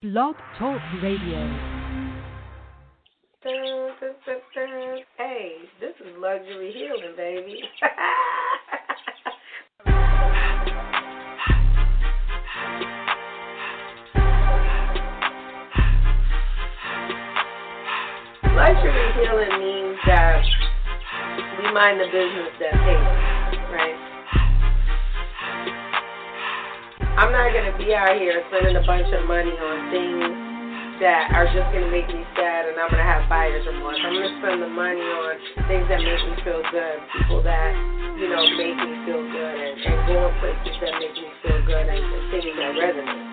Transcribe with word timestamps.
Blog 0.00 0.36
Talk 0.56 0.80
Radio. 1.02 1.42
Hey, 3.42 3.90
this 5.80 5.90
is 5.98 6.16
luxury 6.18 6.72
healing, 6.72 7.16
baby. 7.16 7.60
luxury 18.54 19.12
healing 19.16 19.58
means 19.58 19.98
that 20.06 20.44
we 21.58 21.72
mind 21.72 21.98
the 21.98 22.06
business 22.06 22.52
that 22.60 22.74
pays, 22.86 23.37
I'm 27.18 27.34
not 27.34 27.50
gonna 27.50 27.74
be 27.74 27.90
out 27.98 28.14
here 28.14 28.46
spending 28.46 28.78
a 28.78 28.84
bunch 28.86 29.10
of 29.10 29.26
money 29.26 29.50
on 29.50 29.90
things 29.90 30.22
that 31.02 31.34
are 31.34 31.50
just 31.50 31.66
gonna 31.74 31.90
make 31.90 32.06
me 32.06 32.22
sad 32.38 32.70
and 32.70 32.78
I'm 32.78 32.86
gonna 32.94 33.02
have 33.02 33.26
buyer's 33.26 33.66
remorse. 33.66 33.98
I'm 34.06 34.14
gonna 34.14 34.38
spend 34.38 34.62
the 34.62 34.70
money 34.70 35.02
on 35.02 35.34
things 35.66 35.90
that 35.90 35.98
make 35.98 36.14
me 36.14 36.38
feel 36.46 36.62
good, 36.70 36.96
people 37.18 37.42
that, 37.42 37.74
you 38.22 38.30
know, 38.30 38.46
make 38.54 38.78
me 38.78 39.02
feel 39.02 39.18
good 39.34 39.50
and, 39.50 39.74
and 39.82 39.98
going 40.06 40.30
places 40.38 40.78
that 40.78 40.94
make 41.02 41.10
me 41.18 41.26
feel 41.42 41.58
good 41.66 41.90
and, 41.90 41.98
and 41.98 42.22
things 42.30 42.54
that 42.54 42.78
resonate. 42.78 43.26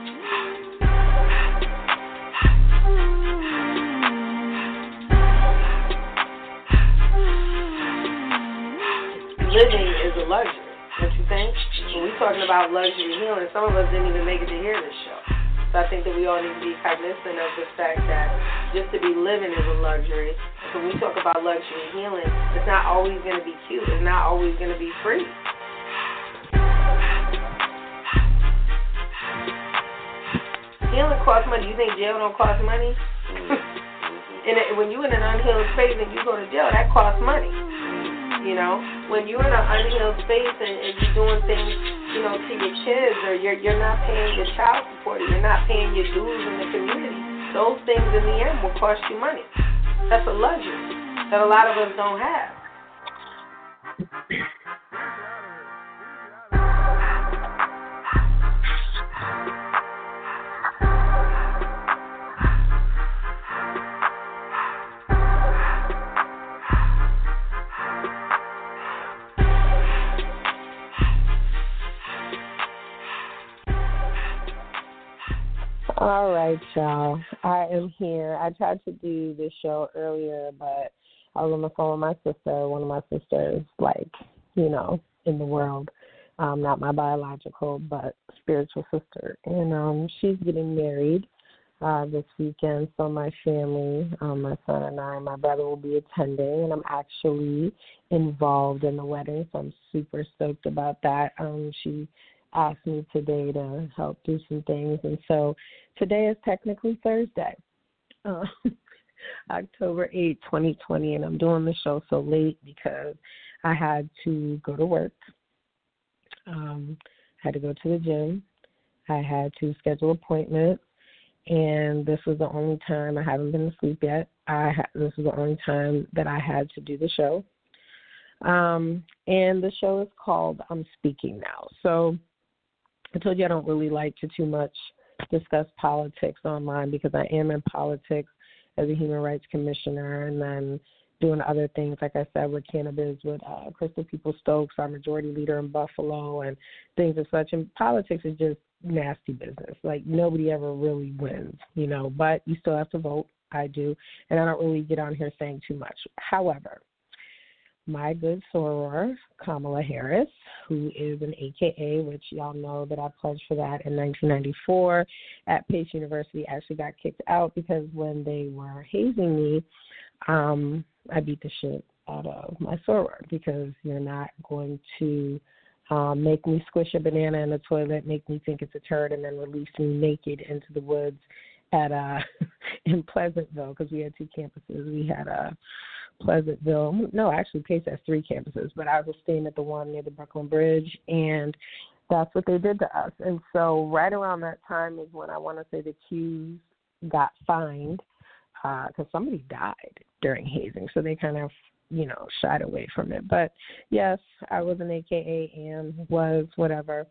Living 9.45 9.87
is 10.09 10.13
a 10.17 10.25
luxury, 10.25 10.73
don't 10.97 11.13
you 11.21 11.25
think? 11.29 11.53
When 11.95 12.11
we're 12.11 12.19
talking 12.19 12.43
about 12.43 12.75
luxury 12.75 13.15
healing, 13.23 13.47
some 13.55 13.63
of 13.63 13.71
us 13.71 13.87
didn't 13.87 14.11
even 14.11 14.27
make 14.27 14.43
it 14.43 14.51
to 14.51 14.59
hear 14.59 14.75
this 14.75 14.91
show. 15.07 15.15
So 15.71 15.79
I 15.79 15.87
think 15.87 16.03
that 16.03 16.11
we 16.11 16.27
all 16.27 16.43
need 16.43 16.51
to 16.51 16.59
be 16.59 16.75
cognizant 16.83 17.39
of 17.39 17.51
the 17.55 17.63
fact 17.79 18.03
that 18.11 18.27
just 18.75 18.91
to 18.91 18.99
be 18.99 19.15
living 19.15 19.47
is 19.47 19.63
a 19.63 19.79
luxury. 19.79 20.35
When 20.75 20.91
we 20.91 20.99
talk 20.99 21.15
about 21.15 21.39
luxury 21.39 21.87
healing, 21.95 22.27
it's 22.51 22.67
not 22.67 22.83
always 22.83 23.15
going 23.23 23.39
to 23.39 23.47
be 23.47 23.55
cute. 23.71 23.87
It's 23.87 24.03
not 24.03 24.27
always 24.27 24.59
going 24.59 24.75
to 24.75 24.79
be 24.81 24.91
free. 25.07 25.23
Healing 30.91 31.21
costs 31.23 31.47
money. 31.47 31.71
You 31.71 31.79
think 31.79 31.95
jail 31.95 32.19
don't 32.19 32.35
cost 32.35 32.59
money? 32.59 32.91
and 34.51 34.75
when 34.75 34.91
you're 34.91 35.07
in 35.07 35.15
an 35.15 35.23
unhealed 35.23 35.63
space 35.79 35.95
and 35.95 36.11
you 36.11 36.19
go 36.27 36.35
to 36.35 36.43
jail, 36.51 36.67
that 36.75 36.91
costs 36.91 37.23
money. 37.23 37.47
You 38.45 38.53
know, 38.53 38.77
when 39.09 39.25
you're 39.25 39.41
in 39.41 39.49
an 39.49 39.65
unhealed 39.65 40.21
space 40.21 40.53
and, 40.61 40.75
and 40.77 40.93
you're 41.01 41.17
doing 41.17 41.41
things, 41.49 41.71
you 42.13 42.21
know, 42.21 42.37
to 42.37 42.53
your 42.53 42.75
kids, 42.85 43.17
or 43.25 43.33
you're 43.33 43.57
you're 43.57 43.81
not 43.81 44.05
paying 44.05 44.37
your 44.37 44.45
child 44.53 44.85
support, 44.85 45.17
or 45.17 45.25
you're 45.25 45.41
not 45.41 45.65
paying 45.65 45.97
your 45.97 46.05
dues 46.13 46.41
in 46.45 46.53
the 46.61 46.67
community, 46.69 47.17
those 47.57 47.81
things 47.89 48.05
in 48.05 48.21
the 48.21 48.37
end 48.45 48.61
will 48.61 48.77
cost 48.77 49.01
you 49.09 49.17
money. 49.17 49.41
That's 50.13 50.29
a 50.29 50.35
luxury 50.37 50.93
that 51.33 51.41
a 51.41 51.49
lot 51.49 51.65
of 51.65 51.75
us 51.81 51.89
don't 51.97 52.21
have. 52.21 52.53
All 75.97 76.31
right, 76.31 76.59
y'all. 76.75 77.21
I 77.43 77.67
am 77.71 77.87
here. 77.97 78.37
I 78.41 78.49
tried 78.49 78.83
to 78.83 78.91
do 78.91 79.33
this 79.35 79.53
show 79.61 79.87
earlier, 79.95 80.51
but 80.59 80.91
I 81.37 81.41
was 81.41 81.53
on 81.53 81.61
the 81.61 81.69
phone 81.69 81.91
with 81.91 81.99
my 82.01 82.13
sister, 82.15 82.67
one 82.67 82.81
of 82.81 82.89
my 82.89 82.99
sisters, 83.09 83.63
like, 83.79 84.11
you 84.55 84.67
know, 84.67 84.99
in 85.25 85.39
the 85.39 85.45
world. 85.45 85.89
Um, 86.37 86.61
not 86.61 86.81
my 86.81 86.91
biological, 86.91 87.79
but 87.79 88.13
spiritual 88.41 88.85
sister. 88.91 89.37
And 89.45 89.73
um 89.73 90.09
she's 90.19 90.35
getting 90.43 90.75
married 90.75 91.27
uh 91.81 92.05
this 92.07 92.25
weekend, 92.37 92.89
so 92.97 93.07
my 93.07 93.31
family, 93.45 94.11
um, 94.19 94.41
my 94.41 94.57
son 94.65 94.83
and 94.83 94.99
I, 94.99 95.17
my 95.19 95.37
brother 95.37 95.63
will 95.63 95.77
be 95.77 95.95
attending 95.95 96.65
and 96.65 96.73
I'm 96.73 96.83
actually 96.89 97.71
involved 98.11 98.83
in 98.83 98.97
the 98.97 99.05
wedding, 99.05 99.47
so 99.53 99.59
I'm 99.59 99.73
super 99.93 100.25
stoked 100.35 100.65
about 100.65 101.01
that. 101.03 101.31
Um 101.39 101.71
she 101.83 102.05
asked 102.55 102.85
me 102.85 103.05
today 103.11 103.51
to 103.51 103.89
help 103.95 104.17
do 104.23 104.39
some 104.47 104.63
things 104.63 104.99
and 105.03 105.17
so 105.27 105.55
today 105.97 106.27
is 106.27 106.37
technically 106.43 106.99
Thursday, 107.03 107.55
uh, 108.25 108.43
October 109.49 110.09
8, 110.11 110.39
2020, 110.43 111.15
and 111.15 111.25
I'm 111.25 111.37
doing 111.37 111.65
the 111.65 111.73
show 111.83 112.03
so 112.09 112.19
late 112.19 112.57
because 112.63 113.15
I 113.63 113.73
had 113.73 114.09
to 114.23 114.59
go 114.63 114.75
to 114.75 114.85
work. 114.85 115.13
Um, 116.47 116.97
had 117.41 117.53
to 117.55 117.59
go 117.59 117.73
to 117.73 117.89
the 117.89 117.99
gym. 117.99 118.43
I 119.09 119.21
had 119.21 119.51
to 119.59 119.73
schedule 119.79 120.11
appointments, 120.11 120.83
and 121.47 122.05
this 122.05 122.19
was 122.25 122.37
the 122.39 122.49
only 122.49 122.79
time 122.87 123.17
I 123.17 123.23
haven't 123.23 123.51
been 123.51 123.67
asleep 123.67 123.99
yet. 124.01 124.27
I 124.47 124.71
ha- 124.71 124.89
this 124.93 125.13
was 125.17 125.25
the 125.25 125.39
only 125.39 125.57
time 125.65 126.07
that 126.13 126.27
I 126.27 126.39
had 126.39 126.69
to 126.71 126.81
do 126.81 126.97
the 126.97 127.09
show. 127.09 127.43
Um, 128.41 129.03
and 129.27 129.63
the 129.63 129.71
show 129.79 130.01
is 130.01 130.09
called 130.23 130.61
I'm 130.69 130.85
Speaking 130.97 131.39
Now. 131.39 131.67
So 131.81 132.17
I 133.13 133.19
told 133.19 133.37
you 133.37 133.45
I 133.45 133.49
don't 133.49 133.67
really 133.67 133.89
like 133.89 134.15
to 134.17 134.27
too 134.35 134.45
much 134.45 134.75
discuss 135.31 135.67
politics 135.77 136.41
online 136.43 136.91
because 136.91 137.11
I 137.13 137.25
am 137.31 137.51
in 137.51 137.61
politics 137.63 138.29
as 138.77 138.89
a 138.89 138.95
human 138.95 139.19
rights 139.19 139.45
commissioner 139.49 140.27
and 140.27 140.41
then 140.41 140.79
doing 141.21 141.39
other 141.41 141.69
things 141.75 141.97
like 142.01 142.15
I 142.15 142.27
said 142.33 142.51
with 142.51 142.65
cannabis 142.69 143.17
with 143.23 143.39
uh 143.47 143.69
Crystal 143.71 144.03
Peoples-Stokes, 144.03 144.75
our 144.77 144.89
majority 144.89 145.31
leader 145.31 145.59
in 145.59 145.69
Buffalo 145.69 146.41
and 146.41 146.57
things 146.97 147.17
of 147.17 147.25
such 147.31 147.53
and 147.53 147.73
politics 147.75 148.25
is 148.25 148.37
just 148.37 148.59
nasty 148.83 149.33
business. 149.33 149.75
Like 149.83 150.05
nobody 150.05 150.51
ever 150.51 150.73
really 150.73 151.13
wins, 151.17 151.57
you 151.73 151.87
know, 151.87 152.09
but 152.09 152.41
you 152.45 152.55
still 152.59 152.77
have 152.77 152.89
to 152.91 152.99
vote. 152.99 153.27
I 153.51 153.67
do. 153.67 153.95
And 154.29 154.39
I 154.39 154.45
don't 154.45 154.59
really 154.59 154.81
get 154.81 154.99
on 154.99 155.15
here 155.15 155.31
saying 155.39 155.61
too 155.67 155.75
much. 155.75 155.95
However, 156.17 156.81
my 157.87 158.13
good 158.13 158.41
soror, 158.53 159.15
Kamala 159.43 159.81
Harris, 159.81 160.29
who 160.67 160.91
is 160.95 161.21
an 161.21 161.33
AKA, 161.37 162.01
which 162.01 162.23
y'all 162.29 162.53
know 162.53 162.85
that 162.85 162.99
I 162.99 163.09
pledged 163.21 163.43
for 163.47 163.55
that 163.55 163.85
in 163.85 163.95
1994 163.95 165.05
at 165.47 165.67
Pace 165.67 165.87
University, 165.91 166.45
actually 166.47 166.77
got 166.77 166.93
kicked 167.01 167.21
out 167.27 167.53
because 167.53 167.87
when 167.93 168.23
they 168.23 168.49
were 168.51 168.81
hazing 168.89 169.35
me, 169.35 169.63
um, 170.27 170.83
I 171.13 171.19
beat 171.19 171.41
the 171.41 171.51
shit 171.61 171.85
out 172.09 172.25
of 172.25 172.59
my 172.59 172.75
soror 172.87 173.27
because 173.29 173.71
you're 173.83 173.99
not 173.99 174.29
going 174.47 174.79
to 174.99 175.39
um, 175.91 176.23
make 176.23 176.45
me 176.47 176.63
squish 176.67 176.93
a 176.95 176.99
banana 176.99 177.39
in 177.39 177.51
the 177.51 177.61
toilet, 177.69 178.07
make 178.07 178.27
me 178.27 178.41
think 178.45 178.61
it's 178.61 178.73
a 178.73 178.79
turd, 178.79 179.11
and 179.11 179.23
then 179.23 179.37
release 179.37 179.67
me 179.77 179.85
naked 179.85 180.41
into 180.41 180.65
the 180.73 180.81
woods 180.81 181.19
at 181.75 181.91
uh 181.91 182.19
in 182.85 183.03
Pleasantville 183.03 183.75
because 183.77 183.91
we 183.91 183.99
had 183.99 184.13
two 184.17 184.27
campuses. 184.37 184.85
We 184.91 185.07
had 185.07 185.27
uh 185.27 185.51
Pleasantville. 186.21 187.09
No, 187.11 187.31
actually, 187.31 187.61
Pace 187.61 187.83
has 187.87 187.99
three 188.05 188.23
campuses, 188.23 188.71
but 188.75 188.87
I 188.87 189.01
was 189.01 189.15
staying 189.23 189.47
at 189.47 189.55
the 189.55 189.61
one 189.61 189.91
near 189.91 190.01
the 190.01 190.11
Brooklyn 190.11 190.47
Bridge, 190.47 190.97
and 191.07 191.55
that's 192.09 192.33
what 192.33 192.45
they 192.45 192.57
did 192.57 192.79
to 192.79 192.97
us. 192.97 193.11
And 193.19 193.39
so, 193.51 193.87
right 193.87 194.13
around 194.13 194.41
that 194.41 194.59
time 194.67 194.99
is 194.99 195.07
when 195.11 195.29
I 195.29 195.37
want 195.37 195.57
to 195.57 195.65
say 195.71 195.81
the 195.81 195.95
Qs 196.09 196.57
got 197.09 197.31
fined 197.45 198.01
because 198.63 198.93
uh, 198.99 199.11
somebody 199.11 199.43
died 199.49 199.99
during 200.21 200.45
hazing, 200.45 200.87
so 200.93 201.01
they 201.01 201.15
kind 201.15 201.37
of 201.37 201.51
you 201.89 202.05
know 202.05 202.27
shied 202.41 202.61
away 202.61 202.87
from 202.95 203.11
it. 203.11 203.27
But 203.27 203.51
yes, 203.89 204.19
I 204.49 204.61
was 204.61 204.79
an 204.79 204.91
AKA 204.91 205.51
and 205.55 206.07
was 206.09 206.45
whatever 206.55 207.05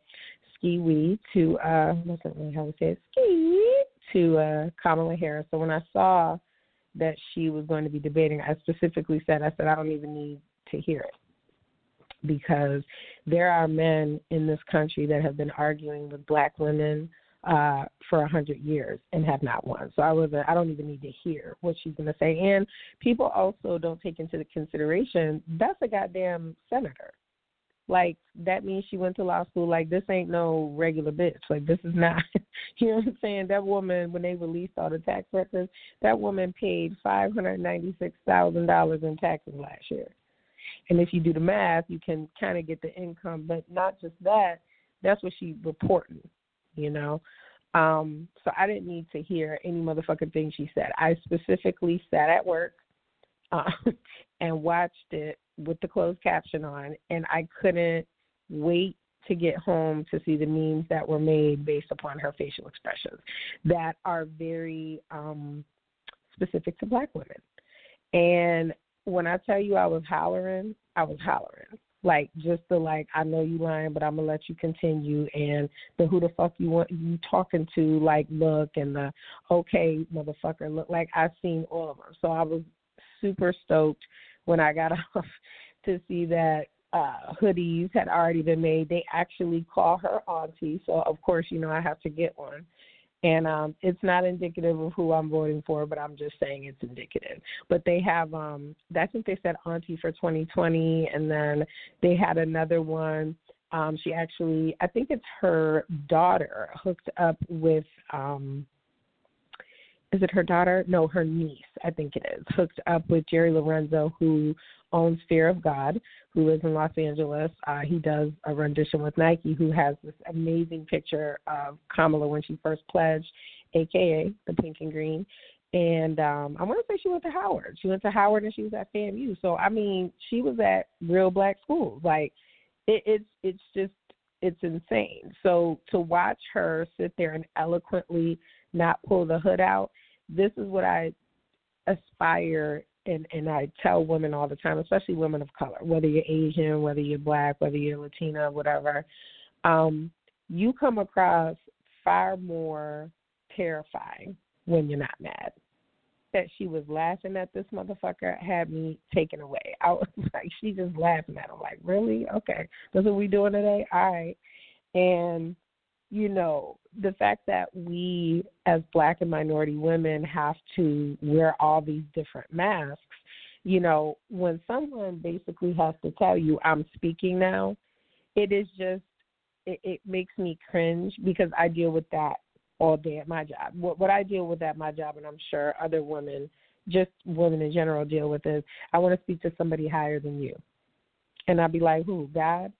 ski 0.56 0.78
wee 0.78 1.18
to 1.34 1.58
uh, 1.58 1.94
wasn't 2.06 2.36
really 2.36 2.52
how 2.52 2.64
to 2.64 2.74
say 2.78 2.86
it 2.92 2.98
ski 3.12 3.84
to 4.12 4.38
uh, 4.38 4.70
Kamala 4.82 5.16
Harris. 5.16 5.46
So 5.50 5.58
when 5.58 5.70
I 5.70 5.80
saw 5.92 6.38
that 6.94 7.16
she 7.32 7.50
was 7.50 7.66
going 7.66 7.84
to 7.84 7.90
be 7.90 7.98
debating, 7.98 8.40
I 8.40 8.54
specifically 8.60 9.22
said, 9.26 9.42
I 9.42 9.52
said, 9.56 9.66
I 9.66 9.74
don't 9.74 9.90
even 9.90 10.14
need 10.14 10.40
to 10.70 10.80
hear 10.80 11.00
it. 11.00 11.14
Because 12.26 12.82
there 13.26 13.50
are 13.50 13.68
men 13.68 14.18
in 14.30 14.46
this 14.46 14.60
country 14.70 15.04
that 15.06 15.22
have 15.22 15.36
been 15.36 15.50
arguing 15.52 16.08
with 16.08 16.24
black 16.26 16.58
women 16.58 17.10
uh, 17.46 17.84
for 18.08 18.22
a 18.22 18.28
hundred 18.28 18.58
years 18.60 18.98
and 19.12 19.24
have 19.24 19.42
not 19.42 19.66
won. 19.66 19.92
So 19.94 20.02
I 20.02 20.12
was 20.12 20.30
I 20.32 20.50
I 20.50 20.54
don't 20.54 20.70
even 20.70 20.86
need 20.86 21.02
to 21.02 21.10
hear 21.22 21.56
what 21.60 21.76
she's 21.82 21.94
going 21.94 22.06
to 22.06 22.14
say. 22.18 22.38
And 22.38 22.66
people 23.00 23.26
also 23.26 23.78
don't 23.78 24.00
take 24.00 24.18
into 24.18 24.42
consideration 24.52 25.42
that's 25.58 25.78
a 25.82 25.88
goddamn 25.88 26.56
senator. 26.70 27.12
Like 27.86 28.16
that 28.44 28.64
means 28.64 28.84
she 28.90 28.96
went 28.96 29.16
to 29.16 29.24
law 29.24 29.44
school. 29.44 29.68
Like 29.68 29.90
this 29.90 30.02
ain't 30.10 30.30
no 30.30 30.72
regular 30.76 31.12
bitch. 31.12 31.36
Like 31.50 31.66
this 31.66 31.78
is 31.84 31.94
not. 31.94 32.22
you 32.78 32.88
know 32.88 32.96
what 32.96 33.08
I'm 33.08 33.18
saying? 33.20 33.48
That 33.48 33.64
woman, 33.64 34.12
when 34.12 34.22
they 34.22 34.34
released 34.34 34.72
all 34.78 34.88
the 34.88 34.98
tax 35.00 35.26
records, 35.32 35.70
that 36.00 36.18
woman 36.18 36.54
paid 36.58 36.96
five 37.02 37.34
hundred 37.34 37.60
ninety 37.60 37.94
six 37.98 38.16
thousand 38.26 38.66
dollars 38.66 39.00
in 39.02 39.16
taxes 39.18 39.54
last 39.56 39.90
year. 39.90 40.08
And 40.88 40.98
if 40.98 41.12
you 41.12 41.20
do 41.20 41.32
the 41.32 41.40
math, 41.40 41.84
you 41.88 42.00
can 42.00 42.28
kind 42.40 42.58
of 42.58 42.66
get 42.66 42.80
the 42.80 42.94
income. 42.94 43.44
But 43.46 43.64
not 43.70 44.00
just 44.00 44.14
that. 44.22 44.60
That's 45.02 45.22
what 45.22 45.34
she 45.38 45.56
reporting. 45.62 46.26
You 46.76 46.90
know. 46.90 47.20
Um, 47.74 48.28
so 48.44 48.52
I 48.56 48.66
didn't 48.66 48.86
need 48.86 49.06
to 49.12 49.20
hear 49.20 49.58
any 49.64 49.80
motherfucking 49.80 50.32
thing 50.32 50.52
she 50.56 50.70
said. 50.74 50.90
I 50.96 51.16
specifically 51.24 52.00
sat 52.10 52.30
at 52.30 52.46
work 52.46 52.74
uh, 53.52 53.64
and 54.40 54.62
watched 54.62 54.94
it 55.10 55.38
with 55.58 55.78
the 55.80 55.88
closed 55.88 56.22
caption 56.22 56.64
on, 56.64 56.94
and 57.10 57.24
I 57.26 57.46
couldn't 57.60 58.06
wait 58.50 58.96
to 59.28 59.34
get 59.34 59.56
home 59.56 60.04
to 60.10 60.20
see 60.24 60.36
the 60.36 60.46
memes 60.46 60.84
that 60.90 61.06
were 61.06 61.18
made 61.18 61.64
based 61.64 61.86
upon 61.90 62.18
her 62.18 62.34
facial 62.36 62.66
expressions 62.68 63.20
that 63.64 63.94
are 64.04 64.26
very 64.38 65.00
um, 65.10 65.64
specific 66.34 66.78
to 66.78 66.86
black 66.86 67.08
women. 67.14 67.36
And 68.12 68.74
when 69.04 69.26
I 69.26 69.38
tell 69.38 69.58
you 69.58 69.76
I 69.76 69.86
was 69.86 70.02
hollering, 70.08 70.74
I 70.96 71.04
was 71.04 71.18
hollering. 71.24 71.78
Like 72.02 72.30
just 72.36 72.62
the 72.68 72.76
like, 72.76 73.08
I 73.14 73.24
know 73.24 73.40
you 73.40 73.56
lying, 73.56 73.94
but 73.94 74.02
I'm 74.02 74.16
gonna 74.16 74.28
let 74.28 74.46
you 74.46 74.54
continue, 74.56 75.26
and 75.32 75.70
the 75.96 76.06
who 76.06 76.20
the 76.20 76.28
fuck 76.36 76.52
you 76.58 76.68
want 76.68 76.90
you 76.90 77.18
talking 77.30 77.66
to, 77.74 77.98
like 78.00 78.26
look, 78.28 78.68
and 78.76 78.94
the 78.94 79.10
okay 79.50 80.04
motherfucker 80.14 80.72
look. 80.74 80.90
Like 80.90 81.08
I've 81.14 81.30
seen 81.40 81.64
all 81.70 81.90
of 81.90 81.96
them, 81.96 82.14
so 82.20 82.30
I 82.30 82.42
was 82.42 82.60
super 83.22 83.54
stoked 83.64 84.04
when 84.44 84.60
I 84.60 84.72
got 84.72 84.92
off 85.14 85.24
to 85.84 86.00
see 86.08 86.24
that 86.26 86.66
uh 86.92 87.32
hoodies 87.40 87.90
had 87.92 88.08
already 88.08 88.42
been 88.42 88.60
made. 88.60 88.88
They 88.88 89.04
actually 89.12 89.64
call 89.72 89.98
her 89.98 90.20
auntie, 90.28 90.80
so 90.86 91.02
of 91.02 91.20
course 91.22 91.46
you 91.50 91.58
know 91.58 91.70
I 91.70 91.80
have 91.80 92.00
to 92.00 92.08
get 92.08 92.36
one 92.36 92.64
and 93.24 93.46
um 93.46 93.74
it's 93.80 93.98
not 94.02 94.24
indicative 94.24 94.78
of 94.78 94.92
who 94.92 95.12
I'm 95.12 95.30
voting 95.30 95.62
for, 95.66 95.86
but 95.86 95.98
I'm 95.98 96.16
just 96.16 96.34
saying 96.38 96.64
it's 96.64 96.82
indicative. 96.82 97.40
But 97.68 97.82
they 97.84 98.00
have 98.00 98.32
um 98.34 98.76
I 98.96 99.06
think 99.06 99.26
they 99.26 99.38
said 99.42 99.56
Auntie 99.66 99.98
for 100.00 100.12
2020, 100.12 101.10
and 101.12 101.28
then 101.28 101.64
they 102.02 102.14
had 102.14 102.38
another 102.38 102.80
one. 102.82 103.34
Um, 103.72 103.98
she 104.04 104.12
actually, 104.12 104.76
I 104.80 104.86
think 104.86 105.08
it's 105.10 105.24
her 105.40 105.84
daughter 106.08 106.68
hooked 106.80 107.08
up 107.16 107.36
with. 107.48 107.84
um 108.12 108.66
is 110.14 110.22
it 110.22 110.30
her 110.30 110.42
daughter? 110.42 110.84
No, 110.86 111.08
her 111.08 111.24
niece, 111.24 111.58
I 111.84 111.90
think 111.90 112.14
it 112.16 112.24
is, 112.38 112.44
hooked 112.50 112.80
up 112.86 113.08
with 113.10 113.24
Jerry 113.28 113.50
Lorenzo, 113.50 114.14
who 114.18 114.54
owns 114.92 115.18
Fear 115.28 115.48
of 115.48 115.60
God, 115.60 116.00
who 116.32 116.46
lives 116.48 116.62
in 116.62 116.72
Los 116.72 116.92
Angeles. 116.96 117.50
Uh, 117.66 117.80
he 117.80 117.98
does 117.98 118.30
a 118.46 118.54
rendition 118.54 119.02
with 119.02 119.18
Nike, 119.18 119.54
who 119.54 119.72
has 119.72 119.96
this 120.04 120.14
amazing 120.30 120.86
picture 120.86 121.38
of 121.48 121.78
Kamala 121.94 122.28
when 122.28 122.42
she 122.42 122.58
first 122.62 122.82
pledged, 122.88 123.26
aka 123.74 124.32
the 124.46 124.54
pink 124.54 124.76
and 124.80 124.92
green. 124.92 125.26
And 125.72 126.20
um, 126.20 126.56
I 126.60 126.62
want 126.62 126.78
to 126.78 126.92
say 126.92 127.00
she 127.02 127.08
went 127.08 127.24
to 127.24 127.30
Howard. 127.30 127.76
She 127.82 127.88
went 127.88 128.02
to 128.02 128.10
Howard 128.10 128.44
and 128.44 128.54
she 128.54 128.62
was 128.62 128.72
at 128.74 128.92
FAMU. 128.94 129.36
So 129.42 129.56
I 129.56 129.68
mean, 129.68 130.12
she 130.30 130.40
was 130.40 130.60
at 130.60 130.86
real 131.04 131.32
black 131.32 131.56
schools. 131.64 132.00
Like 132.04 132.32
it, 132.86 133.02
it's 133.04 133.24
it's 133.42 133.62
just 133.74 133.90
it's 134.40 134.62
insane. 134.62 135.34
So 135.42 135.80
to 135.90 135.98
watch 135.98 136.38
her 136.52 136.86
sit 136.96 137.12
there 137.18 137.32
and 137.32 137.44
eloquently 137.56 138.38
not 138.72 139.02
pull 139.02 139.26
the 139.26 139.40
hood 139.40 139.60
out, 139.60 139.90
this 140.28 140.52
is 140.56 140.66
what 140.66 140.84
I 140.84 141.12
aspire 141.86 142.84
and 143.06 143.26
and 143.32 143.48
I 143.48 143.70
tell 143.82 144.04
women 144.04 144.34
all 144.34 144.48
the 144.48 144.56
time, 144.56 144.78
especially 144.78 145.14
women 145.14 145.42
of 145.42 145.52
color, 145.58 145.78
whether 145.82 146.06
you're 146.06 146.24
Asian, 146.26 146.82
whether 146.82 147.00
you're 147.00 147.18
black, 147.18 147.56
whether 147.60 147.76
you're 147.76 147.98
Latina, 147.98 148.50
whatever, 148.50 149.04
um, 149.64 150.10
you 150.48 150.72
come 150.72 150.98
across 150.98 151.56
far 152.02 152.36
more 152.36 153.10
terrifying 153.56 154.36
when 154.66 154.88
you're 154.88 154.98
not 154.98 155.14
mad. 155.20 155.52
That 156.32 156.46
she 156.58 156.66
was 156.66 156.82
laughing 156.88 157.36
at 157.36 157.52
this 157.52 157.66
motherfucker 157.72 158.38
had 158.42 158.70
me 158.70 158.98
taken 159.14 159.40
away. 159.40 159.76
I 159.80 159.92
was 159.92 160.08
like, 160.34 160.48
she 160.60 160.72
just 160.72 160.96
laughing 160.96 161.36
at 161.36 161.50
him. 161.50 161.60
Like, 161.60 161.78
really? 161.82 162.26
Okay, 162.34 162.68
that's 162.92 163.06
what 163.06 163.14
we 163.14 163.28
doing 163.28 163.52
today. 163.52 163.86
All 163.92 164.12
right, 164.12 164.36
and 164.94 165.54
you 166.10 166.28
know, 166.28 166.78
the 167.00 167.12
fact 167.12 167.40
that 167.46 167.68
we 167.74 168.44
as 168.66 168.82
black 168.92 169.20
and 169.20 169.30
minority 169.30 169.76
women 169.76 170.22
have 170.22 170.56
to 170.76 171.16
wear 171.22 171.54
all 171.60 171.80
these 171.80 172.04
different 172.14 172.52
masks, 172.52 173.00
you 173.64 173.80
know, 173.80 174.16
when 174.30 174.60
someone 174.66 175.16
basically 175.16 175.72
has 175.72 175.94
to 176.02 176.10
tell 176.12 176.36
you, 176.36 176.58
I'm 176.62 176.84
speaking 176.94 177.38
now, 177.38 177.76
it 178.36 178.52
is 178.52 178.66
just, 178.78 179.02
it, 179.66 179.80
it 179.82 180.00
makes 180.06 180.36
me 180.36 180.58
cringe 180.70 181.14
because 181.24 181.50
I 181.56 181.68
deal 181.68 181.90
with 181.90 182.08
that 182.10 182.34
all 182.78 182.96
day 182.96 183.18
at 183.18 183.28
my 183.28 183.44
job. 183.44 183.72
What, 183.74 183.98
what 183.98 184.10
I 184.10 184.22
deal 184.22 184.46
with 184.46 184.62
at 184.62 184.76
my 184.76 184.92
job, 184.92 185.16
and 185.16 185.26
I'm 185.26 185.38
sure 185.50 185.74
other 185.82 186.02
women, 186.02 186.50
just 186.88 187.10
women 187.24 187.62
in 187.62 187.72
general, 187.72 188.04
deal 188.04 188.28
with 188.28 188.44
is 188.46 188.62
I 188.92 188.98
want 188.98 189.18
to 189.18 189.22
speak 189.22 189.40
to 189.42 189.52
somebody 189.56 189.88
higher 189.88 190.20
than 190.20 190.40
you. 190.40 190.54
And 191.48 191.60
I'd 191.60 191.72
be 191.72 191.80
like, 191.80 192.04
who, 192.04 192.28
God? 192.34 192.72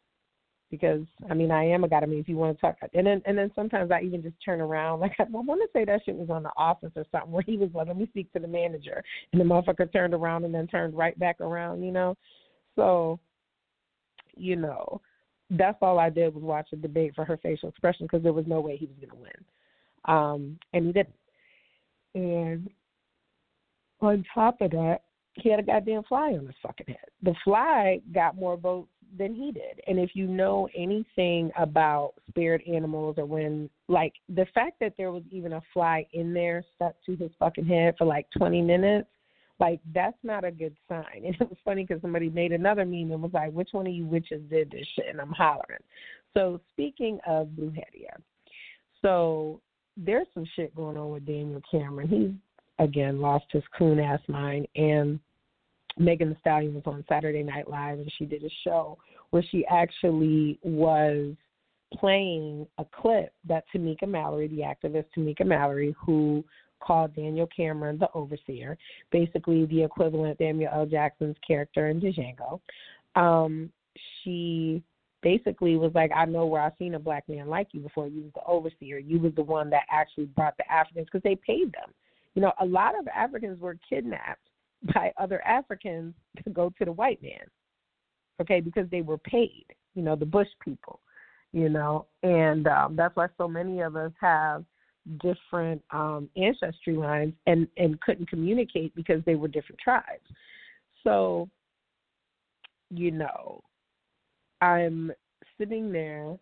Because 0.79 1.07
I 1.31 1.35
mean 1.35 1.51
I 1.51 1.65
am 1.65 1.85
a 1.85 1.89
god. 1.89 2.03
I 2.03 2.07
mean 2.07 2.19
if 2.19 2.29
you 2.29 2.37
want 2.37 2.57
to 2.57 2.61
talk, 2.61 2.77
and 2.93 3.07
then 3.07 3.23
and 3.27 3.39
then 3.39 3.51
sometimes 3.55 3.91
I 3.91 4.01
even 4.03 4.23
just 4.23 4.37
turn 4.45 4.61
around 4.61 5.01
like 5.01 5.13
I, 5.19 5.25
want 5.31 5.61
to 5.63 5.69
say 5.73 5.85
that 5.85 6.01
shit 6.05 6.17
was 6.17 6.31
on 6.31 6.43
The 6.43 6.51
Office 6.57 6.93
or 6.97 7.05
something 7.13 7.31
where 7.31 7.45
he 7.47 7.57
was 7.57 7.71
like, 7.75 7.87
let 7.87 7.97
me 7.97 8.07
speak 8.07 8.33
to 8.33 8.39
the 8.39 8.49
manager, 8.49 9.03
and 9.33 9.41
the 9.41 9.45
motherfucker 9.45 9.93
turned 9.93 10.15
around 10.15 10.45
and 10.45 10.55
then 10.55 10.67
turned 10.67 10.97
right 10.97 11.19
back 11.19 11.41
around, 11.41 11.83
you 11.83 11.93
know. 11.93 12.17
So, 12.77 13.21
you 14.37 14.57
know, 14.57 15.01
that's 15.51 15.79
all 15.81 15.99
I 15.99 16.11
did 16.11 16.35
was 16.35 16.43
watch 16.43 16.69
a 16.73 16.77
debate 16.77 17.15
for 17.15 17.25
her 17.25 17.37
facial 17.37 17.69
expression 17.69 18.07
because 18.07 18.23
there 18.23 18.33
was 18.33 18.47
no 18.47 18.61
way 18.61 18.77
he 18.77 18.87
was 18.87 18.97
gonna 19.01 19.21
win, 19.21 20.17
um, 20.17 20.59
and 20.73 20.87
he 20.87 20.93
didn't. 20.93 21.15
And 22.15 22.71
on 24.01 24.25
top 24.35 24.61
of 24.61 24.71
that, 24.73 25.03
he 25.35 25.51
had 25.51 25.59
a 25.59 25.63
goddamn 25.63 26.05
fly 26.05 26.33
on 26.33 26.47
his 26.47 26.55
fucking 26.63 26.87
head. 26.87 27.09
The 27.23 27.35
fly 27.43 28.01
got 28.13 28.37
more 28.37 28.57
votes 28.57 28.89
than 29.17 29.35
he 29.35 29.53
did. 29.53 29.81
And 29.87 29.99
if 29.99 30.11
you 30.15 30.27
know 30.27 30.69
anything 30.77 31.51
about 31.59 32.15
spirit 32.29 32.63
animals 32.67 33.17
or 33.19 33.27
when 33.27 33.69
like 33.89 34.15
the 34.29 34.47
fact 34.55 34.81
that 34.81 34.95
there 34.97 35.13
was 35.13 35.23
even 35.31 35.55
a 35.55 35.63
fly 35.73 36.07
in 36.13 36.33
there 36.35 36.65
stuck 36.75 36.95
to 37.07 37.17
his 37.17 37.31
fucking 37.39 37.67
head 37.67 37.95
for 37.99 38.05
like 38.05 38.27
20 38.37 38.63
minutes, 38.63 39.09
like 39.61 39.81
that's 39.95 40.17
not 40.23 40.45
a 40.45 40.51
good 40.51 40.77
sign. 40.89 41.05
And 41.25 41.35
it 41.35 41.49
was 41.49 41.59
funny 41.65 41.85
because 41.85 42.03
somebody 42.03 42.29
made 42.29 42.53
another 42.53 42.85
meme 42.85 43.13
and 43.13 43.23
was 43.23 43.33
like, 43.33 43.53
"Which 43.53 43.71
one 43.73 43.87
of 43.87 43.93
you 43.93 44.07
witches 44.07 44.43
did 44.51 44.71
this 44.71 44.87
shit?" 44.95 45.07
And 45.09 45.21
I'm 45.21 45.33
hollering. 45.33 45.83
So 46.35 46.61
speaking 46.73 47.19
of 47.27 47.49
Brujeria, 47.49 48.17
so 49.01 49.61
there's 49.97 50.27
some 50.35 50.47
shit 50.57 50.75
going 50.75 50.97
on 50.97 51.11
with 51.11 51.27
Daniel 51.27 51.63
Cameron. 51.71 52.09
He's 52.09 52.85
again 52.85 53.21
lost 53.21 53.45
his 53.51 53.63
coon 53.79 54.01
ass 54.01 54.21
mind 54.27 54.67
and 54.75 55.21
Megan 55.99 56.31
Thee 56.31 56.37
Stallion 56.41 56.75
was 56.75 56.83
on 56.87 57.05
Saturday 57.09 57.43
Night 57.43 57.69
Live 57.69 57.99
and 57.99 58.13
she 58.19 58.25
did 58.25 58.45
a 58.45 58.51
show 58.65 58.99
where 59.31 59.45
she 59.51 59.65
actually 59.67 60.59
was 60.63 61.35
playing 61.93 62.67
a 62.79 62.85
clip 62.85 63.33
that 63.47 63.65
Tamika 63.75 64.09
Mallory, 64.09 64.49
the 64.49 64.59
activist 64.63 65.07
Tamika 65.17 65.47
Mallory, 65.47 65.95
who 66.05 66.45
called 66.81 67.15
Daniel 67.15 67.49
Cameron 67.55 67.99
the 67.99 68.09
overseer, 68.15 68.77
basically 69.11 69.67
the 69.67 69.83
equivalent 69.83 70.33
of 70.33 70.39
Samuel 70.39 70.71
L. 70.75 70.87
Jackson's 70.87 71.37
character 71.47 71.89
in 71.89 72.01
Django. 72.01 72.61
Um, 73.17 73.71
she 74.23 74.83
basically 75.23 75.77
was 75.77 75.93
like, 75.95 76.11
I 76.15 76.25
know 76.27 76.47
where 76.47 76.61
I've 76.61 76.73
seen 76.79 76.95
a 76.95 76.99
black 76.99 77.29
man 77.29 77.49
like 77.49 77.69
you 77.73 77.81
before. 77.81 78.09
You 78.09 78.23
was 78.23 78.33
the 78.35 78.45
overseer. 78.47 78.99
You 78.99 79.19
was 79.19 79.33
the 79.35 79.43
one 79.43 79.71
that 79.71 79.85
actually 79.91 80.27
brought 80.27 80.57
the 80.59 80.71
Africans 80.71 81.07
because 81.07 81.23
they 81.23 81.37
paid 81.37 81.73
them. 81.73 81.95
You 82.35 82.43
know, 82.43 82.53
a 82.61 82.67
lot 82.67 82.99
of 82.99 83.07
Africans 83.09 83.61
were 83.61 83.79
kidnapped 83.89 84.49
by 84.95 85.13
other 85.19 85.43
Africans 85.47 86.15
to 86.43 86.51
go 86.51 86.73
to 86.79 86.85
the 86.85 86.93
white 86.93 87.23
man. 87.23 87.47
Okay, 88.41 88.61
because 88.61 88.89
they 88.91 89.03
were 89.03 89.19
paid, 89.19 89.65
you 89.95 90.03
know, 90.03 90.17
the 90.17 90.27
bush 90.27 90.49
people, 90.63 91.01
you 91.53 91.69
know, 91.69 92.07
and 92.25 92.67
um, 92.67 92.97
that's 92.97 93.15
why 93.15 93.29
so 93.39 93.47
many 93.47 93.81
of 93.81 93.95
us 93.95 94.11
have 94.21 94.65
different 95.21 95.81
um, 95.93 96.29
ancestry 96.37 96.97
lines 96.97 97.33
and 97.47 97.69
and 97.77 98.01
couldn't 98.01 98.29
communicate 98.29 98.93
because 98.97 99.23
they 99.25 99.37
were 99.37 99.47
different 99.47 99.79
tribes. 99.79 100.27
So, 101.05 101.49
you 102.91 103.13
know, 103.13 103.63
I'm 104.61 105.13
sitting 105.59 105.93
there 105.93 106.37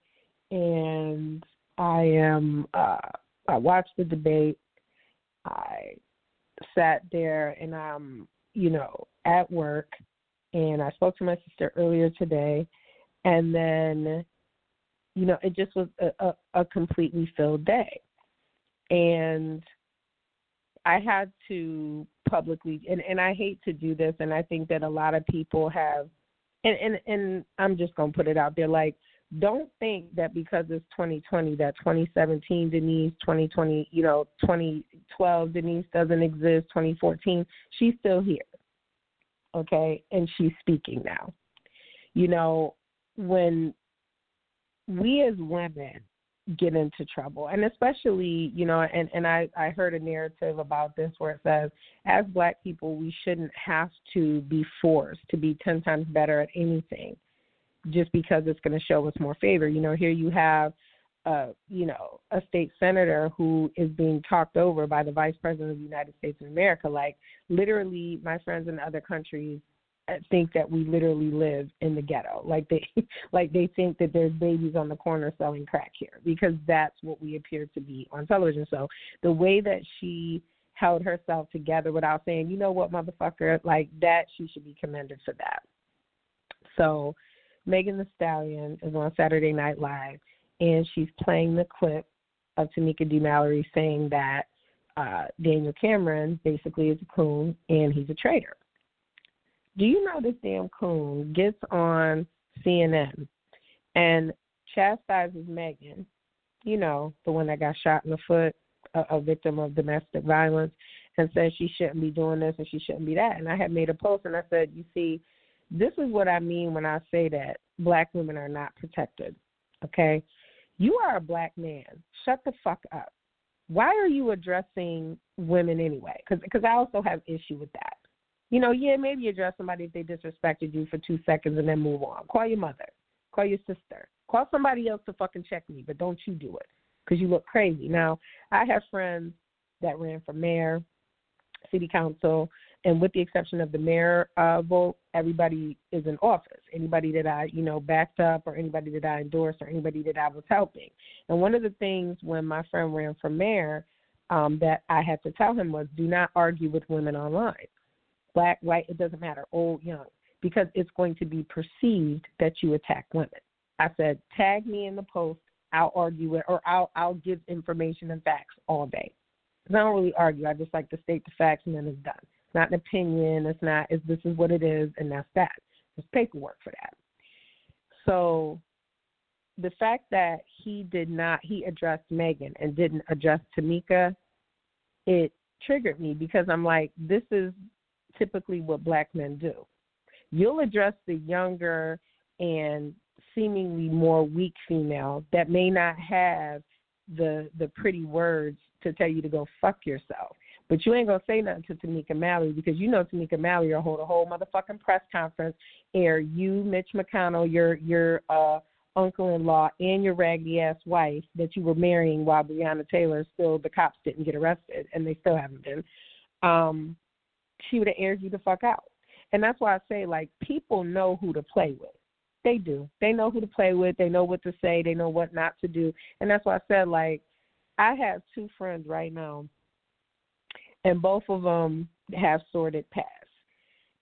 and 0.51 1.45
I 1.77 2.03
am 2.03 2.67
uh 2.73 2.97
I 3.49 3.59
watched 3.59 3.91
the 3.99 4.05
debate. 4.05 4.59
I 5.45 5.95
sat 6.75 7.03
there 7.11 7.57
and 7.61 7.75
I'm, 7.75 8.29
you 8.55 8.71
know, 8.71 9.07
at 9.25 9.51
work 9.51 9.89
and 10.53 10.83
I 10.83 10.91
spoke 10.91 11.17
to 11.19 11.25
my 11.25 11.37
sister 11.49 11.73
earlier 11.77 12.11
today 12.11 12.67
and 13.25 13.55
then 13.55 14.25
you 15.15 15.27
know, 15.27 15.39
it 15.43 15.55
just 15.55 15.77
was 15.77 15.89
a, 16.01 16.11
a, 16.25 16.35
a 16.55 16.65
completely 16.65 17.31
filled 17.37 17.65
day. 17.65 18.01
And 18.91 19.63
I 20.85 20.99
had 20.99 21.31
to 21.49 22.07
publicly 22.29 22.81
and, 22.89 23.03
and 23.03 23.21
I 23.21 23.35
hate 23.35 23.61
to 23.65 23.73
do 23.73 23.95
this 23.95 24.15
and 24.21 24.33
I 24.33 24.43
think 24.43 24.69
that 24.69 24.83
a 24.83 24.89
lot 24.89 25.15
of 25.15 25.25
people 25.27 25.69
have 25.69 26.09
and, 26.65 26.77
and 26.77 27.01
and 27.07 27.45
I'm 27.59 27.77
just 27.77 27.95
gonna 27.95 28.13
put 28.13 28.27
it 28.27 28.37
out 28.37 28.57
there 28.57 28.69
like 28.69 28.97
don't 29.39 29.71
think 29.81 30.15
that 30.15 30.35
because 30.35 30.67
it's 30.69 30.85
2020 30.91 31.55
that 31.57 31.75
2017 31.79 32.71
Denise, 32.71 33.13
2020, 33.21 33.89
you 33.91 34.03
know, 34.03 34.27
2012 34.43 35.53
Denise 35.53 35.87
doesn't 35.93 36.23
exist, 36.23 36.67
2014, 36.69 37.47
she's 37.79 37.95
still 38.01 38.21
here. 38.21 38.43
Okay? 39.55 40.03
And 40.11 40.29
she's 40.37 40.53
speaking 40.61 41.03
now. 41.05 41.33
You 42.15 42.29
know, 42.29 42.75
when 43.17 43.73
we 44.87 45.23
as 45.23 45.35
women 45.39 46.01
get 46.59 46.75
into 46.75 47.05
trouble 47.05 47.49
and 47.49 47.65
especially 47.65 48.51
you 48.53 48.67
know 48.67 48.81
and 48.81 49.09
and 49.15 49.25
i 49.25 49.49
i 49.57 49.71
heard 49.71 49.95
a 49.95 49.99
narrative 49.99 50.59
about 50.59 50.95
this 50.97 51.13
where 51.19 51.31
it 51.31 51.41
says 51.45 51.71
as 52.05 52.25
black 52.27 52.61
people 52.65 52.97
we 52.97 53.15
shouldn't 53.23 53.53
have 53.55 53.91
to 54.13 54.41
be 54.43 54.65
forced 54.81 55.21
to 55.31 55.37
be 55.37 55.57
10 55.63 55.83
times 55.83 56.05
better 56.09 56.41
at 56.41 56.49
anything 56.57 57.15
just 57.91 58.11
because 58.13 58.45
it's 58.47 58.61
going 58.61 58.79
to 58.79 58.85
show 58.85 59.07
us 59.07 59.15
more 59.19 59.35
favor 59.37 59.69
you 59.69 59.81
know 59.81 59.95
here 59.95 60.11
you 60.11 60.31
have 60.31 60.73
uh 61.27 61.49
you 61.69 61.87
know 61.87 62.21
a 62.31 62.41
state 62.49 62.71
senator 62.79 63.31
who 63.37 63.71
is 63.77 63.91
being 63.91 64.23
talked 64.29 64.57
over 64.57 64.87
by 64.87 65.03
the 65.03 65.13
vice 65.13 65.35
president 65.41 65.71
of 65.71 65.79
the 65.79 65.85
united 65.85 66.15
states 66.19 66.41
of 66.41 66.47
america 66.49 66.89
like 66.89 67.17
literally 67.49 68.21
my 68.23 68.39
friends 68.39 68.69
in 68.69 68.79
other 68.79 69.01
countries 69.01 69.61
think 70.31 70.53
that 70.53 70.69
we 70.69 70.85
literally 70.85 71.31
live 71.31 71.69
in 71.81 71.95
the 71.95 72.03
ghetto. 72.03 72.43
Like 72.53 72.69
they 72.69 72.87
like 73.33 73.53
they 73.53 73.69
think 73.75 73.99
that 73.99 74.13
there's 74.13 74.33
babies 74.33 74.75
on 74.77 74.89
the 74.89 74.97
corner 74.97 75.33
selling 75.39 75.65
crack 75.65 75.93
here 75.99 76.21
because 76.25 76.55
that's 76.67 76.97
what 77.03 77.23
we 77.23 77.37
appear 77.37 77.67
to 77.73 77.81
be 77.81 78.07
on 78.13 78.27
television. 78.27 78.67
So 78.69 78.89
the 79.23 79.33
way 79.33 79.61
that 79.61 79.81
she 79.99 80.43
held 80.75 81.03
herself 81.03 81.49
together 81.51 81.93
without 81.93 82.23
saying, 82.27 82.51
you 82.51 82.59
know 82.59 82.73
what, 82.73 82.93
motherfucker, 82.93 83.59
like 83.65 83.89
that, 84.01 84.25
she 84.37 84.49
should 84.49 84.65
be 84.65 84.77
commended 84.79 85.21
for 85.25 85.35
that. 85.35 85.63
So 86.77 87.15
Megan 87.67 87.99
Thee 87.99 88.05
Stallion 88.17 88.79
is 88.83 88.95
on 88.95 89.13
Saturday 89.17 89.53
Night 89.53 89.81
Live 89.81 90.19
and 90.61 90.87
she's 90.95 91.09
playing 91.21 91.55
the 91.55 91.67
clip 91.79 92.07
of 92.57 92.69
Tamika 92.77 93.09
D. 93.09 93.19
Mallory 93.19 93.67
saying 93.75 94.09
that 94.11 94.43
uh, 94.97 95.25
Daniel 95.43 95.73
Cameron 95.81 96.39
basically 96.45 96.89
is 96.91 96.99
a 97.01 97.15
coon 97.15 97.57
and 97.69 97.93
he's 97.93 98.11
a 98.11 98.15
traitor. 98.15 98.57
Do 99.79 99.87
you 99.87 100.05
know 100.05 100.21
this 100.21 100.35
damn 100.43 100.69
coon 100.69 101.33
gets 101.33 101.57
on 101.71 102.27
CNN 102.65 103.27
and 103.95 104.33
chastises 104.75 105.47
Megan, 105.49 106.07
you 106.65 106.77
know, 106.77 107.15
the 107.25 107.33
one 107.33 107.47
that 107.47 107.61
got 107.61 107.75
shot 107.83 108.05
in 108.05 108.11
the 108.11 108.19
foot, 108.27 108.55
a, 108.95 109.17
a 109.17 109.21
victim 109.21 109.59
of 109.59 109.75
domestic 109.75 110.25
violence, 110.25 110.73
and 111.19 111.31
says 111.35 111.53
she 111.57 111.73
shouldn't 111.77 112.01
be 112.01 112.11
doing 112.11 112.41
this 112.41 112.55
and 112.59 112.69
she 112.69 112.79
shouldn't 112.79 113.07
be 113.07 113.15
that. 113.15 113.39
And 113.39 113.49
I 113.49 113.57
had 113.57 113.73
made 113.73 113.89
a 113.89 113.95
post 113.95 114.25
and 114.25 114.37
I 114.37 114.43
said, 114.51 114.71
you 114.75 114.85
see, 114.95 115.21
this 115.73 115.93
is 115.97 116.11
what 116.11 116.29
I 116.29 116.39
mean 116.39 116.75
when 116.75 116.85
I 116.85 117.01
say 117.11 117.29
that 117.31 117.57
black 117.79 118.11
women 118.13 118.37
are 118.37 118.49
not 118.49 118.77
protected. 118.77 119.35
Okay? 119.85 120.23
You 120.79 120.99
are 121.03 121.17
a 121.17 121.21
black 121.21 121.53
man. 121.57 121.85
Shut 122.25 122.41
the 122.45 122.53
fuck 122.63 122.81
up. 122.93 123.13
Why 123.69 123.87
are 123.87 124.09
you 124.09 124.33
addressing 124.33 125.17
women 125.39 125.81
anyway? 125.81 126.23
Because 126.29 126.63
I 126.65 126.73
also 126.73 127.01
have 127.03 127.23
issue 127.27 127.57
with 127.57 127.73
that. 127.73 127.97
You 128.51 128.61
know, 128.61 128.73
yeah, 128.73 128.97
maybe 128.97 129.29
address 129.29 129.55
somebody 129.57 129.85
if 129.85 129.93
they 129.93 130.03
disrespected 130.03 130.75
you 130.75 130.87
for 130.91 130.99
two 130.99 131.19
seconds 131.25 131.59
and 131.59 131.67
then 131.67 131.79
move 131.81 132.03
on. 132.03 132.27
Call 132.27 132.47
your 132.47 132.59
mother. 132.59 132.85
Call 133.35 133.47
your 133.47 133.59
sister. 133.67 134.09
Call 134.31 134.47
somebody 134.51 134.89
else 134.89 135.01
to 135.07 135.15
fucking 135.15 135.45
check 135.49 135.65
me, 135.71 135.85
but 135.87 135.97
don't 135.97 136.19
you 136.27 136.35
do 136.35 136.59
it 136.59 136.67
because 137.05 137.21
you 137.21 137.29
look 137.29 137.47
crazy. 137.47 137.89
Now, 137.89 138.19
I 138.51 138.65
have 138.67 138.83
friends 138.91 139.33
that 139.81 139.99
ran 139.99 140.21
for 140.27 140.35
mayor, 140.35 140.83
city 141.71 141.89
council, 141.89 142.51
and 142.85 143.01
with 143.01 143.13
the 143.13 143.21
exception 143.21 143.61
of 143.61 143.71
the 143.71 143.79
mayor 143.79 144.29
uh, 144.37 144.63
vote, 144.63 144.97
everybody 145.15 145.77
is 145.93 146.07
in 146.07 146.17
office. 146.19 146.61
Anybody 146.75 147.13
that 147.13 147.27
I, 147.27 147.49
you 147.53 147.63
know, 147.63 147.79
backed 147.81 148.21
up, 148.21 148.43
or 148.47 148.57
anybody 148.57 148.91
that 148.99 149.05
I 149.05 149.21
endorsed, 149.21 149.63
or 149.63 149.69
anybody 149.69 150.03
that 150.03 150.19
I 150.19 150.29
was 150.29 150.45
helping. 150.49 150.89
And 151.29 151.41
one 151.41 151.55
of 151.55 151.63
the 151.63 151.75
things 151.79 152.17
when 152.23 152.45
my 152.45 152.63
friend 152.71 152.95
ran 152.95 153.17
for 153.21 153.31
mayor 153.31 153.87
um, 154.31 154.59
that 154.61 154.83
I 154.89 155.03
had 155.03 155.23
to 155.23 155.31
tell 155.33 155.55
him 155.55 155.71
was, 155.73 155.87
do 155.97 156.05
not 156.05 156.31
argue 156.35 156.71
with 156.71 156.83
women 156.89 157.17
online 157.17 157.67
black, 158.35 158.59
white, 158.63 158.87
it 158.89 158.99
doesn't 158.99 159.21
matter, 159.21 159.45
old, 159.53 159.83
young, 159.83 160.07
because 160.41 160.67
it's 160.75 160.91
going 160.97 161.15
to 161.17 161.25
be 161.25 161.45
perceived 161.45 162.27
that 162.41 162.55
you 162.63 162.75
attack 162.75 163.07
women. 163.13 163.31
I 163.79 163.89
said, 163.97 164.19
tag 164.37 164.67
me 164.67 164.87
in 164.87 164.97
the 164.97 165.03
post. 165.03 165.41
I'll 165.73 165.93
argue 165.95 166.35
it, 166.35 166.45
or 166.49 166.61
I'll 166.67 166.91
I'll 166.95 167.15
give 167.15 167.41
information 167.49 168.11
and 168.11 168.23
facts 168.25 168.55
all 168.67 168.87
day. 168.87 169.11
I 169.71 169.73
don't 169.73 169.95
really 169.95 170.13
argue. 170.19 170.47
I 170.47 170.53
just 170.53 170.75
like 170.75 170.91
to 170.91 170.99
state 171.03 171.25
the 171.25 171.31
facts, 171.39 171.63
and 171.65 171.75
then 171.75 171.87
it's 171.87 171.97
done. 172.05 172.15
It's 172.53 172.59
not 172.59 172.69
an 172.69 172.75
opinion. 172.75 173.47
It's 173.47 173.63
not. 173.63 173.87
It's 173.89 174.07
this 174.07 174.19
is 174.27 174.37
what 174.37 174.51
it 174.51 174.63
is, 174.63 174.91
and 174.99 175.11
that's 175.11 175.29
that. 175.35 175.53
There's 175.97 176.07
paperwork 176.13 176.59
for 176.63 176.71
that. 176.83 176.95
So, 178.05 178.61
the 179.57 179.71
fact 179.79 180.05
that 180.11 180.41
he 180.63 180.83
did 180.91 181.09
not, 181.09 181.41
he 181.43 181.65
addressed 181.65 182.05
Megan 182.11 182.53
and 182.61 182.77
didn't 182.77 183.05
address 183.09 183.41
Tamika, 183.59 184.15
it 185.07 185.33
triggered 185.67 185.99
me 185.99 186.13
because 186.13 186.45
I'm 186.51 186.63
like, 186.63 186.91
this 186.99 187.23
is 187.31 187.55
typically 188.19 188.61
what 188.61 188.85
black 188.85 189.09
men 189.15 189.37
do. 189.37 189.67
You'll 190.31 190.61
address 190.61 190.95
the 191.07 191.15
younger 191.15 191.99
and 192.39 192.93
seemingly 193.35 193.89
more 193.89 194.25
weak 194.25 194.55
female 194.69 195.25
that 195.33 195.49
may 195.49 195.71
not 195.71 195.99
have 195.99 196.63
the 197.17 197.49
the 197.59 197.69
pretty 197.69 198.05
words 198.05 198.59
to 198.83 198.93
tell 198.93 199.09
you 199.09 199.23
to 199.23 199.29
go 199.29 199.47
fuck 199.59 199.87
yourself. 199.87 200.37
But 200.73 200.87
you 200.87 200.95
ain't 200.95 201.07
gonna 201.07 201.21
say 201.27 201.43
nothing 201.43 201.65
to 201.65 201.75
Tamika 201.75 202.17
Mallory 202.17 202.53
because 202.53 202.79
you 202.79 202.91
know 202.91 203.05
Tamika 203.05 203.39
Mallory 203.39 203.75
will 203.75 203.83
hold 203.83 204.01
a 204.01 204.07
whole 204.07 204.27
motherfucking 204.27 204.81
press 204.81 205.03
conference, 205.13 205.55
air 205.95 206.19
you, 206.19 206.65
Mitch 206.65 206.89
McConnell, 206.95 207.53
your 207.53 207.75
your 207.75 208.23
uh 208.31 208.59
uncle 208.97 209.37
in 209.37 209.45
law 209.45 209.69
and 209.81 210.03
your 210.03 210.15
raggedy 210.15 210.63
ass 210.63 210.77
wife 210.87 211.25
that 211.37 211.55
you 211.57 211.63
were 211.63 211.75
marrying 211.75 212.25
while 212.25 212.43
Breonna 212.43 212.89
Taylor 212.89 213.27
still 213.35 213.59
the 213.59 213.69
cops 213.69 213.99
didn't 214.03 214.25
get 214.25 214.35
arrested 214.35 214.87
and 214.95 215.07
they 215.07 215.15
still 215.21 215.37
haven't 215.37 215.63
been. 215.63 215.85
Um 216.43 216.97
she 217.69 217.79
would 217.79 217.89
have 217.89 217.97
aired 217.99 218.23
you 218.23 218.31
the 218.31 218.39
fuck 218.39 218.65
out. 218.65 218.85
And 219.35 219.43
that's 219.43 219.61
why 219.61 219.75
I 219.75 219.81
say 219.91 220.07
like 220.07 220.31
people 220.43 220.85
know 220.85 221.19
who 221.21 221.35
to 221.35 221.43
play 221.43 221.77
with. 221.79 221.91
They 222.45 222.57
do. 222.57 222.89
They 222.99 223.13
know 223.13 223.31
who 223.31 223.43
to 223.43 223.47
play 223.47 223.75
with. 223.75 223.99
They 223.99 224.09
know 224.09 224.25
what 224.25 224.43
to 224.45 224.55
say. 224.63 224.81
They 224.83 224.95
know 224.95 225.11
what 225.11 225.35
not 225.35 225.53
to 225.61 225.69
do. 225.69 225.93
And 226.23 226.31
that's 226.31 226.47
why 226.47 226.57
I 226.57 226.61
said 226.67 226.89
like 226.89 227.21
I 227.77 227.93
have 227.93 228.23
two 228.35 228.49
friends 228.57 228.87
right 228.89 229.13
now, 229.13 229.45
and 230.85 231.01
both 231.01 231.25
of 231.29 231.43
them 231.43 231.89
have 232.15 232.41
sordid 232.51 232.89
past, 232.91 233.07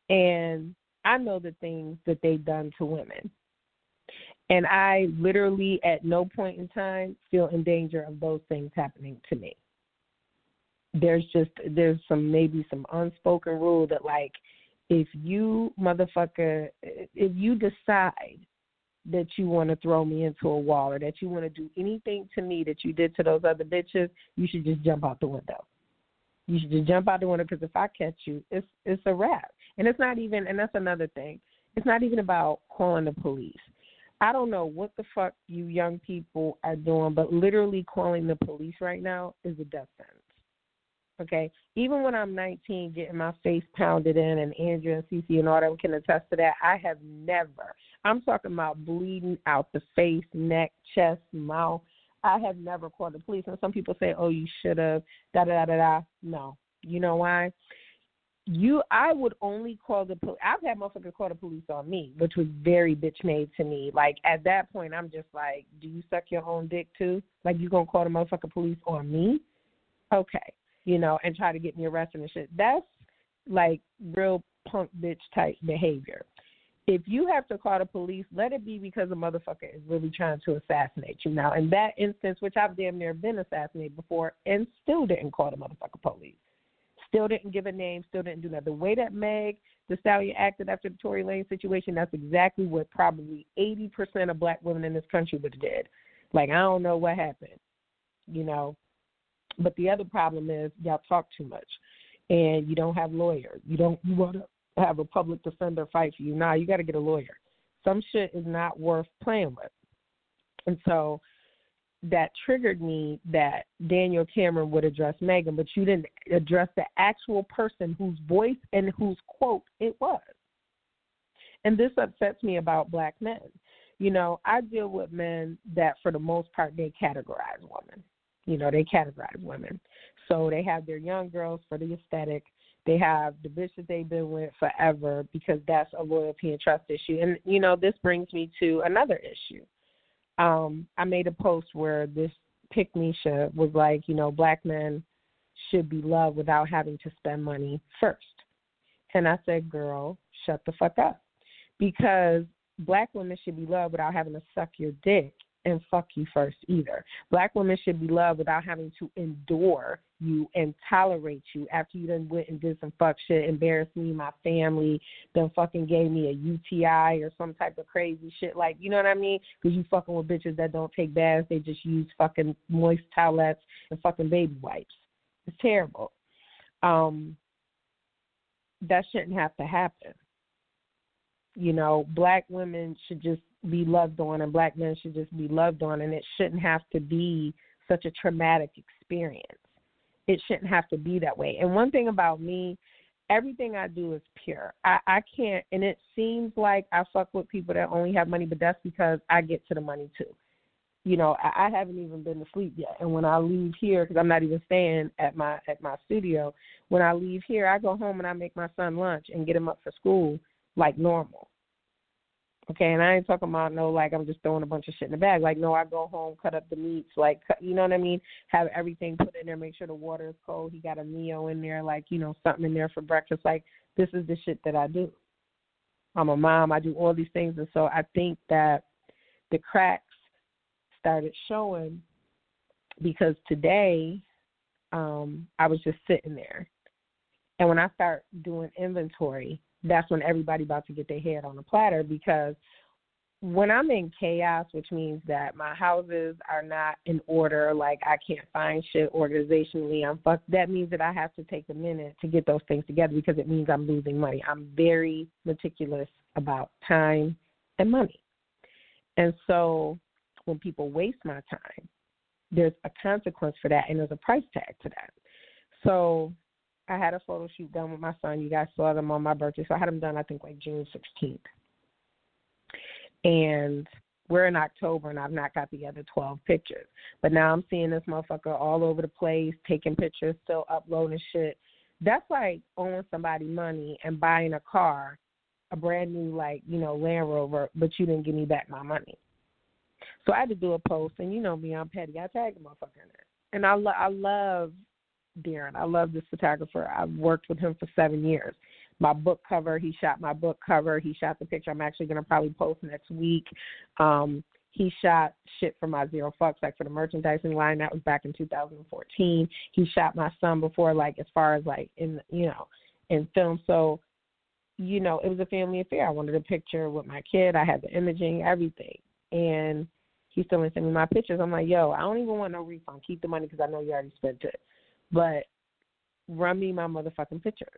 and 0.08 0.74
I 1.04 1.16
know 1.18 1.38
the 1.38 1.54
things 1.60 1.98
that 2.06 2.18
they've 2.22 2.44
done 2.44 2.70
to 2.78 2.84
women. 2.84 3.30
And 4.50 4.66
I 4.66 5.06
literally, 5.16 5.78
at 5.84 6.04
no 6.04 6.24
point 6.24 6.58
in 6.58 6.66
time, 6.68 7.16
feel 7.30 7.46
in 7.48 7.62
danger 7.62 8.02
of 8.02 8.18
those 8.18 8.40
things 8.48 8.72
happening 8.74 9.20
to 9.28 9.36
me 9.36 9.56
there's 10.94 11.24
just 11.32 11.50
there's 11.68 11.98
some 12.08 12.30
maybe 12.30 12.66
some 12.68 12.84
unspoken 12.92 13.54
rule 13.54 13.86
that 13.86 14.04
like 14.04 14.32
if 14.88 15.06
you 15.12 15.72
motherfucker 15.80 16.68
if 16.82 17.32
you 17.34 17.54
decide 17.54 18.38
that 19.10 19.26
you 19.36 19.46
want 19.46 19.70
to 19.70 19.76
throw 19.76 20.04
me 20.04 20.24
into 20.24 20.48
a 20.48 20.58
wall 20.58 20.92
or 20.92 20.98
that 20.98 21.14
you 21.20 21.28
want 21.28 21.42
to 21.42 21.48
do 21.48 21.70
anything 21.76 22.28
to 22.34 22.42
me 22.42 22.62
that 22.64 22.84
you 22.84 22.92
did 22.92 23.16
to 23.16 23.22
those 23.22 23.40
other 23.44 23.64
bitches, 23.64 24.10
you 24.36 24.46
should 24.46 24.62
just 24.62 24.82
jump 24.82 25.04
out 25.04 25.18
the 25.20 25.26
window. 25.26 25.64
You 26.50 26.58
should 26.58 26.72
just 26.72 26.88
jump 26.88 27.06
out 27.06 27.20
the 27.20 27.28
window 27.28 27.44
because 27.44 27.62
if 27.62 27.76
I 27.76 27.86
catch 27.86 28.16
you, 28.24 28.42
it's 28.50 28.66
it's 28.84 29.02
a 29.06 29.14
wrap. 29.14 29.52
And 29.78 29.86
it's 29.86 30.00
not 30.00 30.18
even 30.18 30.48
and 30.48 30.58
that's 30.58 30.74
another 30.74 31.06
thing. 31.14 31.38
It's 31.76 31.86
not 31.86 32.02
even 32.02 32.18
about 32.18 32.58
calling 32.68 33.04
the 33.04 33.12
police. 33.12 33.54
I 34.20 34.32
don't 34.32 34.50
know 34.50 34.66
what 34.66 34.90
the 34.96 35.04
fuck 35.14 35.32
you 35.46 35.66
young 35.66 36.00
people 36.00 36.58
are 36.64 36.74
doing, 36.74 37.14
but 37.14 37.32
literally 37.32 37.84
calling 37.84 38.26
the 38.26 38.34
police 38.34 38.74
right 38.80 39.00
now 39.00 39.34
is 39.44 39.60
a 39.60 39.64
death 39.64 39.86
sentence. 39.96 40.16
Okay, 41.22 41.52
even 41.76 42.02
when 42.02 42.16
I'm 42.16 42.34
19, 42.34 42.94
getting 42.94 43.16
my 43.16 43.32
face 43.44 43.62
pounded 43.76 44.16
in, 44.16 44.38
and 44.40 44.58
Andrew 44.58 44.94
and 44.94 45.04
Cece 45.04 45.38
and 45.38 45.48
all 45.48 45.60
them 45.60 45.76
can 45.76 45.94
attest 45.94 46.24
to 46.30 46.36
that. 46.36 46.54
I 46.62 46.78
have 46.78 46.98
never. 47.02 47.74
I'm 48.04 48.22
talking 48.22 48.52
about 48.52 48.84
bleeding 48.84 49.38
out 49.46 49.68
the 49.72 49.82
face, 49.94 50.24
neck, 50.34 50.72
chest, 50.94 51.20
mouth. 51.32 51.82
I 52.22 52.38
have 52.38 52.56
never 52.56 52.90
called 52.90 53.14
the 53.14 53.18
police. 53.18 53.44
And 53.46 53.58
some 53.60 53.72
people 53.72 53.94
say, 54.00 54.14
"Oh, 54.16 54.28
you 54.28 54.46
should 54.62 54.78
have." 54.78 55.02
Da 55.34 55.44
da 55.44 55.64
da 55.64 55.64
da 55.66 55.76
da. 55.76 56.00
No, 56.22 56.56
you 56.82 57.00
know 57.00 57.16
why? 57.16 57.52
You, 58.46 58.82
I 58.90 59.12
would 59.12 59.34
only 59.42 59.78
call 59.86 60.04
the 60.04 60.16
police. 60.16 60.38
I've 60.42 60.62
had 60.62 60.78
motherfuckers 60.78 61.14
call 61.14 61.28
the 61.28 61.34
police 61.34 61.62
on 61.68 61.88
me, 61.88 62.14
which 62.18 62.36
was 62.36 62.46
very 62.62 62.96
bitch 62.96 63.22
made 63.22 63.50
to 63.58 63.64
me. 63.64 63.90
Like 63.94 64.16
at 64.24 64.42
that 64.44 64.72
point, 64.72 64.94
I'm 64.94 65.10
just 65.10 65.28
like, 65.32 65.66
"Do 65.80 65.88
you 65.88 66.02
suck 66.10 66.24
your 66.30 66.44
own 66.44 66.68
dick 66.68 66.88
too? 66.96 67.22
Like 67.44 67.58
you 67.58 67.68
gonna 67.68 67.86
call 67.86 68.04
the 68.04 68.10
motherfucker 68.10 68.52
police 68.52 68.78
on 68.86 69.10
me?" 69.10 69.40
Okay 70.12 70.52
you 70.84 70.98
know, 70.98 71.18
and 71.22 71.36
try 71.36 71.52
to 71.52 71.58
get 71.58 71.76
me 71.76 71.86
arrested 71.86 72.20
and 72.20 72.30
shit. 72.30 72.48
That's 72.56 72.86
like 73.48 73.80
real 74.14 74.42
punk 74.66 74.90
bitch 75.00 75.18
type 75.34 75.56
behavior. 75.64 76.24
If 76.86 77.02
you 77.06 77.28
have 77.28 77.46
to 77.48 77.58
call 77.58 77.78
the 77.78 77.86
police, 77.86 78.24
let 78.34 78.52
it 78.52 78.64
be 78.64 78.78
because 78.78 79.10
a 79.10 79.14
motherfucker 79.14 79.74
is 79.74 79.82
really 79.86 80.10
trying 80.10 80.40
to 80.44 80.56
assassinate 80.56 81.18
you. 81.24 81.30
Now, 81.30 81.52
in 81.52 81.70
that 81.70 81.90
instance, 81.98 82.38
which 82.40 82.56
I've 82.56 82.76
damn 82.76 82.98
near 82.98 83.14
been 83.14 83.38
assassinated 83.38 83.94
before 83.94 84.34
and 84.46 84.66
still 84.82 85.06
didn't 85.06 85.30
call 85.30 85.50
the 85.50 85.56
motherfucker 85.56 86.02
police, 86.02 86.34
still 87.06 87.28
didn't 87.28 87.52
give 87.52 87.66
a 87.66 87.72
name, 87.72 88.04
still 88.08 88.22
didn't 88.22 88.42
do 88.42 88.48
that. 88.48 88.64
The 88.64 88.72
way 88.72 88.94
that 88.94 89.12
Meg 89.12 89.56
Thee 89.88 89.96
Stallion 90.00 90.34
acted 90.36 90.68
after 90.68 90.88
the 90.88 90.96
Tory 90.96 91.22
Lanez 91.22 91.48
situation, 91.48 91.94
that's 91.94 92.14
exactly 92.14 92.66
what 92.66 92.90
probably 92.90 93.46
80% 93.58 94.30
of 94.30 94.40
black 94.40 94.58
women 94.62 94.84
in 94.84 94.94
this 94.94 95.04
country 95.12 95.38
would 95.42 95.54
have 95.54 95.60
did. 95.60 95.88
Like, 96.32 96.50
I 96.50 96.54
don't 96.54 96.82
know 96.82 96.96
what 96.96 97.16
happened. 97.16 97.58
You 98.26 98.44
know, 98.44 98.76
but 99.58 99.74
the 99.76 99.90
other 99.90 100.04
problem 100.04 100.50
is 100.50 100.70
y'all 100.82 101.02
talk 101.08 101.26
too 101.36 101.44
much, 101.44 101.66
and 102.30 102.68
you 102.68 102.76
don't 102.76 102.94
have 102.94 103.12
lawyers. 103.12 103.60
You 103.66 103.76
don't. 103.76 103.98
You 104.04 104.14
want 104.14 104.34
to 104.34 104.44
have 104.80 104.98
a 104.98 105.04
public 105.04 105.42
defender 105.42 105.86
fight 105.92 106.14
for 106.16 106.22
you. 106.22 106.34
Nah, 106.34 106.54
you 106.54 106.66
got 106.66 106.78
to 106.78 106.82
get 106.82 106.94
a 106.94 107.00
lawyer. 107.00 107.38
Some 107.84 108.02
shit 108.12 108.30
is 108.34 108.44
not 108.46 108.78
worth 108.78 109.06
playing 109.22 109.56
with. 109.56 109.70
And 110.66 110.78
so, 110.86 111.20
that 112.02 112.30
triggered 112.46 112.80
me 112.80 113.20
that 113.30 113.64
Daniel 113.86 114.24
Cameron 114.34 114.70
would 114.70 114.84
address 114.84 115.14
Megan, 115.20 115.54
but 115.56 115.66
you 115.74 115.84
didn't 115.84 116.06
address 116.32 116.68
the 116.76 116.84
actual 116.96 117.42
person 117.44 117.94
whose 117.98 118.18
voice 118.26 118.56
and 118.72 118.90
whose 118.96 119.18
quote 119.26 119.62
it 119.80 119.94
was. 120.00 120.20
And 121.64 121.76
this 121.76 121.92
upsets 121.98 122.42
me 122.42 122.56
about 122.56 122.90
black 122.90 123.14
men. 123.20 123.40
You 123.98 124.10
know, 124.10 124.40
I 124.46 124.62
deal 124.62 124.88
with 124.88 125.12
men 125.12 125.58
that 125.76 125.96
for 126.02 126.10
the 126.10 126.18
most 126.18 126.50
part 126.54 126.74
they 126.74 126.90
categorize 127.00 127.60
women. 127.60 128.02
You 128.46 128.56
know, 128.56 128.70
they 128.70 128.84
categorize 128.84 129.38
women. 129.38 129.78
So 130.26 130.48
they 130.48 130.62
have 130.62 130.86
their 130.86 130.96
young 130.96 131.28
girls 131.28 131.60
for 131.68 131.76
the 131.76 131.92
aesthetic. 131.92 132.44
They 132.86 132.98
have 132.98 133.34
the 133.42 133.48
bitches 133.48 133.86
they've 133.88 134.08
been 134.08 134.30
with 134.30 134.52
forever 134.58 135.26
because 135.32 135.60
that's 135.68 135.92
a 135.98 136.02
loyalty 136.02 136.50
and 136.50 136.60
trust 136.60 136.84
issue. 136.88 137.18
And 137.20 137.38
you 137.44 137.60
know, 137.60 137.76
this 137.76 137.94
brings 138.02 138.32
me 138.32 138.50
to 138.60 138.82
another 138.84 139.16
issue 139.16 139.64
um, 140.40 140.86
I 140.96 141.04
made 141.04 141.26
a 141.26 141.32
post 141.32 141.68
where 141.74 142.06
this 142.06 142.30
pick 142.70 142.94
Misha 142.96 143.50
was 143.54 143.70
like, 143.74 144.08
you 144.08 144.14
know, 144.14 144.32
black 144.32 144.64
men 144.64 145.02
should 145.70 145.88
be 145.88 146.00
loved 146.00 146.36
without 146.36 146.68
having 146.68 146.98
to 147.04 147.10
spend 147.18 147.44
money 147.44 147.80
first. 148.00 148.24
And 149.12 149.28
I 149.28 149.38
said, 149.44 149.68
girl, 149.68 150.16
shut 150.46 150.62
the 150.64 150.72
fuck 150.72 150.98
up. 150.98 151.20
Because 151.78 152.44
black 152.78 153.10
women 153.12 153.36
should 153.44 153.56
be 153.56 153.66
loved 153.66 153.92
without 153.92 154.14
having 154.14 154.32
to 154.32 154.42
suck 154.54 154.70
your 154.78 154.92
dick 155.04 155.34
and 155.64 155.80
fuck 155.90 156.06
you 156.14 156.26
first 156.32 156.56
either. 156.68 157.04
Black 157.30 157.54
women 157.54 157.76
should 157.84 158.00
be 158.00 158.08
loved 158.08 158.38
without 158.38 158.64
having 158.64 158.90
to 158.98 159.10
endure 159.16 160.00
you 160.20 160.48
and 160.54 160.74
tolerate 160.88 161.42
you 161.54 161.66
after 161.72 161.98
you 161.98 162.06
done 162.06 162.28
went 162.28 162.48
and 162.48 162.60
did 162.60 162.78
some 162.80 162.92
fuck 162.98 163.16
shit, 163.26 163.48
embarrassed 163.48 163.94
me, 163.96 164.12
my 164.12 164.30
family, 164.42 165.00
then 165.34 165.50
fucking 165.54 165.86
gave 165.86 166.10
me 166.10 166.28
a 166.28 166.32
UTI 166.32 167.22
or 167.22 167.30
some 167.38 167.54
type 167.54 167.78
of 167.78 167.86
crazy 167.86 168.32
shit. 168.38 168.56
Like, 168.56 168.76
you 168.78 168.90
know 168.90 168.96
what 168.96 169.06
I 169.06 169.14
mean? 169.14 169.38
Because 169.60 169.76
you 169.76 169.84
fucking 169.90 170.14
with 170.14 170.28
bitches 170.28 170.56
that 170.56 170.72
don't 170.72 170.92
take 170.92 171.14
baths, 171.14 171.46
they 171.48 171.58
just 171.58 171.84
use 171.84 172.06
fucking 172.18 172.54
moist 172.68 173.02
towelettes 173.16 173.56
and 173.90 174.00
fucking 174.00 174.28
baby 174.28 174.56
wipes. 174.60 174.94
It's 175.46 175.56
terrible. 175.60 176.12
Um, 176.82 177.36
that 178.82 179.04
shouldn't 179.12 179.38
have 179.38 179.56
to 179.56 179.64
happen. 179.64 180.12
You 181.54 181.72
know, 181.72 182.06
black 182.10 182.44
women 182.48 182.96
should 183.06 183.20
just 183.22 183.42
be 183.68 183.84
loved 183.84 184.20
on 184.20 184.40
and 184.40 184.52
black 184.52 184.76
men 184.76 184.96
should 185.00 185.14
just 185.14 185.34
be 185.36 185.48
loved 185.48 185.82
on 185.82 186.00
and 186.00 186.14
it 186.14 186.24
shouldn't 186.36 186.62
have 186.62 186.82
to 186.92 187.00
be 187.00 187.52
such 187.88 188.04
a 188.04 188.10
traumatic 188.12 188.70
experience. 188.76 189.44
It 190.26 190.40
shouldn't 190.46 190.68
have 190.68 190.88
to 190.88 190.96
be 190.96 191.18
that 191.18 191.36
way. 191.36 191.58
And 191.60 191.74
one 191.74 191.90
thing 191.90 192.08
about 192.08 192.40
me, 192.40 192.78
everything 193.28 193.76
I 193.76 193.88
do 193.88 194.14
is 194.14 194.22
pure. 194.44 194.72
I, 194.84 194.98
I 195.06 195.22
can't 195.36 195.64
and 195.72 195.84
it 195.84 195.98
seems 196.16 196.52
like 196.56 196.86
I 196.92 197.02
fuck 197.12 197.28
with 197.32 197.48
people 197.48 197.74
that 197.74 197.90
only 197.90 198.12
have 198.14 198.28
money, 198.28 198.46
but 198.46 198.60
that's 198.60 198.78
because 198.82 199.18
I 199.28 199.42
get 199.42 199.66
to 199.68 199.74
the 199.74 199.80
money 199.80 200.10
too. 200.16 200.32
You 201.04 201.16
know, 201.16 201.36
I, 201.42 201.66
I 201.66 201.70
haven't 201.70 201.98
even 201.98 202.22
been 202.22 202.40
to 202.40 202.46
sleep 202.52 202.74
yet, 202.76 202.96
and 203.00 203.10
when 203.10 203.24
I 203.24 203.38
leave 203.38 203.72
here, 203.80 204.04
because 204.04 204.20
I'm 204.20 204.28
not 204.28 204.42
even 204.42 204.60
staying 204.66 205.10
at 205.18 205.34
my 205.34 205.58
at 205.66 205.80
my 205.80 205.96
studio, 206.04 206.52
when 206.90 207.00
I 207.00 207.14
leave 207.14 207.40
here, 207.48 207.66
I 207.66 207.78
go 207.78 207.96
home 207.96 208.18
and 208.20 208.26
I 208.26 208.34
make 208.34 208.54
my 208.54 208.68
son 208.76 208.98
lunch 208.98 209.28
and 209.32 209.46
get 209.46 209.56
him 209.56 209.66
up 209.66 209.78
for 209.82 209.92
school 209.92 210.38
like 210.76 210.98
normal 210.98 211.48
Okay, 212.70 212.92
and 212.92 213.02
I 213.02 213.16
ain't 213.16 213.26
talking 213.26 213.48
about 213.48 213.72
no 213.72 213.90
like 213.90 214.12
I'm 214.12 214.24
just 214.24 214.40
throwing 214.42 214.62
a 214.62 214.66
bunch 214.66 214.86
of 214.86 214.94
shit 214.94 215.06
in 215.06 215.10
the 215.10 215.16
bag. 215.16 215.42
Like 215.42 215.58
no, 215.58 215.74
I 215.74 215.84
go 215.84 216.06
home, 216.06 216.36
cut 216.40 216.54
up 216.54 216.70
the 216.70 216.76
meats, 216.76 217.10
like 217.16 217.40
cut, 217.44 217.60
you 217.60 217.74
know 217.74 217.82
what 217.82 217.92
I 217.92 217.98
mean. 217.98 218.20
Have 218.46 218.68
everything 218.68 219.16
put 219.16 219.34
in 219.34 219.46
there, 219.46 219.56
make 219.56 219.74
sure 219.74 219.88
the 219.88 219.94
water 219.94 220.28
is 220.28 220.36
cold. 220.46 220.70
He 220.70 220.78
got 220.78 220.98
a 220.98 221.04
meal 221.04 221.48
in 221.48 221.60
there, 221.60 221.82
like 221.82 222.04
you 222.10 222.18
know 222.18 222.36
something 222.44 222.64
in 222.64 222.72
there 222.72 222.88
for 222.90 223.00
breakfast. 223.00 223.40
Like 223.44 223.64
this 223.96 224.08
is 224.12 224.24
the 224.28 224.36
shit 224.44 224.60
that 224.64 224.76
I 224.76 224.86
do. 224.86 225.10
I'm 226.14 226.28
a 226.28 226.36
mom. 226.36 226.70
I 226.70 226.78
do 226.78 226.94
all 226.94 227.12
these 227.12 227.26
things, 227.32 227.58
and 227.58 227.66
so 227.74 227.86
I 227.86 228.04
think 228.14 228.38
that 228.48 228.84
the 229.50 229.58
cracks 229.58 230.04
started 231.00 231.34
showing 231.48 232.00
because 233.02 233.34
today 233.48 234.22
um 234.92 235.44
I 235.58 235.66
was 235.66 235.80
just 235.82 235.98
sitting 236.06 236.36
there, 236.36 236.68
and 237.58 237.68
when 237.68 237.80
I 237.80 237.88
start 237.96 238.22
doing 238.42 238.70
inventory 238.78 239.60
that's 239.82 240.10
when 240.10 240.22
everybody 240.22 240.64
about 240.64 240.86
to 240.86 240.92
get 240.92 241.08
their 241.08 241.20
head 241.20 241.44
on 241.44 241.58
a 241.58 241.62
platter 241.62 242.02
because 242.02 242.54
when 243.42 243.70
I'm 243.70 243.90
in 243.90 244.12
chaos, 244.20 244.66
which 244.72 244.92
means 244.92 245.22
that 245.26 245.56
my 245.56 245.74
houses 245.74 246.36
are 246.50 246.62
not 246.62 246.96
in 247.06 247.22
order, 247.26 247.72
like 247.72 247.98
I 248.04 248.16
can't 248.26 248.46
find 248.52 248.84
shit 248.92 249.12
organizationally, 249.14 250.06
I'm 250.06 250.18
fucked. 250.18 250.50
That 250.50 250.68
means 250.68 250.90
that 250.90 251.00
I 251.00 251.12
have 251.12 251.34
to 251.36 251.44
take 251.44 251.64
a 251.70 251.74
minute 251.74 252.16
to 252.20 252.26
get 252.26 252.44
those 252.44 252.60
things 252.68 252.84
together 252.86 253.14
because 253.14 253.38
it 253.38 253.48
means 253.48 253.68
I'm 253.70 253.86
losing 253.86 254.18
money. 254.18 254.42
I'm 254.46 254.70
very 254.76 255.26
meticulous 255.46 256.08
about 256.36 256.70
time 256.86 257.34
and 257.78 257.90
money. 257.90 258.20
And 259.16 259.32
so 259.46 259.98
when 260.44 260.58
people 260.58 260.90
waste 260.90 261.24
my 261.24 261.40
time, 261.50 261.88
there's 262.52 262.74
a 262.84 262.90
consequence 263.02 263.56
for 263.62 263.68
that 263.68 263.84
and 263.88 263.98
there's 263.98 264.10
a 264.10 264.16
price 264.16 264.44
tag 264.52 264.74
to 264.82 264.90
that. 264.90 265.10
So 265.82 266.32
I 266.90 266.98
had 266.98 267.14
a 267.14 267.20
photo 267.20 267.48
shoot 267.56 267.72
done 267.72 267.92
with 267.92 268.00
my 268.00 268.14
son. 268.20 268.40
You 268.40 268.50
guys 268.50 268.66
saw 268.76 268.92
them 268.92 269.10
on 269.12 269.22
my 269.22 269.32
birthday, 269.32 269.64
so 269.66 269.74
I 269.74 269.78
had 269.78 269.88
them 269.88 270.00
done. 270.00 270.16
I 270.16 270.24
think 270.24 270.42
like 270.42 270.58
June 270.58 270.84
16th, 271.22 271.38
and 273.24 273.86
we're 274.28 274.46
in 274.46 274.56
October, 274.56 275.10
and 275.10 275.18
I've 275.18 275.32
not 275.32 275.54
got 275.54 275.70
the 275.70 275.86
other 275.86 276.04
12 276.12 276.40
pictures. 276.46 276.86
But 277.22 277.32
now 277.32 277.52
I'm 277.52 277.64
seeing 277.70 277.90
this 277.90 278.02
motherfucker 278.08 278.58
all 278.58 278.82
over 278.82 279.02
the 279.02 279.08
place, 279.08 279.54
taking 279.68 279.94
pictures, 279.94 280.34
still 280.42 280.64
uploading 280.68 281.20
shit. 281.32 281.58
That's 282.00 282.28
like 282.28 282.60
owing 282.76 283.04
somebody 283.10 283.44
money 283.44 283.98
and 284.02 284.18
buying 284.18 284.54
a 284.54 284.60
car, 284.60 285.18
a 285.70 285.76
brand 285.76 286.12
new 286.12 286.34
like 286.34 286.62
you 286.68 286.78
know 286.78 286.96
Land 286.96 287.30
Rover, 287.30 287.70
but 287.76 287.90
you 287.98 288.06
didn't 288.06 288.24
give 288.24 288.34
me 288.34 288.46
back 288.46 288.68
my 288.68 288.82
money. 288.82 289.14
So 290.26 290.32
I 290.32 290.40
had 290.40 290.48
to 290.48 290.54
do 290.56 290.72
a 290.72 290.78
post, 290.78 291.14
and 291.18 291.32
you 291.32 291.40
know 291.40 291.56
me, 291.56 291.72
I'm 291.72 291.88
petty. 291.88 292.18
I 292.18 292.26
tagged 292.26 292.56
the 292.56 292.60
motherfucker 292.60 293.02
in 293.02 293.08
there, 293.12 293.26
and 293.52 293.64
I 293.64 293.74
lo- 293.74 293.92
I 293.96 294.08
love 294.08 294.72
Darren. 295.42 295.76
I 295.76 295.84
love 295.84 296.12
this 296.12 296.24
photographer. 296.30 296.90
I've 296.96 297.10
worked 297.10 297.48
with 297.48 297.58
him 297.58 297.76
for 297.78 297.88
seven 297.96 298.24
years. 298.24 298.54
My 298.98 299.12
book 299.12 299.40
cover, 299.48 299.78
he 299.78 299.96
shot 300.00 300.20
my 300.20 300.32
book 300.32 300.58
cover. 300.64 300.98
He 300.98 301.14
shot 301.14 301.38
the 301.38 301.46
picture 301.46 301.70
I'm 301.70 301.80
actually 301.80 302.06
going 302.06 302.22
to 302.22 302.22
probably 302.22 302.50
post 302.50 302.82
next 302.82 303.10
week. 303.10 303.46
Um, 303.98 304.44
he 304.72 304.92
shot 305.02 305.34
shit 305.58 305.74
for 305.80 305.86
my 305.86 306.06
zero 306.08 306.32
fucks, 306.40 306.62
like 306.62 306.76
for 306.76 306.84
the 306.84 306.90
merchandising 306.90 307.54
line. 307.54 307.78
That 307.78 307.92
was 307.92 308.02
back 308.02 308.24
in 308.24 308.32
2014. 308.32 309.48
He 309.72 309.86
shot 309.86 310.14
my 310.14 310.30
son 310.40 310.60
before, 310.60 310.94
like 310.94 311.18
as 311.18 311.26
far 311.34 311.54
as 311.54 311.64
like 311.64 311.90
in 311.96 312.20
you 312.30 312.46
know 312.46 312.68
in 313.08 313.26
film. 313.34 313.60
So 313.66 314.00
you 314.76 315.00
know 315.00 315.18
it 315.24 315.28
was 315.28 315.40
a 315.40 315.46
family 315.46 315.80
affair. 315.80 316.06
I 316.06 316.10
wanted 316.10 316.36
a 316.36 316.40
picture 316.40 316.88
with 316.88 317.06
my 317.06 317.20
kid. 317.22 317.56
I 317.56 317.64
had 317.64 317.82
the 317.82 317.90
imaging, 317.90 318.42
everything, 318.42 318.98
and 319.32 319.88
he 320.28 320.44
still 320.44 320.62
didn't 320.62 320.74
send 320.74 320.86
me 320.86 320.92
my 320.92 321.06
pictures. 321.06 321.40
I'm 321.42 321.50
like, 321.50 321.66
yo, 321.66 321.90
I 321.90 322.00
don't 322.00 322.18
even 322.18 322.36
want 322.36 322.52
no 322.52 322.62
refund. 322.62 323.02
Keep 323.04 323.22
the 323.22 323.28
money 323.28 323.46
because 323.46 323.60
I 323.66 323.70
know 323.70 323.80
you 323.80 323.92
already 323.92 324.12
spent 324.16 324.44
it 324.44 324.60
but 325.12 325.44
run 326.28 326.60
me 326.60 326.72
my 326.72 326.86
motherfucking 326.86 327.42
pictures. 327.42 327.68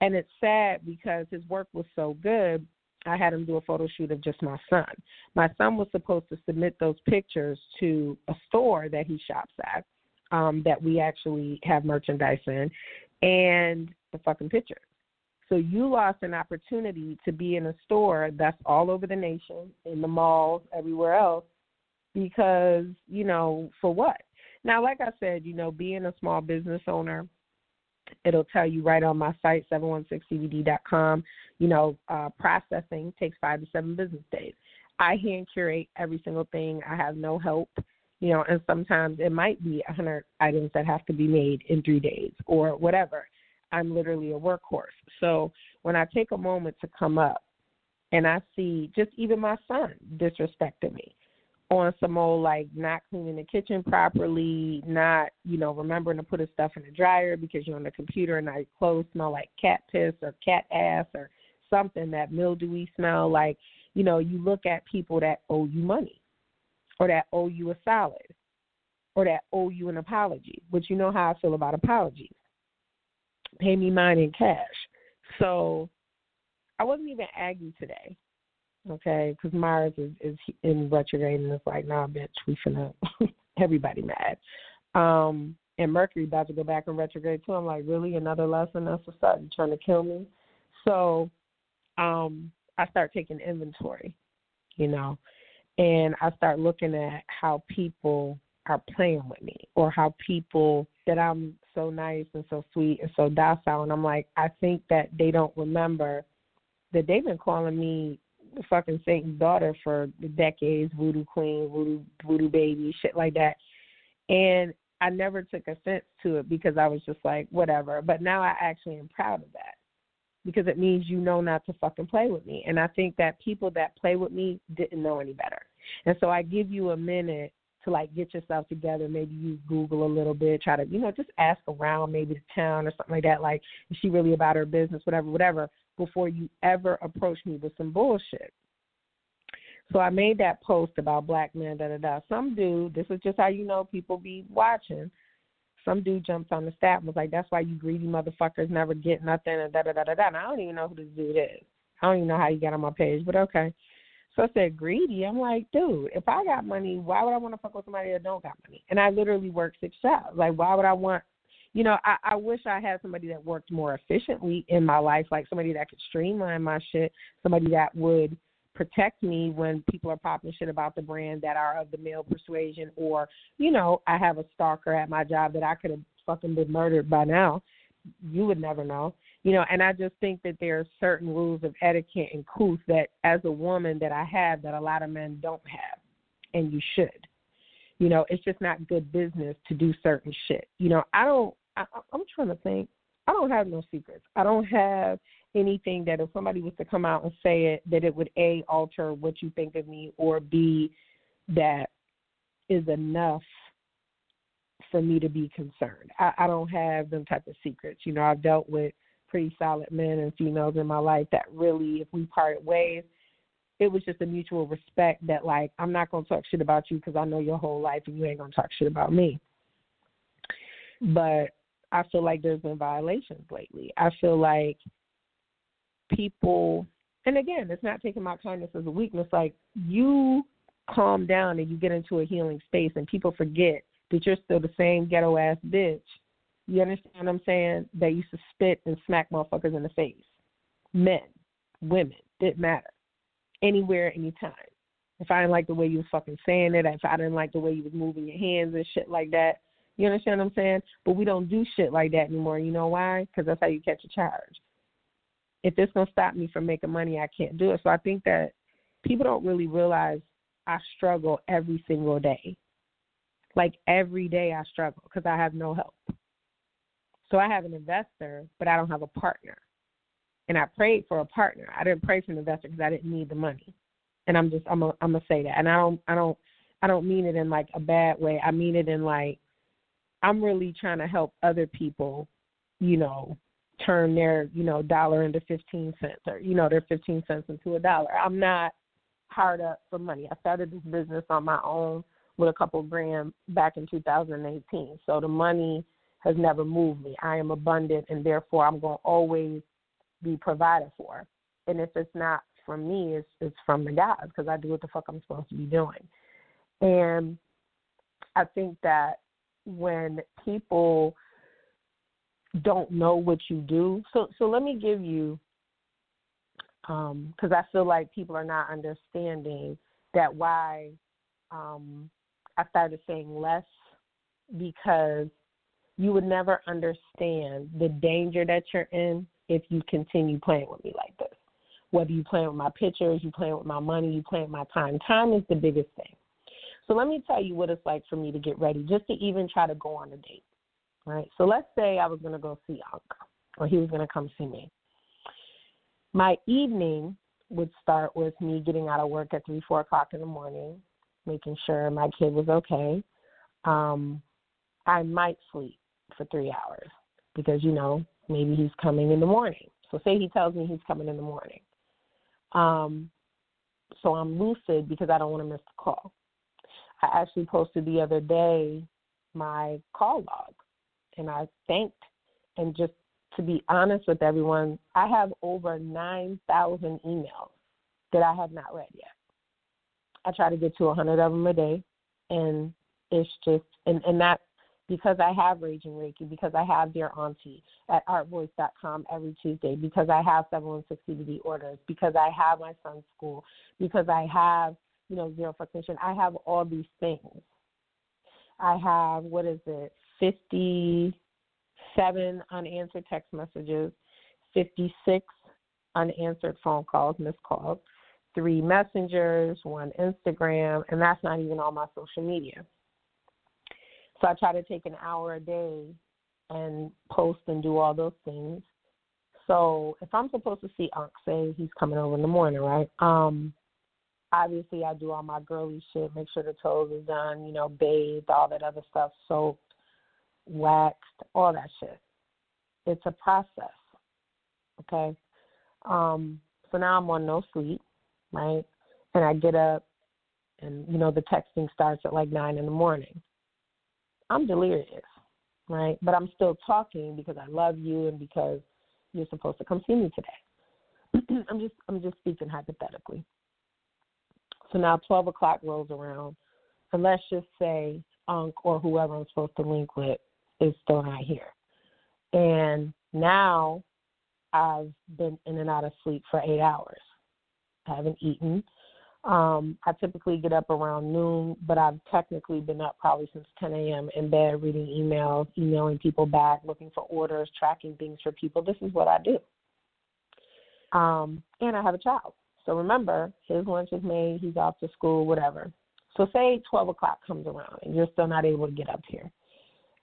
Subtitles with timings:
[0.00, 2.66] And it's sad because his work was so good.
[3.06, 4.86] I had him do a photo shoot of just my son.
[5.34, 9.84] My son was supposed to submit those pictures to a store that he shops at,
[10.32, 12.70] um, that we actually have merchandise in,
[13.22, 14.78] and the fucking pictures.
[15.48, 19.70] So you lost an opportunity to be in a store that's all over the nation,
[19.84, 21.44] in the malls, everywhere else,
[22.14, 24.16] because, you know, for what?
[24.64, 27.26] Now, like I said, you know, being a small business owner,
[28.24, 31.24] it'll tell you right on my site, 716cbd.com,
[31.58, 34.54] you know, uh, processing takes five to seven business days.
[34.98, 36.80] I hand curate every single thing.
[36.88, 37.68] I have no help,
[38.20, 41.62] you know, and sometimes it might be a 100 items that have to be made
[41.68, 43.26] in three days or whatever.
[43.72, 44.84] I'm literally a workhorse.
[45.20, 47.42] So when I take a moment to come up
[48.12, 51.14] and I see just even my son disrespecting me,
[51.70, 56.40] on some old like not cleaning the kitchen properly, not you know remembering to put
[56.40, 59.48] his stuff in the dryer because you're on the computer and your clothes smell like
[59.60, 61.30] cat piss or cat ass or
[61.70, 63.30] something that mildewy smell.
[63.30, 63.58] Like
[63.94, 66.20] you know you look at people that owe you money
[67.00, 68.34] or that owe you a salad
[69.14, 70.62] or that owe you an apology.
[70.70, 72.34] But you know how I feel about apologies.
[73.58, 74.66] Pay me mine in cash.
[75.38, 75.88] So
[76.78, 78.16] I wasn't even angry today.
[78.90, 79.36] Okay?
[79.36, 82.92] Because Mars is, is in retrograde and it's like, nah, bitch, we finna
[83.60, 84.36] everybody mad.
[84.94, 87.52] Um, and Mercury about to go back in retrograde too.
[87.52, 88.14] I'm like, really?
[88.14, 88.84] Another lesson?
[88.84, 89.40] That's what's up.
[89.40, 90.26] You trying to kill me?
[90.86, 91.30] So,
[91.98, 94.14] um, I start taking inventory,
[94.76, 95.18] you know,
[95.78, 101.18] and I start looking at how people are playing with me or how people that
[101.18, 105.10] I'm so nice and so sweet and so docile and I'm like, I think that
[105.16, 106.24] they don't remember
[106.92, 108.18] that they've been calling me
[108.68, 113.56] fucking Satan's daughter for decades, voodoo queen, voodoo voodoo baby, shit like that.
[114.28, 118.00] And I never took offense to it because I was just like, whatever.
[118.00, 119.74] But now I actually am proud of that
[120.44, 122.64] because it means you know not to fucking play with me.
[122.66, 125.60] And I think that people that play with me didn't know any better.
[126.06, 127.52] And so I give you a minute
[127.84, 129.08] to like get yourself together.
[129.08, 132.40] Maybe you Google a little bit, try to, you know, just ask around maybe the
[132.54, 133.42] town or something like that.
[133.42, 137.72] Like, is she really about her business, whatever, whatever, before you ever approach me with
[137.76, 138.52] some bullshit.
[139.92, 142.20] So I made that post about black men, da da da.
[142.28, 145.10] Some dude, this is just how you know people be watching.
[145.84, 148.94] Some dude jumps on the stat and was like, "That's why you greedy motherfuckers never
[148.94, 150.26] get nothing," and da da da da da.
[150.28, 151.62] And I don't even know who this dude is.
[152.00, 153.72] I don't even know how he got on my page, but okay.
[154.34, 155.24] So I said, greedy.
[155.24, 158.12] I'm like, dude, if I got money, why would I want to fuck with somebody
[158.12, 158.82] that don't got money?
[158.90, 160.36] And I literally work six jobs.
[160.36, 161.22] Like, why would I want,
[161.74, 165.26] you know, I, I wish I had somebody that worked more efficiently in my life,
[165.30, 168.36] like somebody that could streamline my shit, somebody that would
[168.74, 172.24] protect me when people are popping shit about the brand that are of the male
[172.24, 176.00] persuasion, or, you know, I have a stalker at my job that I could have
[176.24, 177.62] fucking been murdered by now.
[178.30, 179.14] You would never know.
[179.44, 182.80] You know and i just think that there are certain rules of etiquette and couth
[182.88, 186.00] that as a woman that i have that a lot of men don't have
[186.54, 187.26] and you should.
[187.98, 190.66] You know it's just not good business to do certain shit.
[190.78, 192.88] You know i don't I, i'm trying to think
[193.26, 195.18] i don't have no secrets i don't have
[195.54, 198.64] anything that if somebody was to come out and say it that it would a
[198.68, 200.90] alter what you think of me or b
[201.48, 201.90] that
[202.68, 203.42] is enough
[204.90, 206.10] for me to be concerned.
[206.20, 208.02] I, I don't have them type of secrets.
[208.04, 208.92] You know, I've dealt with
[209.28, 213.02] pretty solid men and females in my life that really, if we parted ways,
[213.80, 216.98] it was just a mutual respect that like I'm not gonna talk shit about you
[216.98, 219.40] because I know your whole life and you ain't gonna talk shit about me.
[221.00, 221.50] But
[221.94, 223.90] I feel like there's been violations lately.
[223.96, 224.76] I feel like
[226.14, 226.86] people,
[227.24, 229.28] and again, it's not taking my kindness as a weakness.
[229.32, 230.42] Like you
[230.90, 234.60] calm down and you get into a healing space, and people forget that you're still
[234.60, 236.02] the same ghetto ass bitch
[236.66, 237.88] you understand what I'm saying?
[237.92, 240.16] They used to spit and smack motherfuckers in the face.
[240.92, 241.20] Men,
[241.82, 242.88] women, didn't matter.
[243.62, 244.52] Anywhere, anytime.
[245.20, 247.52] If I didn't like the way you was fucking saying it, if I didn't like
[247.52, 249.60] the way you was moving your hands and shit like that,
[249.96, 250.82] you understand what I'm saying?
[251.04, 252.58] But we don't do shit like that anymore.
[252.58, 253.26] You know why?
[253.26, 254.60] Because that's how you catch a charge.
[255.62, 257.80] If it's gonna stop me from making money, I can't do it.
[257.82, 258.52] So I think that
[259.02, 260.20] people don't really realize
[260.66, 262.56] I struggle every single day.
[263.56, 265.94] Like every day I struggle because I have no help.
[267.30, 269.56] So I have an investor, but I don't have a partner.
[270.48, 271.72] And I prayed for a partner.
[271.76, 273.72] I didn't pray for an investor because I didn't need the money.
[274.26, 275.56] And I'm just I'm a, I'm gonna say that.
[275.56, 276.36] And I don't I don't
[276.82, 278.40] I don't mean it in like a bad way.
[278.44, 279.38] I mean it in like
[280.24, 282.26] I'm really trying to help other people,
[282.80, 283.36] you know,
[283.84, 287.76] turn their you know dollar into 15 cents or you know their 15 cents into
[287.76, 288.12] a dollar.
[288.12, 288.72] I'm not
[289.28, 290.28] hard up for money.
[290.30, 292.04] I started this business on my own
[292.36, 294.98] with a couple grand back in 2018.
[295.06, 295.84] So the money
[296.20, 297.14] has never moved me.
[297.22, 299.60] I am abundant, and therefore I'm going to always
[300.22, 301.26] be provided for.
[301.66, 304.80] And if it's not from me, it's it's from the gods because I do what
[304.80, 306.08] the fuck I'm supposed to be doing.
[306.80, 307.36] And
[308.36, 309.18] I think that
[309.64, 311.14] when people
[312.62, 315.38] don't know what you do, so so let me give you,
[316.82, 319.76] because um, I feel like people are not understanding
[320.12, 320.90] that why
[321.50, 322.08] um,
[322.56, 323.64] I started saying less
[324.56, 325.28] because
[325.96, 330.92] you would never understand the danger that you're in if you continue playing with me
[330.96, 331.36] like this.
[331.90, 334.64] Whether you playing with my pictures, you playing with my money, you playing with my
[334.72, 334.98] time.
[335.06, 336.14] Time is the biggest thing.
[336.86, 339.14] So let me tell you what it's like for me to get ready, just to
[339.14, 340.44] even try to go on a date.
[341.06, 341.28] Right.
[341.36, 343.26] So let's say I was going to go see Uncle,
[343.58, 344.70] or he was going to come see me.
[346.12, 347.16] My evening
[347.50, 350.80] would start with me getting out of work at three, four o'clock in the morning,
[351.26, 353.02] making sure my kid was okay.
[353.64, 354.22] Um,
[354.86, 355.78] I might sleep
[356.16, 356.88] for three hours
[357.34, 359.68] because, you know, maybe he's coming in the morning.
[359.90, 361.60] So say he tells me he's coming in the morning.
[362.52, 363.10] Um,
[364.02, 366.12] so I'm lucid because I don't want to miss the call.
[367.12, 368.82] I actually posted the other day
[369.34, 370.54] my call log
[371.16, 372.02] and I thanked
[372.56, 372.92] and just
[373.36, 377.50] to be honest with everyone, I have over 9,000 emails
[378.12, 379.08] that I have not read yet.
[380.24, 381.82] I try to get to a hundred of them a day,
[382.30, 382.72] and
[383.10, 384.40] it's just and and that
[384.88, 390.08] because I have Raging Reiki, because I have Dear Auntie at artvoice.com every Tuesday, because
[390.08, 393.44] I have 716 CBD orders, because I have my son's school,
[393.78, 394.76] because I have,
[395.08, 395.96] you know, Zero Frustration.
[396.02, 397.42] I have all these things.
[398.60, 403.90] I have, what is it, 57 unanswered text messages,
[404.54, 405.26] 56
[405.96, 407.78] unanswered phone calls, missed calls,
[408.34, 412.64] three messengers, one Instagram, and that's not even all my social media.
[414.20, 415.86] So I try to take an hour a day
[416.50, 418.62] and post and do all those things.
[419.46, 422.90] So if I'm supposed to see Unc, say he's coming over in the morning, right?
[423.00, 423.52] Um,
[424.34, 427.68] obviously I do all my girly shit, make sure the toes is done, you know,
[427.68, 429.60] bathed, all that other stuff, soaked,
[430.46, 430.98] waxed,
[431.34, 431.98] all that shit.
[432.86, 433.48] It's a process.
[434.80, 435.16] Okay.
[435.86, 436.40] Um,
[436.72, 437.80] so now I'm on no sleep,
[438.32, 438.64] right?
[439.14, 439.86] And I get up
[440.60, 443.20] and you know the texting starts at like nine in the morning.
[444.30, 445.04] I'm delirious,
[445.68, 445.96] right?
[446.02, 448.60] But I'm still talking because I love you and because
[449.12, 451.44] you're supposed to come see me today.
[451.48, 453.24] I'm just I'm just speaking hypothetically.
[454.74, 456.34] So now twelve o'clock rolls around,
[456.92, 460.18] and let's just say Unc or whoever I'm supposed to link with
[460.60, 461.46] is still not here.
[462.32, 463.84] And now
[464.52, 467.00] I've been in and out of sleep for eight hours.
[467.86, 468.64] I haven't eaten.
[469.22, 473.72] Um, I typically get up around noon, but I've technically been up probably since 10
[473.72, 474.10] a.m.
[474.16, 478.60] in bed, reading emails, emailing people back, looking for orders, tracking things for people.
[478.60, 479.38] This is what I do.
[480.98, 482.34] Um, and I have a child.
[482.66, 485.70] So remember, his lunch is made, he's off to school, whatever.
[486.16, 489.30] So say 12 o'clock comes around and you're still not able to get up here.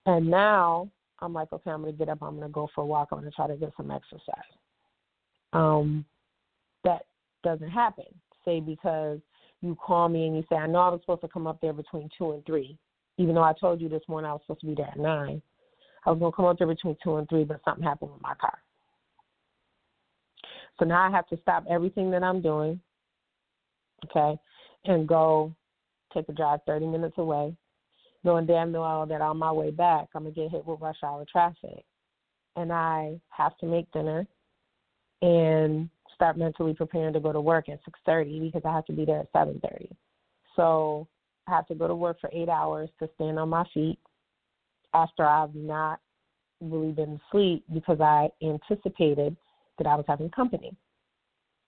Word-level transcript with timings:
And 0.05 0.29
now 0.29 0.89
I'm 1.19 1.33
like, 1.33 1.51
okay, 1.53 1.71
I'm 1.71 1.81
going 1.81 1.93
to 1.93 1.97
get 1.97 2.09
up, 2.09 2.21
I'm 2.21 2.35
going 2.35 2.47
to 2.47 2.53
go 2.53 2.67
for 2.73 2.81
a 2.81 2.85
walk, 2.85 3.09
I'm 3.11 3.19
going 3.19 3.29
to 3.29 3.35
try 3.35 3.47
to 3.47 3.55
get 3.55 3.71
some 3.77 3.91
exercise. 3.91 4.51
Um, 5.53 6.05
that 6.83 7.05
doesn't 7.43 7.69
happen 7.69 8.05
say 8.45 8.59
because 8.59 9.19
you 9.61 9.75
call 9.75 10.09
me 10.09 10.25
and 10.25 10.35
you 10.35 10.43
say, 10.49 10.55
I 10.55 10.67
know 10.67 10.79
I 10.79 10.89
was 10.89 11.01
supposed 11.01 11.21
to 11.21 11.27
come 11.27 11.47
up 11.47 11.59
there 11.61 11.73
between 11.73 12.09
two 12.17 12.31
and 12.31 12.45
three, 12.45 12.77
even 13.17 13.35
though 13.35 13.43
I 13.43 13.53
told 13.53 13.79
you 13.81 13.89
this 13.89 14.01
morning 14.07 14.29
I 14.29 14.33
was 14.33 14.41
supposed 14.43 14.61
to 14.61 14.67
be 14.67 14.75
there 14.75 14.87
at 14.87 14.97
nine. 14.97 15.41
I 16.05 16.09
was 16.09 16.19
gonna 16.19 16.31
come 16.31 16.45
up 16.45 16.57
there 16.57 16.67
between 16.67 16.97
two 17.03 17.17
and 17.17 17.29
three, 17.29 17.43
but 17.43 17.61
something 17.63 17.83
happened 17.83 18.11
with 18.11 18.21
my 18.21 18.33
car. 18.35 18.57
So 20.81 20.85
now 20.87 21.07
I 21.07 21.11
have 21.11 21.27
to 21.27 21.37
stop 21.43 21.63
everything 21.69 22.09
that 22.09 22.23
I'm 22.23 22.41
doing, 22.41 22.81
okay, 24.05 24.35
and 24.85 25.07
go 25.07 25.53
take 26.11 26.27
a 26.27 26.33
drive 26.33 26.61
30 26.65 26.87
minutes 26.87 27.19
away, 27.19 27.55
knowing 28.23 28.47
damn 28.47 28.73
well 28.73 29.05
that 29.05 29.21
on 29.21 29.37
my 29.37 29.51
way 29.51 29.69
back 29.69 30.07
I'm 30.15 30.23
gonna 30.23 30.33
get 30.33 30.49
hit 30.49 30.65
with 30.65 30.81
rush 30.81 30.97
hour 31.03 31.23
traffic, 31.31 31.85
and 32.55 32.73
I 32.73 33.21
have 33.29 33.55
to 33.59 33.67
make 33.67 33.91
dinner 33.91 34.25
and 35.21 35.87
start 36.15 36.35
mentally 36.35 36.73
preparing 36.73 37.13
to 37.13 37.19
go 37.19 37.31
to 37.31 37.39
work 37.39 37.69
at 37.69 37.83
6:30 37.85 38.39
because 38.39 38.65
I 38.65 38.73
have 38.73 38.85
to 38.85 38.93
be 38.93 39.05
there 39.05 39.19
at 39.19 39.31
7:30. 39.33 39.95
So 40.55 41.07
I 41.45 41.51
have 41.51 41.67
to 41.67 41.75
go 41.75 41.87
to 41.87 41.95
work 41.95 42.19
for 42.19 42.31
eight 42.33 42.49
hours 42.49 42.89
to 42.97 43.09
stand 43.13 43.37
on 43.37 43.49
my 43.49 43.65
feet 43.65 43.99
after 44.95 45.27
I've 45.27 45.53
not 45.53 45.99
really 46.59 46.91
been 46.91 47.21
asleep 47.27 47.65
because 47.71 48.01
I 48.01 48.31
anticipated 48.41 49.37
that 49.83 49.89
I 49.89 49.95
was 49.95 50.05
having 50.07 50.29
company. 50.29 50.75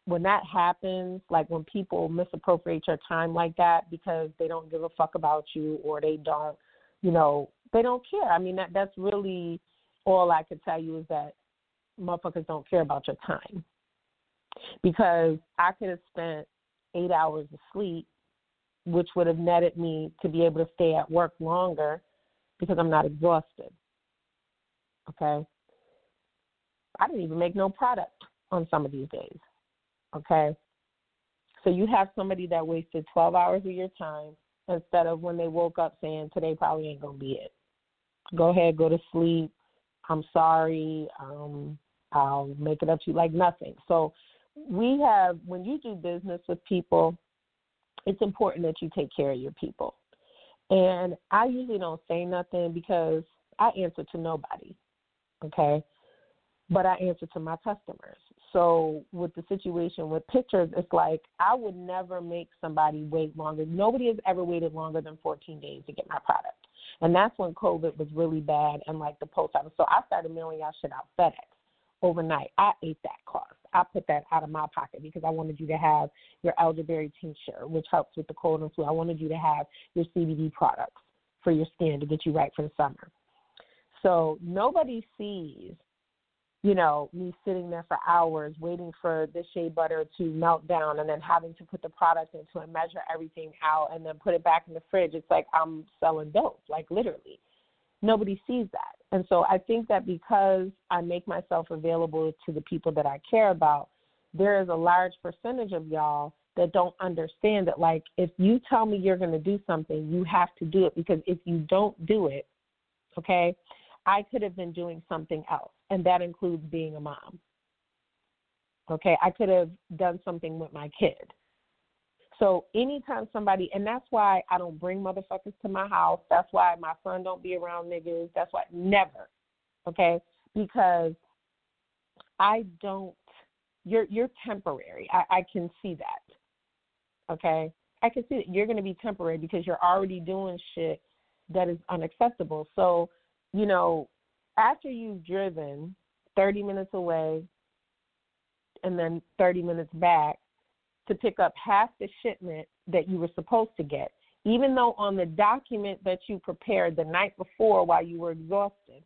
When 0.06 0.21
that 0.23 0.43
happens, 0.52 1.21
like 1.30 1.49
when 1.49 1.63
people 1.63 2.10
misappropriate 2.10 2.84
your 2.88 2.97
time 3.08 3.34
like 3.34 3.56
that 3.56 3.89
because 3.89 4.30
they 4.38 4.47
don't 4.47 4.69
give 4.69 4.84
a 4.84 4.89
fuck 4.89 5.15
about 5.15 5.45
you 5.54 5.80
or 5.84 6.02
they 6.02 6.17
don't, 6.17 6.58
you 7.02 7.12
know, 7.12 7.49
they 7.71 7.82
don't 7.82 8.04
care. 8.10 8.30
I 8.30 8.38
mean, 8.38 8.56
that 8.58 8.69
that's 8.73 8.91
really 8.97 9.60
all 10.06 10.32
I 10.32 10.43
could 10.43 10.62
tell 10.63 10.80
you 10.80 10.97
is 10.97 11.06
that 11.10 11.36
motherfuckers 11.99 12.45
don't 12.47 12.69
care 12.69 12.82
about 12.82 13.08
your 13.08 13.15
time 13.26 13.63
because 14.82 15.38
I 15.58 15.71
could 15.71 15.89
have 15.89 15.99
spent 16.10 16.47
eight 16.95 17.12
hours 17.12 17.47
of 17.54 17.60
sleep, 17.71 18.06
which 18.86 19.10
would 19.15 19.28
have 19.28 19.39
netted 19.39 19.78
me 19.78 20.12
to 20.21 20.30
be 20.30 20.45
able 20.45 20.63
to 20.65 20.71
stay 20.76 20.95
at 20.95 21.10
work 21.10 21.34
longer 21.39 22.02
because 22.60 22.78
I'm 22.78 22.89
not 22.89 23.06
exhausted. 23.06 23.71
Okay? 25.10 25.45
I 27.03 27.07
didn't 27.07 27.23
even 27.23 27.39
make 27.39 27.55
no 27.55 27.69
product 27.69 28.23
on 28.51 28.67
some 28.71 28.85
of 28.85 28.91
these 28.91 29.09
days. 29.09 29.39
Okay? 30.15 30.55
So 31.63 31.69
you 31.69 31.85
have 31.87 32.09
somebody 32.15 32.47
that 32.47 32.65
wasted 32.65 33.05
12 33.11 33.35
hours 33.35 33.61
of 33.65 33.71
your 33.71 33.89
time 33.97 34.35
instead 34.69 35.07
of 35.07 35.21
when 35.21 35.35
they 35.35 35.47
woke 35.47 35.79
up 35.79 35.97
saying, 35.99 36.29
today 36.33 36.55
probably 36.57 36.87
ain't 36.87 37.01
going 37.01 37.17
to 37.17 37.19
be 37.19 37.33
it. 37.33 37.51
Go 38.35 38.49
ahead, 38.49 38.77
go 38.77 38.87
to 38.87 38.97
sleep. 39.11 39.51
I'm 40.09 40.23
sorry. 40.31 41.07
Um, 41.19 41.77
I'll 42.13 42.55
make 42.57 42.81
it 42.81 42.89
up 42.89 42.99
to 43.01 43.11
you 43.11 43.17
like 43.17 43.33
nothing. 43.33 43.75
So 43.87 44.13
we 44.55 44.99
have 45.01 45.39
when 45.45 45.65
you 45.65 45.79
do 45.79 45.95
business 45.95 46.41
with 46.47 46.63
people, 46.65 47.17
it's 48.05 48.21
important 48.21 48.65
that 48.65 48.81
you 48.81 48.89
take 48.95 49.09
care 49.15 49.31
of 49.31 49.39
your 49.39 49.53
people. 49.53 49.95
And 50.69 51.15
I 51.31 51.45
usually 51.45 51.79
don't 51.79 52.01
say 52.07 52.23
nothing 52.23 52.71
because 52.71 53.23
I 53.59 53.69
answer 53.69 54.03
to 54.11 54.17
nobody. 54.17 54.75
Okay? 55.43 55.83
But 56.73 56.86
I 56.86 56.95
answer 56.95 57.27
to 57.27 57.39
my 57.39 57.55
customers. 57.57 58.17
So 58.51 59.03
with 59.12 59.33
the 59.36 59.43
situation 59.49 60.09
with 60.09 60.25
pictures, 60.27 60.69
it's 60.77 60.91
like 60.93 61.21
I 61.39 61.55
would 61.55 61.75
never 61.75 62.21
make 62.21 62.49
somebody 62.62 63.03
wait 63.03 63.36
longer. 63.38 63.65
Nobody 63.65 64.07
has 64.07 64.17
ever 64.27 64.43
waited 64.43 64.73
longer 64.73 65.01
than 65.01 65.17
14 65.23 65.59
days 65.59 65.81
to 65.88 65.93
get 65.93 66.07
my 66.07 66.19
product. 66.25 66.55
And 67.01 67.13
that's 67.13 67.38
when 67.38 67.53
COVID 67.53 67.97
was 67.97 68.07
really 68.13 68.39
bad 68.39 68.81
and 68.88 68.99
like 68.99 69.19
the 69.19 69.25
post 69.25 69.55
office. 69.55 69.71
So 69.75 69.86
I 69.88 70.01
started 70.07 70.33
mailing 70.33 70.62
out 70.62 70.73
shit 70.81 70.91
out 70.91 71.07
FedEx 71.19 71.33
overnight. 72.01 72.51
I 72.57 72.71
ate 72.83 72.97
that 73.03 73.17
cost. 73.25 73.55
I 73.73 73.83
put 73.91 74.05
that 74.07 74.23
out 74.31 74.43
of 74.43 74.49
my 74.49 74.67
pocket 74.73 75.01
because 75.01 75.23
I 75.25 75.31
wanted 75.31 75.59
you 75.59 75.65
to 75.67 75.77
have 75.77 76.09
your 76.43 76.53
elderberry 76.59 77.12
tincture, 77.19 77.65
which 77.65 77.88
helps 77.89 78.15
with 78.15 78.27
the 78.27 78.36
cold 78.36 78.62
and 78.62 78.71
flu. 78.73 78.86
I 78.86 78.91
wanted 78.91 79.19
you 79.19 79.27
to 79.29 79.38
have 79.38 79.65
your 79.95 80.05
CBD 80.15 80.51
products 80.53 81.01
for 81.43 81.51
your 81.51 81.65
skin 81.75 81.99
to 81.99 82.05
get 82.05 82.25
you 82.25 82.31
right 82.31 82.51
for 82.55 82.62
the 82.62 82.71
summer. 82.77 83.09
So 84.03 84.38
nobody 84.43 85.03
sees, 85.17 85.73
you 86.63 86.73
know, 86.73 87.10
me 87.12 87.34
sitting 87.45 87.69
there 87.69 87.84
for 87.89 87.97
hours 88.08 88.56
waiting 88.60 88.91
for 89.02 89.28
the 89.34 89.43
shea 89.54 89.67
butter 89.67 90.06
to 90.17 90.23
melt 90.23 90.65
down 90.65 90.99
and 90.99 91.10
then 91.10 91.19
having 91.19 91.54
to 91.56 91.65
put 91.65 91.82
the 91.82 91.89
product 91.89 92.34
into 92.34 92.60
and 92.60 92.71
measure 92.71 93.02
everything 93.13 93.52
out 93.62 93.89
and 93.93 94.06
then 94.06 94.15
put 94.15 94.34
it 94.34 94.43
back 94.45 94.63
in 94.67 94.73
the 94.73 94.82
fridge. 94.89 95.13
It's 95.13 95.30
like 95.30 95.45
I'm 95.54 95.86
selling 95.99 96.32
dope, 96.32 96.62
like 96.69 96.89
literally. 96.89 97.39
Nobody 98.02 98.41
sees 98.47 98.67
that. 98.71 98.95
And 99.12 99.26
so 99.28 99.45
I 99.49 99.58
think 99.58 99.88
that 99.89 100.06
because 100.06 100.69
I 100.89 101.02
make 101.02 101.28
myself 101.28 101.67
available 101.69 102.32
to 102.45 102.52
the 102.52 102.62
people 102.62 102.91
that 102.93 103.06
I 103.06 103.19
care 103.30 103.49
about, 103.49 103.89
there 104.34 104.62
is 104.62 104.69
a 104.69 104.76
large 104.76 105.13
percentage 105.21 105.73
of 105.73 105.88
y'all 105.88 106.34
that 106.56 106.71
don't 106.71 106.95
understand 107.02 107.67
that 107.67 107.80
like 107.80 108.04
if 108.17 108.30
you 108.38 108.60
tell 108.69 108.86
me 108.86 108.97
you're 108.97 109.17
going 109.17 109.32
to 109.32 109.39
do 109.39 109.60
something, 109.67 110.08
you 110.08 110.23
have 110.23 110.49
to 110.60 110.65
do 110.65 110.86
it 110.86 110.95
because 110.95 111.19
if 111.26 111.39
you 111.43 111.60
don't 111.69 112.06
do 112.06 112.28
it, 112.28 112.47
okay, 113.17 113.56
I 114.05 114.23
could 114.29 114.41
have 114.41 114.55
been 114.55 114.71
doing 114.71 115.01
something 115.07 115.43
else 115.49 115.71
and 115.89 116.05
that 116.05 116.21
includes 116.21 116.63
being 116.71 116.95
a 116.95 116.99
mom. 116.99 117.39
Okay, 118.91 119.17
I 119.21 119.31
could 119.31 119.49
have 119.49 119.69
done 119.95 120.19
something 120.25 120.59
with 120.59 120.73
my 120.73 120.89
kid. 120.99 121.33
So 122.39 122.65
anytime 122.75 123.27
somebody, 123.31 123.69
and 123.73 123.85
that's 123.85 124.05
why 124.09 124.41
I 124.49 124.57
don't 124.57 124.79
bring 124.79 124.99
motherfuckers 124.99 125.53
to 125.61 125.69
my 125.69 125.87
house. 125.87 126.19
That's 126.29 126.47
why 126.51 126.75
my 126.79 126.93
son 127.03 127.23
don't 127.23 127.41
be 127.41 127.55
around 127.55 127.85
niggas. 127.85 128.29
That's 128.35 128.51
why 128.51 128.63
never, 128.71 129.29
okay? 129.87 130.19
Because 130.53 131.13
I 132.39 132.65
don't 132.81 133.13
you're 133.85 134.05
you're 134.09 134.29
temporary. 134.45 135.09
I, 135.11 135.23
I 135.29 135.45
can 135.51 135.69
see 135.81 135.95
that. 135.95 137.33
Okay? 137.33 137.71
I 138.01 138.09
can 138.09 138.23
see 138.27 138.35
that 138.35 138.49
you're 138.49 138.67
gonna 138.67 138.81
be 138.81 138.97
temporary 139.01 139.37
because 139.37 139.65
you're 139.65 139.83
already 139.83 140.19
doing 140.19 140.57
shit 140.75 141.01
that 141.49 141.69
is 141.69 141.77
unacceptable. 141.89 142.67
So, 142.75 143.09
you 143.53 143.65
know, 143.65 144.09
after 144.57 144.89
you've 144.89 145.25
driven 145.25 145.95
thirty 146.35 146.63
minutes 146.63 146.91
away 146.93 147.43
and 148.83 148.97
then 148.97 149.21
thirty 149.37 149.61
minutes 149.61 149.91
back 149.93 150.39
to 151.07 151.15
pick 151.15 151.39
up 151.39 151.53
half 151.63 151.89
the 151.99 152.07
shipment 152.21 152.67
that 152.87 153.09
you 153.09 153.17
were 153.17 153.29
supposed 153.35 153.71
to 153.77 153.83
get, 153.83 154.11
even 154.45 154.75
though 154.75 154.93
on 154.97 155.15
the 155.15 155.25
document 155.25 156.03
that 156.03 156.19
you 156.27 156.39
prepared 156.39 156.95
the 156.95 157.03
night 157.03 157.35
before 157.37 157.85
while 157.85 158.03
you 158.03 158.19
were 158.19 158.31
exhausted, 158.31 159.03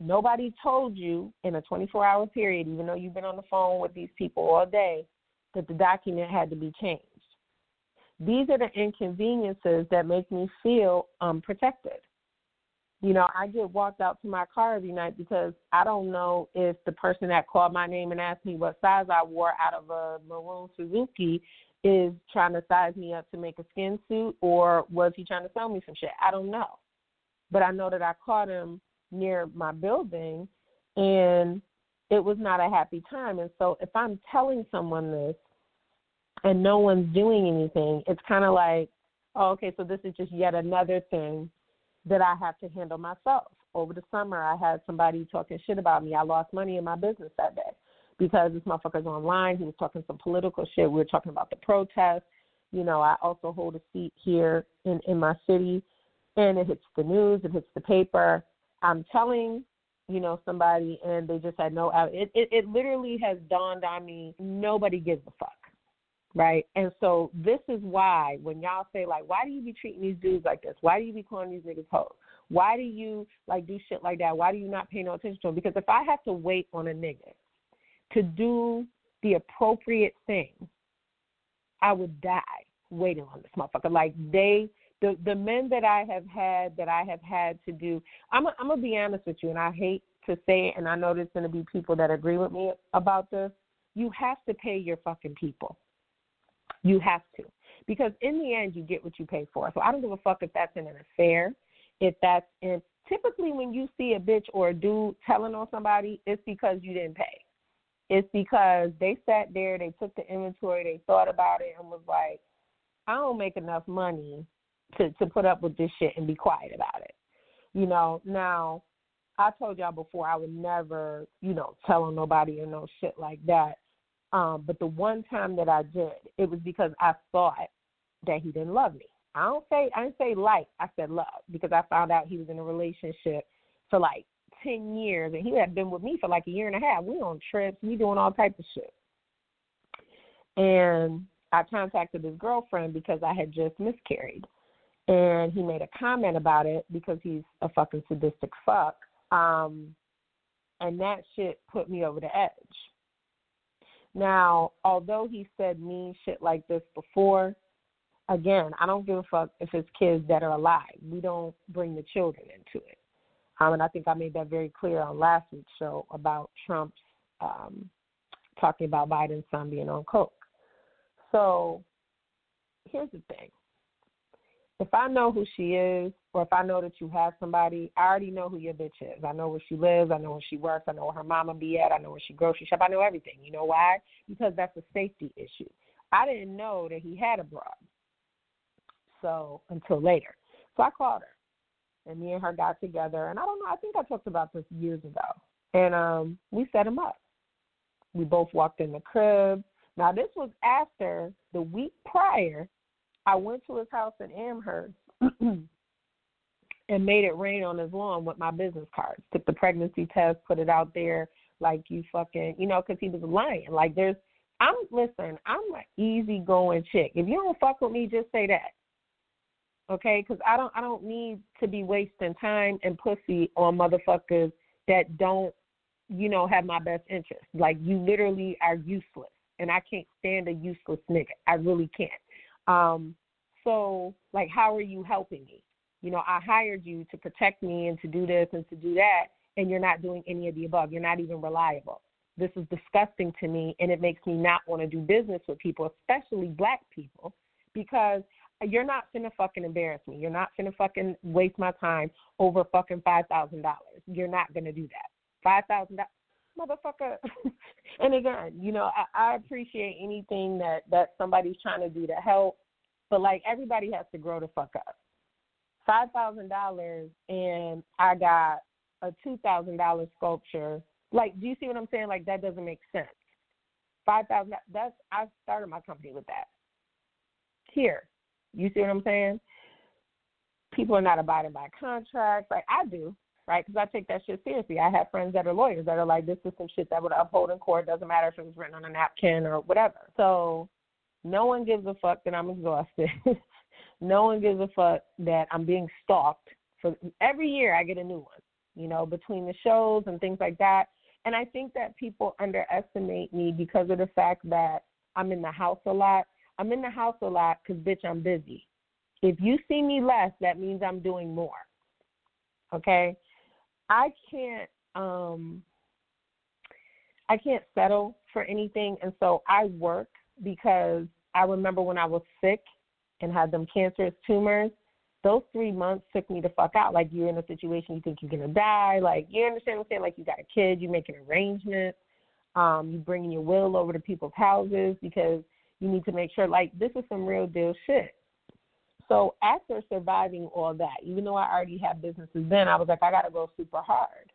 nobody 0.00 0.52
told 0.62 0.96
you 0.96 1.32
in 1.44 1.56
a 1.56 1.62
24 1.62 2.04
hour 2.04 2.26
period, 2.26 2.68
even 2.68 2.86
though 2.86 2.94
you've 2.94 3.14
been 3.14 3.24
on 3.24 3.36
the 3.36 3.42
phone 3.50 3.80
with 3.80 3.94
these 3.94 4.10
people 4.16 4.44
all 4.44 4.66
day, 4.66 5.06
that 5.54 5.68
the 5.68 5.74
document 5.74 6.30
had 6.30 6.50
to 6.50 6.56
be 6.56 6.72
changed. 6.80 7.02
These 8.20 8.48
are 8.48 8.58
the 8.58 8.70
inconveniences 8.74 9.86
that 9.90 10.06
make 10.06 10.30
me 10.30 10.48
feel 10.62 11.08
um, 11.20 11.36
unprotected. 11.36 12.00
You 13.04 13.12
know, 13.12 13.28
I 13.38 13.48
get 13.48 13.68
walked 13.68 14.00
out 14.00 14.22
to 14.22 14.28
my 14.28 14.46
car 14.46 14.76
every 14.76 14.90
night 14.90 15.18
because 15.18 15.52
I 15.74 15.84
don't 15.84 16.10
know 16.10 16.48
if 16.54 16.74
the 16.86 16.92
person 16.92 17.28
that 17.28 17.46
called 17.46 17.74
my 17.74 17.86
name 17.86 18.12
and 18.12 18.20
asked 18.20 18.46
me 18.46 18.56
what 18.56 18.78
size 18.80 19.04
I 19.12 19.22
wore 19.22 19.52
out 19.62 19.74
of 19.74 19.90
a 19.90 20.20
maroon 20.26 20.70
Suzuki 20.74 21.42
is 21.82 22.14
trying 22.32 22.54
to 22.54 22.64
size 22.66 22.96
me 22.96 23.12
up 23.12 23.30
to 23.30 23.36
make 23.36 23.58
a 23.58 23.64
skin 23.72 23.98
suit 24.08 24.34
or 24.40 24.86
was 24.90 25.12
he 25.16 25.24
trying 25.26 25.42
to 25.42 25.50
sell 25.52 25.68
me 25.68 25.82
some 25.84 25.94
shit? 25.94 26.08
I 26.26 26.30
don't 26.30 26.50
know. 26.50 26.78
But 27.50 27.60
I 27.60 27.72
know 27.72 27.90
that 27.90 28.00
I 28.00 28.14
caught 28.24 28.48
him 28.48 28.80
near 29.12 29.50
my 29.54 29.70
building 29.70 30.48
and 30.96 31.60
it 32.08 32.24
was 32.24 32.38
not 32.40 32.58
a 32.58 32.70
happy 32.70 33.02
time. 33.10 33.38
And 33.38 33.50
so 33.58 33.76
if 33.82 33.90
I'm 33.94 34.18
telling 34.32 34.64
someone 34.70 35.10
this 35.10 35.36
and 36.42 36.62
no 36.62 36.78
one's 36.78 37.12
doing 37.12 37.48
anything, 37.48 38.02
it's 38.06 38.22
kind 38.26 38.46
of 38.46 38.54
like, 38.54 38.88
oh, 39.36 39.50
okay, 39.50 39.74
so 39.76 39.84
this 39.84 40.00
is 40.04 40.14
just 40.16 40.32
yet 40.32 40.54
another 40.54 41.02
thing 41.10 41.50
that 42.06 42.20
I 42.20 42.34
have 42.40 42.58
to 42.60 42.68
handle 42.68 42.98
myself. 42.98 43.44
Over 43.74 43.92
the 43.92 44.02
summer, 44.10 44.42
I 44.42 44.56
had 44.56 44.80
somebody 44.86 45.26
talking 45.30 45.58
shit 45.66 45.78
about 45.78 46.04
me. 46.04 46.14
I 46.14 46.22
lost 46.22 46.52
money 46.52 46.76
in 46.76 46.84
my 46.84 46.94
business 46.94 47.32
that 47.38 47.56
day 47.56 47.62
because 48.18 48.52
this 48.52 48.62
motherfucker's 48.62 49.06
online. 49.06 49.56
He 49.56 49.64
was 49.64 49.74
talking 49.78 50.04
some 50.06 50.18
political 50.18 50.64
shit. 50.74 50.90
We 50.90 50.98
were 50.98 51.04
talking 51.04 51.30
about 51.30 51.50
the 51.50 51.56
protests. 51.56 52.22
You 52.72 52.84
know, 52.84 53.00
I 53.00 53.16
also 53.22 53.52
hold 53.52 53.76
a 53.76 53.80
seat 53.92 54.12
here 54.16 54.66
in 54.84 55.00
in 55.06 55.18
my 55.18 55.34
city, 55.46 55.82
and 56.36 56.58
it 56.58 56.66
hits 56.66 56.84
the 56.96 57.02
news, 57.02 57.40
it 57.44 57.52
hits 57.52 57.68
the 57.74 57.80
paper. 57.80 58.44
I'm 58.82 59.04
telling, 59.10 59.64
you 60.08 60.20
know, 60.20 60.40
somebody, 60.44 61.00
and 61.04 61.26
they 61.26 61.38
just 61.38 61.58
had 61.58 61.72
no. 61.72 61.90
It 62.12 62.30
it, 62.34 62.48
it 62.52 62.68
literally 62.68 63.18
has 63.22 63.38
dawned 63.48 63.84
on 63.84 64.04
me. 64.04 64.34
Nobody 64.38 64.98
gives 64.98 65.22
a 65.26 65.32
fuck, 65.38 65.52
right? 66.34 66.66
And 66.74 66.90
so 67.00 67.30
this 67.34 67.60
is 67.68 67.80
why 67.82 68.38
when 68.42 68.60
y'all 68.60 68.86
say 68.92 69.06
like, 69.06 69.24
why 69.26 69.44
do 69.44 69.50
you 69.50 69.62
be 69.62 69.72
treating 69.72 70.02
these 70.02 70.16
dudes 70.20 70.44
like 70.44 70.62
this? 70.62 70.74
Why 70.80 70.98
do 70.98 71.04
you 71.04 71.12
be 71.12 71.22
calling 71.22 71.50
these 71.50 71.62
niggas 71.62 71.86
hoes? 71.90 72.12
Why 72.48 72.76
do 72.76 72.82
you 72.82 73.26
like 73.46 73.66
do 73.66 73.78
shit 73.88 74.02
like 74.02 74.18
that? 74.18 74.36
Why 74.36 74.52
do 74.52 74.58
you 74.58 74.68
not 74.68 74.90
pay 74.90 75.02
no 75.02 75.14
attention 75.14 75.40
to 75.42 75.48
them? 75.48 75.54
Because 75.54 75.72
if 75.76 75.88
I 75.88 76.02
have 76.02 76.22
to 76.24 76.32
wait 76.32 76.68
on 76.72 76.88
a 76.88 76.92
nigga 76.92 77.32
to 78.12 78.22
do 78.22 78.86
the 79.22 79.34
appropriate 79.34 80.14
thing, 80.26 80.52
I 81.80 81.92
would 81.92 82.20
die 82.20 82.40
waiting 82.90 83.24
on 83.32 83.42
this 83.42 83.50
motherfucker. 83.56 83.90
Like 83.90 84.14
they, 84.30 84.68
the 85.00 85.16
the 85.24 85.34
men 85.34 85.68
that 85.70 85.84
I 85.84 86.04
have 86.08 86.26
had 86.26 86.76
that 86.76 86.88
I 86.88 87.02
have 87.08 87.22
had 87.22 87.58
to 87.66 87.72
do. 87.72 88.02
I'm 88.32 88.46
a, 88.46 88.54
I'm 88.58 88.68
gonna 88.68 88.80
be 88.80 88.96
honest 88.96 89.26
with 89.26 89.36
you, 89.42 89.50
and 89.50 89.58
I 89.58 89.70
hate 89.70 90.02
to 90.26 90.36
say 90.46 90.68
it, 90.68 90.74
and 90.76 90.88
I 90.88 90.96
know 90.96 91.14
there's 91.14 91.28
gonna 91.34 91.48
be 91.48 91.64
people 91.70 91.96
that 91.96 92.10
agree 92.10 92.38
with 92.38 92.52
me 92.52 92.72
about 92.92 93.30
this. 93.30 93.50
You 93.94 94.10
have 94.18 94.38
to 94.48 94.54
pay 94.54 94.76
your 94.76 94.96
fucking 94.98 95.34
people. 95.34 95.76
You 96.84 97.00
have 97.00 97.22
to, 97.36 97.44
because 97.86 98.12
in 98.20 98.38
the 98.38 98.54
end, 98.54 98.76
you 98.76 98.82
get 98.82 99.04
what 99.04 99.18
you 99.18 99.26
pay 99.26 99.48
for. 99.52 99.70
So 99.74 99.80
I 99.80 99.90
don't 99.90 100.00
give 100.00 100.12
a 100.12 100.16
fuck 100.18 100.42
if 100.42 100.52
that's 100.52 100.76
in 100.76 100.86
an 100.86 100.94
affair, 101.12 101.52
if 102.00 102.14
that's 102.22 102.46
in. 102.62 102.80
Typically, 103.08 103.52
when 103.52 103.74
you 103.74 103.88
see 103.98 104.14
a 104.14 104.20
bitch 104.20 104.46
or 104.52 104.68
a 104.68 104.74
dude 104.74 105.16
telling 105.26 105.54
on 105.54 105.66
somebody, 105.70 106.20
it's 106.26 106.42
because 106.46 106.78
you 106.82 106.94
didn't 106.94 107.16
pay 107.16 107.44
it's 108.10 108.28
because 108.32 108.90
they 109.00 109.16
sat 109.24 109.52
there, 109.54 109.78
they 109.78 109.92
took 109.98 110.14
the 110.14 110.26
inventory, 110.30 110.84
they 110.84 111.00
thought 111.06 111.28
about 111.28 111.60
it, 111.60 111.74
and 111.78 111.88
was 111.88 112.02
like, 112.06 112.40
I 113.06 113.14
don't 113.14 113.38
make 113.38 113.56
enough 113.56 113.86
money 113.86 114.46
to 114.98 115.10
to 115.12 115.26
put 115.26 115.44
up 115.44 115.62
with 115.62 115.76
this 115.76 115.90
shit 115.98 116.12
and 116.16 116.26
be 116.26 116.34
quiet 116.34 116.72
about 116.74 117.02
it. 117.02 117.14
You 117.72 117.86
know, 117.86 118.20
now 118.24 118.82
I 119.38 119.50
told 119.58 119.78
y'all 119.78 119.92
before 119.92 120.28
I 120.28 120.36
would 120.36 120.54
never, 120.54 121.26
you 121.40 121.54
know, 121.54 121.76
tell 121.86 122.04
on 122.04 122.14
nobody 122.14 122.60
or 122.60 122.66
no 122.66 122.86
shit 123.00 123.14
like 123.18 123.40
that. 123.46 123.78
Um, 124.34 124.64
but 124.66 124.80
the 124.80 124.86
one 124.86 125.22
time 125.30 125.54
that 125.56 125.68
I 125.68 125.84
did, 125.84 126.10
it 126.38 126.50
was 126.50 126.58
because 126.64 126.90
I 127.00 127.12
thought 127.30 127.68
that 128.26 128.40
he 128.42 128.50
didn't 128.50 128.74
love 128.74 128.94
me. 128.94 129.06
I 129.36 129.44
don't 129.44 129.64
say 129.70 129.90
I 129.94 130.02
didn't 130.02 130.18
say 130.18 130.34
like, 130.34 130.66
I 130.80 130.88
said 130.96 131.08
love 131.08 131.26
because 131.50 131.70
I 131.72 131.82
found 131.88 132.10
out 132.10 132.26
he 132.26 132.36
was 132.36 132.48
in 132.50 132.58
a 132.58 132.62
relationship 132.62 133.46
for 133.88 134.00
like 134.00 134.26
ten 134.64 134.96
years, 134.96 135.32
and 135.34 135.46
he 135.46 135.56
had 135.56 135.72
been 135.72 135.88
with 135.88 136.02
me 136.02 136.18
for 136.20 136.28
like 136.28 136.42
a 136.48 136.50
year 136.50 136.66
and 136.66 136.74
a 136.76 136.84
half. 136.84 137.04
We 137.04 137.14
on 137.16 137.38
trips, 137.48 137.76
we 137.80 137.94
doing 137.94 138.18
all 138.18 138.32
types 138.32 138.58
of 138.58 138.64
shit. 138.74 138.92
And 140.56 141.24
I 141.52 141.62
contacted 141.62 142.24
his 142.24 142.36
girlfriend 142.36 142.92
because 142.92 143.20
I 143.24 143.34
had 143.34 143.52
just 143.52 143.78
miscarried, 143.78 144.46
and 145.06 145.52
he 145.52 145.62
made 145.62 145.82
a 145.82 145.88
comment 145.96 146.36
about 146.36 146.66
it 146.66 146.84
because 146.92 147.18
he's 147.22 147.42
a 147.62 147.68
fucking 147.68 148.02
sadistic 148.08 148.50
fuck. 148.66 148.96
Um, 149.30 149.94
and 150.80 150.98
that 150.98 151.18
shit 151.36 151.60
put 151.70 151.88
me 151.88 152.04
over 152.04 152.18
the 152.18 152.36
edge. 152.36 152.50
Now, 154.14 154.72
although 154.84 155.28
he 155.30 155.48
said 155.56 155.80
mean 155.80 156.14
shit 156.24 156.40
like 156.40 156.66
this 156.68 156.82
before, 156.94 157.54
again, 158.28 158.70
I 158.80 158.86
don't 158.86 159.06
give 159.06 159.18
a 159.18 159.22
fuck 159.24 159.50
if 159.60 159.70
it's 159.72 159.88
kids 159.98 160.24
that 160.28 160.42
are 160.42 160.52
alive. 160.52 160.82
We 161.10 161.20
don't 161.20 161.54
bring 161.70 161.94
the 161.94 162.04
children 162.12 162.46
into 162.46 162.84
it. 162.86 162.98
Um, 163.60 163.72
and 163.72 163.82
I 163.82 163.88
think 163.88 164.08
I 164.08 164.14
made 164.14 164.34
that 164.34 164.48
very 164.48 164.72
clear 164.78 165.00
on 165.00 165.18
last 165.18 165.46
week's 165.52 165.70
show 165.78 166.06
about 166.10 166.50
Trump's 166.66 166.96
um, 167.40 167.88
talking 168.60 168.86
about 168.86 169.08
Biden's 169.08 169.44
son 169.50 169.70
being 169.70 169.88
on 169.88 170.04
coke. 170.04 170.32
So 171.32 171.82
here's 172.90 173.10
the 173.10 173.20
thing. 173.28 173.50
If 174.80 174.92
I 174.92 175.06
know 175.06 175.30
who 175.30 175.44
she 175.56 175.74
is, 175.74 176.12
or 176.32 176.42
if 176.42 176.52
I 176.52 176.64
know 176.64 176.80
that 176.80 177.00
you 177.00 177.08
have 177.10 177.34
somebody, 177.38 177.92
I 177.96 178.06
already 178.06 178.30
know 178.30 178.48
who 178.48 178.58
your 178.58 178.74
bitch 178.74 179.00
is. 179.00 179.22
I 179.24 179.32
know 179.32 179.48
where 179.48 179.60
she 179.68 179.76
lives. 179.76 180.10
I 180.10 180.18
know 180.18 180.32
where 180.32 180.40
she 180.50 180.56
works. 180.56 180.86
I 180.88 180.92
know 180.92 181.06
where 181.06 181.14
her 181.14 181.22
mama 181.22 181.54
be 181.54 181.78
at. 181.78 181.92
I 181.92 181.98
know 181.98 182.10
where 182.10 182.20
she 182.26 182.34
grocery 182.34 182.66
shop. 182.66 182.80
I 182.82 182.88
know 182.88 183.00
everything. 183.00 183.34
You 183.40 183.52
know 183.52 183.64
why? 183.64 183.98
Because 184.28 184.52
that's 184.56 184.76
a 184.76 184.82
safety 184.92 185.32
issue. 185.36 185.70
I 186.10 186.26
didn't 186.26 186.56
know 186.56 186.88
that 186.90 187.00
he 187.02 187.16
had 187.16 187.38
a 187.38 187.44
broad. 187.44 187.64
So 189.22 189.62
until 189.70 190.02
later. 190.02 190.34
So 190.76 190.82
I 190.82 190.90
called 190.90 191.22
her 191.22 192.10
and 192.10 192.20
me 192.20 192.32
and 192.32 192.42
her 192.42 192.52
got 192.52 192.80
together 192.80 193.28
and 193.28 193.38
I 193.38 193.42
don't 193.42 193.58
know, 193.58 193.72
I 193.72 193.76
think 193.76 193.96
I 193.96 194.02
talked 194.02 194.26
about 194.26 194.52
this 194.52 194.64
years 194.70 195.02
ago. 195.04 195.20
And 195.72 195.94
um 195.94 196.38
we 196.50 196.68
set 196.72 196.86
him 196.86 196.98
up. 196.98 197.16
We 198.12 198.24
both 198.24 198.48
walked 198.52 198.80
in 198.80 198.92
the 198.92 199.00
crib. 199.00 199.64
Now 199.96 200.12
this 200.12 200.28
was 200.36 200.50
after 200.62 201.32
the 201.52 201.62
week 201.62 201.92
prior 202.04 202.68
I 203.26 203.36
went 203.36 203.62
to 203.66 203.78
his 203.78 203.88
house 203.90 204.14
in 204.20 204.30
Amherst 204.32 204.94
and 205.40 205.68
made 206.90 207.24
it 207.24 207.36
rain 207.36 207.64
on 207.64 207.78
his 207.78 207.92
lawn 207.92 208.24
with 208.24 208.38
my 208.38 208.50
business 208.50 208.86
cards. 208.94 209.22
Took 209.32 209.46
the 209.46 209.52
pregnancy 209.52 210.06
test, 210.12 210.38
put 210.46 210.58
it 210.58 210.68
out 210.68 210.92
there 210.94 211.28
like 211.60 211.84
you 211.88 212.02
fucking, 212.12 212.56
you 212.58 212.66
know, 212.66 212.82
because 212.86 212.98
he 213.00 213.08
was 213.08 213.22
lying. 213.22 213.68
Like 213.70 213.94
there's, 213.94 214.16
I'm 214.60 214.74
listen, 214.90 215.38
I'm 215.46 215.60
an 215.74 215.84
easygoing 215.96 216.84
chick. 216.92 217.12
If 217.14 217.26
you 217.26 217.36
don't 217.36 217.58
fuck 217.58 217.80
with 217.80 217.92
me, 217.92 218.06
just 218.06 218.30
say 218.32 218.46
that 218.46 218.72
okay? 219.90 220.24
Because 220.26 220.40
I 220.46 220.56
don't 220.56 220.72
I 220.74 220.80
don't 220.80 221.04
need 221.04 221.40
to 221.60 221.68
be 221.68 221.82
wasting 221.82 222.34
time 222.34 222.78
and 222.82 222.98
pussy 222.98 223.50
on 223.56 223.76
motherfuckers 223.76 224.52
that 224.88 225.16
don't, 225.18 225.54
you 226.08 226.28
know, 226.28 226.46
have 226.46 226.64
my 226.64 226.78
best 226.78 227.02
interest. 227.08 227.44
Like 227.54 227.76
you 227.80 227.98
literally 227.98 228.56
are 228.62 228.76
useless, 228.76 229.30
and 229.58 229.70
I 229.70 229.80
can't 229.88 230.06
stand 230.18 230.48
a 230.48 230.52
useless 230.52 231.00
nigga. 231.10 231.26
I 231.46 231.54
really 231.54 231.90
can't. 231.96 232.10
Um, 232.66 233.14
so 233.62 234.14
like, 234.32 234.48
how 234.48 234.74
are 234.74 234.80
you 234.80 235.02
helping 235.02 235.44
me? 235.44 235.62
You 236.02 236.10
know, 236.10 236.22
I 236.26 236.40
hired 236.44 236.84
you 236.84 237.06
to 237.10 237.16
protect 237.16 237.62
me 237.62 237.88
and 237.88 237.98
to 238.00 238.08
do 238.08 238.26
this 238.26 238.48
and 238.52 238.68
to 238.68 238.76
do 238.76 238.94
that, 238.94 239.28
and 239.56 239.70
you're 239.70 239.80
not 239.80 240.02
doing 240.02 240.22
any 240.26 240.48
of 240.48 240.54
the 240.54 240.66
above. 240.66 240.92
You're 240.92 241.00
not 241.00 241.18
even 241.18 241.40
reliable. 241.40 242.02
This 242.36 242.50
is 242.56 242.66
disgusting 242.68 243.32
to 243.40 243.48
me, 243.48 243.74
and 243.80 243.90
it 243.90 244.00
makes 244.00 244.24
me 244.26 244.34
not 244.34 244.60
want 244.66 244.82
to 244.82 244.88
do 244.88 244.98
business 244.98 245.40
with 245.48 245.58
people, 245.58 245.90
especially 246.00 246.48
black 246.48 246.80
people, 246.94 247.32
because 247.72 248.22
you're 248.62 248.84
not 248.84 249.04
finna 249.14 249.30
fucking 249.36 249.64
embarrass 249.64 250.00
me. 250.06 250.16
You're 250.16 250.30
not 250.30 250.50
finna 250.58 250.74
fucking 250.76 251.16
waste 251.22 251.58
my 251.58 251.72
time 251.72 252.10
over 252.38 252.64
fucking 252.64 253.02
five 253.02 253.26
thousand 253.28 253.62
dollars. 253.62 254.02
You're 254.06 254.28
not 254.28 254.52
gonna 254.52 254.72
do 254.72 254.88
that. 254.88 255.10
Five 255.42 255.64
thousand 255.68 255.96
dollars, 255.96 256.10
motherfucker. 256.58 257.16
and 258.00 258.14
again, 258.14 258.52
you 258.58 258.72
know, 258.72 258.90
I, 258.96 259.32
I 259.32 259.36
appreciate 259.36 259.98
anything 260.00 260.58
that 260.58 260.82
that 260.90 261.10
somebody's 261.18 261.56
trying 261.62 261.80
to 261.80 261.88
do 261.88 262.06
to 262.06 262.14
help, 262.14 262.56
but 263.10 263.20
like 263.20 263.42
everybody 263.46 263.90
has 263.92 264.06
to 264.12 264.18
grow 264.18 264.40
the 264.40 264.48
fuck 264.54 264.70
up. 264.76 264.96
Five 265.86 266.10
thousand 266.12 266.48
dollars, 266.48 267.10
and 267.28 267.82
I 267.98 268.14
got 268.14 268.58
a 269.02 269.12
two 269.22 269.38
thousand 269.42 269.76
dollar 269.76 270.06
sculpture. 270.16 270.82
Like, 271.12 271.38
do 271.40 271.46
you 271.46 271.56
see 271.60 271.66
what 271.66 271.76
I'm 271.76 271.88
saying? 271.90 272.08
Like 272.08 272.24
that 272.26 272.42
doesn't 272.42 272.64
make 272.64 272.80
sense. 272.92 273.06
five 274.06 274.26
thousand. 274.28 274.54
That's 274.72 274.94
I 275.12 275.26
started 275.42 275.68
my 275.68 275.80
company 275.80 276.12
with 276.12 276.26
that. 276.26 276.46
Here, 277.72 278.04
you 278.54 278.70
see 278.72 278.80
what 278.80 278.90
I'm 278.90 279.02
saying? 279.04 279.40
People 280.72 280.96
are 280.96 281.02
not 281.02 281.18
abiding 281.18 281.52
by 281.52 281.68
contracts. 281.78 282.50
Like 282.50 282.64
I 282.68 282.86
do, 282.86 283.14
right? 283.46 283.64
Because 283.66 283.80
I 283.80 283.90
take 283.90 284.08
that 284.08 284.22
shit 284.26 284.40
seriously. 284.44 284.78
I 284.78 284.90
have 284.90 285.10
friends 285.10 285.32
that 285.34 285.46
are 285.46 285.52
lawyers 285.52 285.86
that 285.86 285.98
are 285.98 286.06
like, 286.06 286.26
this 286.26 286.38
is 286.44 286.52
some 286.56 286.68
shit 286.74 286.88
that 286.90 287.02
would 287.02 287.12
uphold 287.12 287.50
in 287.50 287.58
court. 287.58 287.86
Doesn't 287.86 288.08
matter 288.08 288.28
if 288.28 288.38
it 288.38 288.44
was 288.44 288.56
written 288.56 288.74
on 288.74 288.84
a 288.84 288.88
napkin 288.88 289.46
or 289.46 289.60
whatever. 289.60 290.08
So 290.16 290.68
no 291.24 291.46
one 291.46 291.64
gives 291.64 291.86
a 291.86 291.94
fuck 291.94 292.24
that 292.24 292.34
I'm 292.34 292.50
exhausted. 292.50 293.08
no 294.00 294.24
one 294.24 294.40
gives 294.40 294.60
a 294.60 294.68
fuck 294.74 295.02
that 295.20 295.46
I'm 295.50 295.64
being 295.64 295.88
stalked. 296.02 296.48
For 296.80 296.94
every 297.20 297.48
year, 297.48 297.74
I 297.74 297.82
get 297.84 297.98
a 297.98 298.04
new 298.04 298.18
one. 298.18 298.40
You 298.76 298.88
know, 298.88 299.06
between 299.06 299.46
the 299.46 299.54
shows 299.62 300.02
and 300.06 300.20
things 300.20 300.38
like 300.40 300.58
that. 300.58 300.86
And 301.24 301.34
I 301.34 301.44
think 301.44 301.72
that 301.74 301.96
people 301.96 302.34
underestimate 302.40 303.32
me 303.32 303.54
because 303.56 303.88
of 303.88 303.98
the 303.98 304.08
fact 304.14 304.48
that 304.50 304.84
I'm 305.16 305.32
in 305.32 305.40
the 305.40 305.50
house 305.50 305.78
a 305.86 305.92
lot. 305.92 306.26
I'm 306.58 306.72
in 306.72 306.82
the 306.82 306.90
house 306.90 307.16
a 307.22 307.26
lot 307.26 307.58
because, 307.62 307.82
bitch, 307.82 308.04
I'm 308.04 308.20
busy. 308.20 308.66
If 309.22 309.40
you 309.40 309.58
see 309.68 309.80
me 309.80 310.02
less, 310.02 310.32
that 310.40 310.58
means 310.58 310.82
I'm 310.86 311.00
doing 311.00 311.34
more. 311.34 311.52
Okay? 312.74 313.16
I 313.88 314.12
can't 314.30 314.68
um 314.94 315.62
I 317.28 317.36
can't 317.36 317.64
settle 317.74 318.16
for 318.32 318.44
anything 318.44 318.96
and 319.02 319.12
so 319.20 319.42
I 319.48 319.66
work 319.66 320.08
because 320.42 321.06
I 321.34 321.44
remember 321.44 321.82
when 321.82 321.98
I 321.98 322.06
was 322.06 322.22
sick 322.40 322.60
and 323.20 323.32
had 323.32 323.50
them 323.50 323.66
cancerous 323.72 324.14
tumors, 324.26 324.70
those 325.22 325.42
three 325.52 325.72
months 325.72 326.04
took 326.14 326.28
me 326.30 326.40
to 326.42 326.48
fuck 326.50 326.72
out. 326.76 326.92
Like 326.92 327.08
you're 327.10 327.28
in 327.28 327.38
a 327.38 327.46
situation 327.46 327.96
you 327.96 328.00
think 328.02 328.18
you're 328.20 328.30
gonna 328.30 328.52
die. 328.52 329.00
Like 329.00 329.26
you 329.30 329.44
understand 329.44 329.78
what 329.78 329.86
I'm 329.86 329.88
saying? 329.90 330.02
Like 330.02 330.14
you 330.18 330.24
got 330.24 330.38
a 330.38 330.44
kid, 330.54 330.80
you 330.80 330.88
making 330.88 331.16
arrangements, 331.28 331.98
um, 332.54 332.90
you 332.90 332.98
bringing 332.98 333.32
your 333.32 333.40
will 333.40 333.76
over 333.76 333.92
to 333.92 333.98
people's 333.98 334.32
houses 334.36 334.96
because 335.00 335.42
you 335.80 335.88
need 335.88 336.04
to 336.04 336.12
make 336.12 336.30
sure. 336.34 336.46
Like 336.46 336.78
this 336.78 336.90
is 336.94 337.04
some 337.08 337.26
real 337.26 337.46
deal 337.46 337.74
shit. 337.86 338.14
So 339.08 339.34
after 339.42 339.82
surviving 339.88 340.46
all 340.54 340.74
that, 340.74 340.96
even 341.02 341.24
though 341.24 341.36
I 341.36 341.52
already 341.52 341.78
had 341.78 342.00
businesses 342.00 342.44
then, 342.48 342.68
I 342.68 342.76
was 342.76 342.88
like, 342.88 343.02
I 343.02 343.10
got 343.10 343.22
to 343.22 343.30
go 343.30 343.50
super 343.56 343.82
hard, 343.82 344.32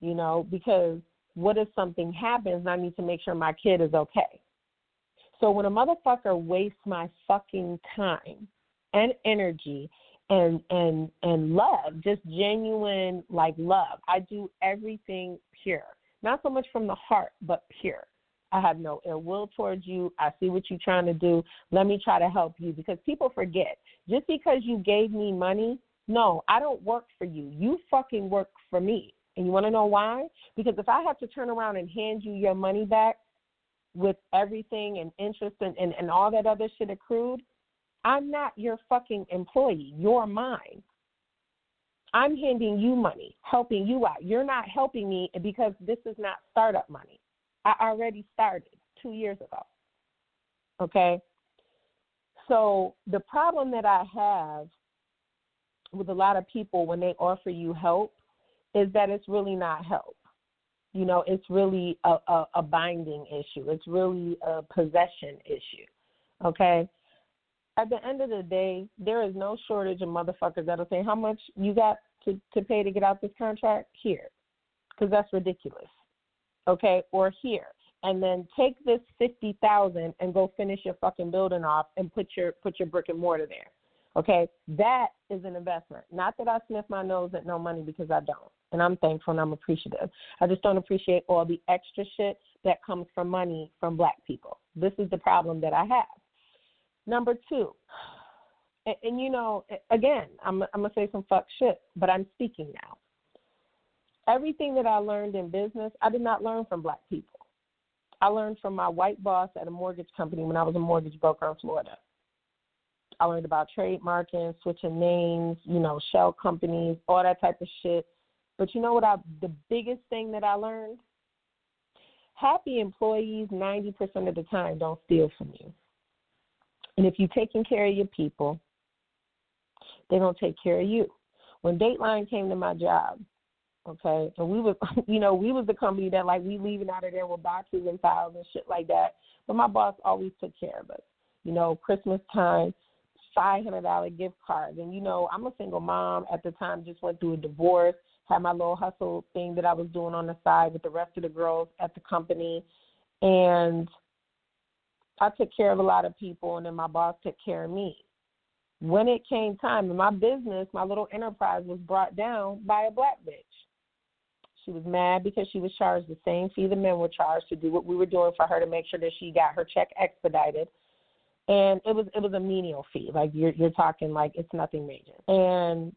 you 0.00 0.14
know, 0.14 0.46
because 0.50 0.98
what 1.34 1.56
if 1.56 1.68
something 1.74 2.12
happens 2.12 2.60
and 2.60 2.68
I 2.68 2.76
need 2.76 2.96
to 2.96 3.02
make 3.02 3.20
sure 3.22 3.34
my 3.34 3.52
kid 3.52 3.80
is 3.80 3.94
okay? 3.94 4.40
So 5.40 5.50
when 5.50 5.66
a 5.66 5.70
motherfucker 5.70 6.38
wastes 6.38 6.78
my 6.84 7.08
fucking 7.26 7.78
time 7.94 8.48
and 8.92 9.14
energy 9.24 9.88
and 10.30 10.60
and 10.70 11.10
and 11.22 11.54
love, 11.54 12.00
just 12.02 12.20
genuine 12.26 13.22
like 13.30 13.54
love, 13.56 14.00
I 14.08 14.18
do 14.20 14.50
everything 14.62 15.38
pure. 15.62 15.84
Not 16.22 16.40
so 16.42 16.50
much 16.50 16.66
from 16.72 16.86
the 16.88 16.96
heart, 16.96 17.32
but 17.40 17.64
pure. 17.80 18.07
I 18.52 18.60
have 18.60 18.78
no 18.78 19.00
ill 19.06 19.22
will 19.22 19.50
towards 19.56 19.86
you. 19.86 20.12
I 20.18 20.30
see 20.40 20.48
what 20.48 20.64
you're 20.70 20.78
trying 20.82 21.06
to 21.06 21.14
do. 21.14 21.42
Let 21.70 21.86
me 21.86 22.00
try 22.02 22.18
to 22.18 22.28
help 22.28 22.54
you 22.58 22.72
because 22.72 22.98
people 23.04 23.30
forget. 23.34 23.78
Just 24.08 24.26
because 24.26 24.58
you 24.62 24.78
gave 24.78 25.12
me 25.12 25.32
money, 25.32 25.78
no, 26.06 26.42
I 26.48 26.58
don't 26.58 26.82
work 26.82 27.04
for 27.18 27.26
you. 27.26 27.52
You 27.54 27.78
fucking 27.90 28.30
work 28.30 28.48
for 28.70 28.80
me. 28.80 29.14
And 29.36 29.46
you 29.46 29.52
want 29.52 29.66
to 29.66 29.70
know 29.70 29.86
why? 29.86 30.26
Because 30.56 30.74
if 30.78 30.88
I 30.88 31.02
have 31.02 31.18
to 31.18 31.26
turn 31.26 31.50
around 31.50 31.76
and 31.76 31.88
hand 31.88 32.22
you 32.24 32.32
your 32.32 32.54
money 32.54 32.84
back 32.84 33.18
with 33.94 34.16
everything 34.34 34.98
and 34.98 35.12
interest 35.18 35.56
and, 35.60 35.76
and, 35.78 35.94
and 35.98 36.10
all 36.10 36.30
that 36.30 36.46
other 36.46 36.68
shit 36.78 36.90
accrued, 36.90 37.40
I'm 38.04 38.30
not 38.30 38.52
your 38.56 38.78
fucking 38.88 39.26
employee. 39.30 39.94
You're 39.96 40.26
mine. 40.26 40.82
I'm 42.14 42.36
handing 42.36 42.78
you 42.78 42.96
money, 42.96 43.36
helping 43.42 43.86
you 43.86 44.06
out. 44.06 44.22
You're 44.22 44.44
not 44.44 44.64
helping 44.66 45.08
me 45.08 45.30
because 45.42 45.74
this 45.78 45.98
is 46.06 46.16
not 46.18 46.36
startup 46.50 46.88
money. 46.88 47.20
I 47.68 47.88
already 47.88 48.24
started 48.32 48.68
two 49.02 49.12
years 49.12 49.36
ago. 49.36 49.64
Okay? 50.80 51.20
So 52.46 52.94
the 53.06 53.20
problem 53.20 53.70
that 53.72 53.84
I 53.84 54.04
have 54.14 54.68
with 55.92 56.08
a 56.08 56.14
lot 56.14 56.36
of 56.36 56.46
people 56.48 56.86
when 56.86 57.00
they 57.00 57.14
offer 57.18 57.50
you 57.50 57.72
help 57.72 58.12
is 58.74 58.92
that 58.92 59.10
it's 59.10 59.28
really 59.28 59.54
not 59.54 59.84
help. 59.84 60.16
You 60.92 61.04
know, 61.04 61.24
it's 61.26 61.44
really 61.50 61.98
a, 62.04 62.16
a, 62.28 62.46
a 62.54 62.62
binding 62.62 63.26
issue. 63.26 63.70
It's 63.70 63.86
really 63.86 64.38
a 64.46 64.62
possession 64.62 65.38
issue. 65.44 65.86
Okay? 66.44 66.88
At 67.78 67.90
the 67.90 68.04
end 68.06 68.20
of 68.22 68.30
the 68.30 68.42
day, 68.42 68.86
there 68.98 69.22
is 69.22 69.34
no 69.36 69.56
shortage 69.66 70.00
of 70.00 70.08
motherfuckers 70.08 70.66
that'll 70.66 70.88
say, 70.88 71.02
How 71.04 71.14
much 71.14 71.38
you 71.54 71.74
got 71.74 71.98
to, 72.24 72.40
to 72.54 72.62
pay 72.62 72.82
to 72.82 72.90
get 72.90 73.02
out 73.02 73.20
this 73.20 73.30
contract? 73.38 73.88
Here. 74.02 74.28
Because 74.90 75.10
that's 75.10 75.32
ridiculous 75.32 75.88
okay, 76.68 77.02
or 77.10 77.32
here, 77.42 77.66
and 78.02 78.22
then 78.22 78.46
take 78.56 78.76
this 78.84 79.00
fifty 79.18 79.56
thousand 79.60 80.14
and 80.20 80.32
go 80.32 80.52
finish 80.56 80.80
your 80.84 80.94
fucking 80.94 81.30
building 81.30 81.64
off 81.64 81.86
and 81.96 82.12
put 82.12 82.28
your 82.36 82.52
put 82.62 82.78
your 82.78 82.86
brick 82.86 83.08
and 83.08 83.18
mortar 83.18 83.46
there. 83.48 83.66
Okay, 84.16 84.48
that 84.68 85.08
is 85.30 85.44
an 85.44 85.56
investment. 85.56 86.04
Not 86.12 86.36
that 86.38 86.48
I 86.48 86.58
sniff 86.66 86.84
my 86.88 87.02
nose 87.02 87.30
at 87.34 87.46
no 87.46 87.58
money 87.58 87.82
because 87.82 88.10
I 88.10 88.20
don't, 88.20 88.50
and 88.72 88.82
I'm 88.82 88.96
thankful 88.96 89.32
and 89.32 89.40
I'm 89.40 89.52
appreciative. 89.52 90.10
I 90.40 90.46
just 90.46 90.62
don't 90.62 90.76
appreciate 90.76 91.24
all 91.28 91.44
the 91.44 91.60
extra 91.68 92.04
shit 92.16 92.38
that 92.64 92.84
comes 92.84 93.06
from 93.14 93.28
money 93.28 93.70
from 93.78 93.96
black 93.96 94.16
people. 94.26 94.58
This 94.74 94.92
is 94.98 95.08
the 95.10 95.18
problem 95.18 95.60
that 95.60 95.72
I 95.72 95.84
have. 95.84 96.06
Number 97.06 97.34
two, 97.48 97.74
and, 98.86 98.96
and 99.02 99.20
you 99.20 99.30
know, 99.30 99.64
again, 99.90 100.26
I'm 100.44 100.62
I'm 100.74 100.82
gonna 100.82 100.90
say 100.94 101.08
some 101.12 101.24
fuck 101.28 101.46
shit, 101.58 101.80
but 101.96 102.10
I'm 102.10 102.26
speaking 102.34 102.72
now 102.74 102.98
everything 104.28 104.74
that 104.74 104.86
I 104.86 104.98
learned 104.98 105.34
in 105.34 105.48
business, 105.48 105.92
I 106.02 106.10
did 106.10 106.20
not 106.20 106.44
learn 106.44 106.64
from 106.66 106.82
black 106.82 107.00
people. 107.08 107.46
I 108.20 108.26
learned 108.26 108.58
from 108.60 108.74
my 108.74 108.88
white 108.88 109.22
boss 109.22 109.48
at 109.60 109.68
a 109.68 109.70
mortgage 109.70 110.08
company 110.16 110.42
when 110.42 110.56
I 110.56 110.62
was 110.62 110.76
a 110.76 110.80
mortgage 110.80 111.18
broker 111.20 111.48
in 111.48 111.54
Florida. 111.56 111.96
I 113.20 113.24
learned 113.24 113.44
about 113.44 113.68
trademarking, 113.76 114.54
switching 114.62 115.00
names, 115.00 115.56
you 115.64 115.80
know, 115.80 115.98
shell 116.12 116.32
companies, 116.32 116.96
all 117.08 117.22
that 117.22 117.40
type 117.40 117.60
of 117.60 117.68
shit. 117.82 118.06
But 118.58 118.74
you 118.74 118.80
know 118.80 118.92
what? 118.92 119.04
I 119.04 119.16
the 119.40 119.52
biggest 119.70 120.00
thing 120.10 120.30
that 120.32 120.44
I 120.44 120.54
learned: 120.54 120.98
happy 122.34 122.80
employees, 122.80 123.48
ninety 123.50 123.92
percent 123.92 124.28
of 124.28 124.34
the 124.34 124.44
time, 124.44 124.78
don't 124.78 125.00
steal 125.06 125.30
from 125.38 125.52
you. 125.58 125.72
And 126.96 127.06
if 127.06 127.14
you're 127.18 127.28
taking 127.28 127.64
care 127.64 127.86
of 127.86 127.94
your 127.94 128.06
people, 128.06 128.60
they 130.10 130.18
don't 130.18 130.36
take 130.38 130.56
care 130.62 130.80
of 130.80 130.88
you. 130.88 131.06
When 131.62 131.78
Dateline 131.78 132.28
came 132.28 132.48
to 132.48 132.56
my 132.56 132.74
job, 132.74 133.20
okay? 133.88 134.32
And 134.36 134.48
we 134.48 134.60
was, 134.60 134.76
you 135.06 135.20
know, 135.20 135.34
we 135.34 135.52
was 135.52 135.66
the 135.66 135.74
company 135.74 136.08
that 136.10 136.26
like 136.26 136.42
we 136.42 136.58
leaving 136.58 136.90
out 136.90 137.04
of 137.04 137.12
there 137.12 137.26
with 137.26 137.42
boxes 137.42 137.86
and 137.88 138.00
files 138.00 138.34
and 138.36 138.44
shit 138.52 138.64
like 138.68 138.86
that. 138.88 139.14
But 139.46 139.56
my 139.56 139.66
boss 139.66 139.94
always 140.04 140.32
took 140.40 140.52
care 140.58 140.80
of 140.80 140.90
us. 140.90 141.00
You 141.44 141.52
know, 141.52 141.76
Christmas 141.76 142.20
time, 142.32 142.74
five 143.34 143.64
hundred 143.64 143.82
dollar 143.82 144.10
gift 144.10 144.34
cards, 144.46 144.78
and 144.78 144.94
you 144.94 145.00
know, 145.00 145.28
I'm 145.32 145.46
a 145.46 145.52
single 145.56 145.80
mom 145.80 146.26
at 146.32 146.42
the 146.42 146.50
time. 146.52 146.84
Just 146.84 147.02
went 147.02 147.20
through 147.20 147.34
a 147.34 147.38
divorce. 147.38 147.94
Had 148.28 148.42
my 148.42 148.52
little 148.52 148.76
hustle 148.76 149.24
thing 149.32 149.54
that 149.54 149.64
I 149.64 149.72
was 149.72 149.86
doing 149.94 150.14
on 150.14 150.26
the 150.26 150.36
side 150.44 150.74
with 150.74 150.82
the 150.82 150.90
rest 150.90 151.12
of 151.16 151.22
the 151.22 151.30
girls 151.30 151.68
at 151.80 151.94
the 151.94 152.00
company, 152.00 152.62
and 153.22 153.88
I 155.20 155.30
took 155.30 155.48
care 155.56 155.72
of 155.72 155.78
a 155.78 155.82
lot 155.82 156.04
of 156.04 156.18
people, 156.18 156.58
and 156.58 156.66
then 156.66 156.74
my 156.74 156.86
boss 156.86 157.14
took 157.22 157.36
care 157.42 157.64
of 157.64 157.70
me. 157.70 157.96
When 158.80 159.08
it 159.08 159.22
came 159.28 159.56
time, 159.56 159.88
and 159.88 159.98
my 159.98 160.10
business, 160.10 160.68
my 160.72 160.84
little 160.84 161.08
enterprise 161.12 161.62
was 161.66 161.78
brought 161.78 162.16
down 162.16 162.60
by 162.64 162.84
a 162.84 162.90
black 162.90 163.18
bitch. 163.26 163.47
She 164.68 164.72
was 164.72 164.84
mad 164.84 165.24
because 165.24 165.48
she 165.50 165.60
was 165.60 165.72
charged 165.78 166.08
the 166.08 166.16
same 166.26 166.50
fee 166.50 166.66
the 166.66 166.76
men 166.76 166.98
were 166.98 167.08
charged 167.08 167.48
to 167.48 167.56
do 167.56 167.72
what 167.72 167.86
we 167.86 167.96
were 167.96 168.04
doing 168.04 168.32
for 168.36 168.46
her 168.46 168.60
to 168.60 168.66
make 168.66 168.84
sure 168.86 169.00
that 169.00 169.12
she 169.18 169.30
got 169.30 169.54
her 169.54 169.64
check 169.64 169.88
expedited. 169.98 170.68
And 171.48 171.80
it 171.86 171.96
was 171.96 172.06
it 172.14 172.20
was 172.20 172.34
a 172.34 172.40
menial 172.40 172.84
fee. 172.92 173.10
Like 173.14 173.30
you're 173.32 173.52
you're 173.52 173.70
talking 173.70 174.12
like 174.12 174.32
it's 174.34 174.52
nothing 174.52 174.86
major. 174.86 175.14
And 175.26 175.94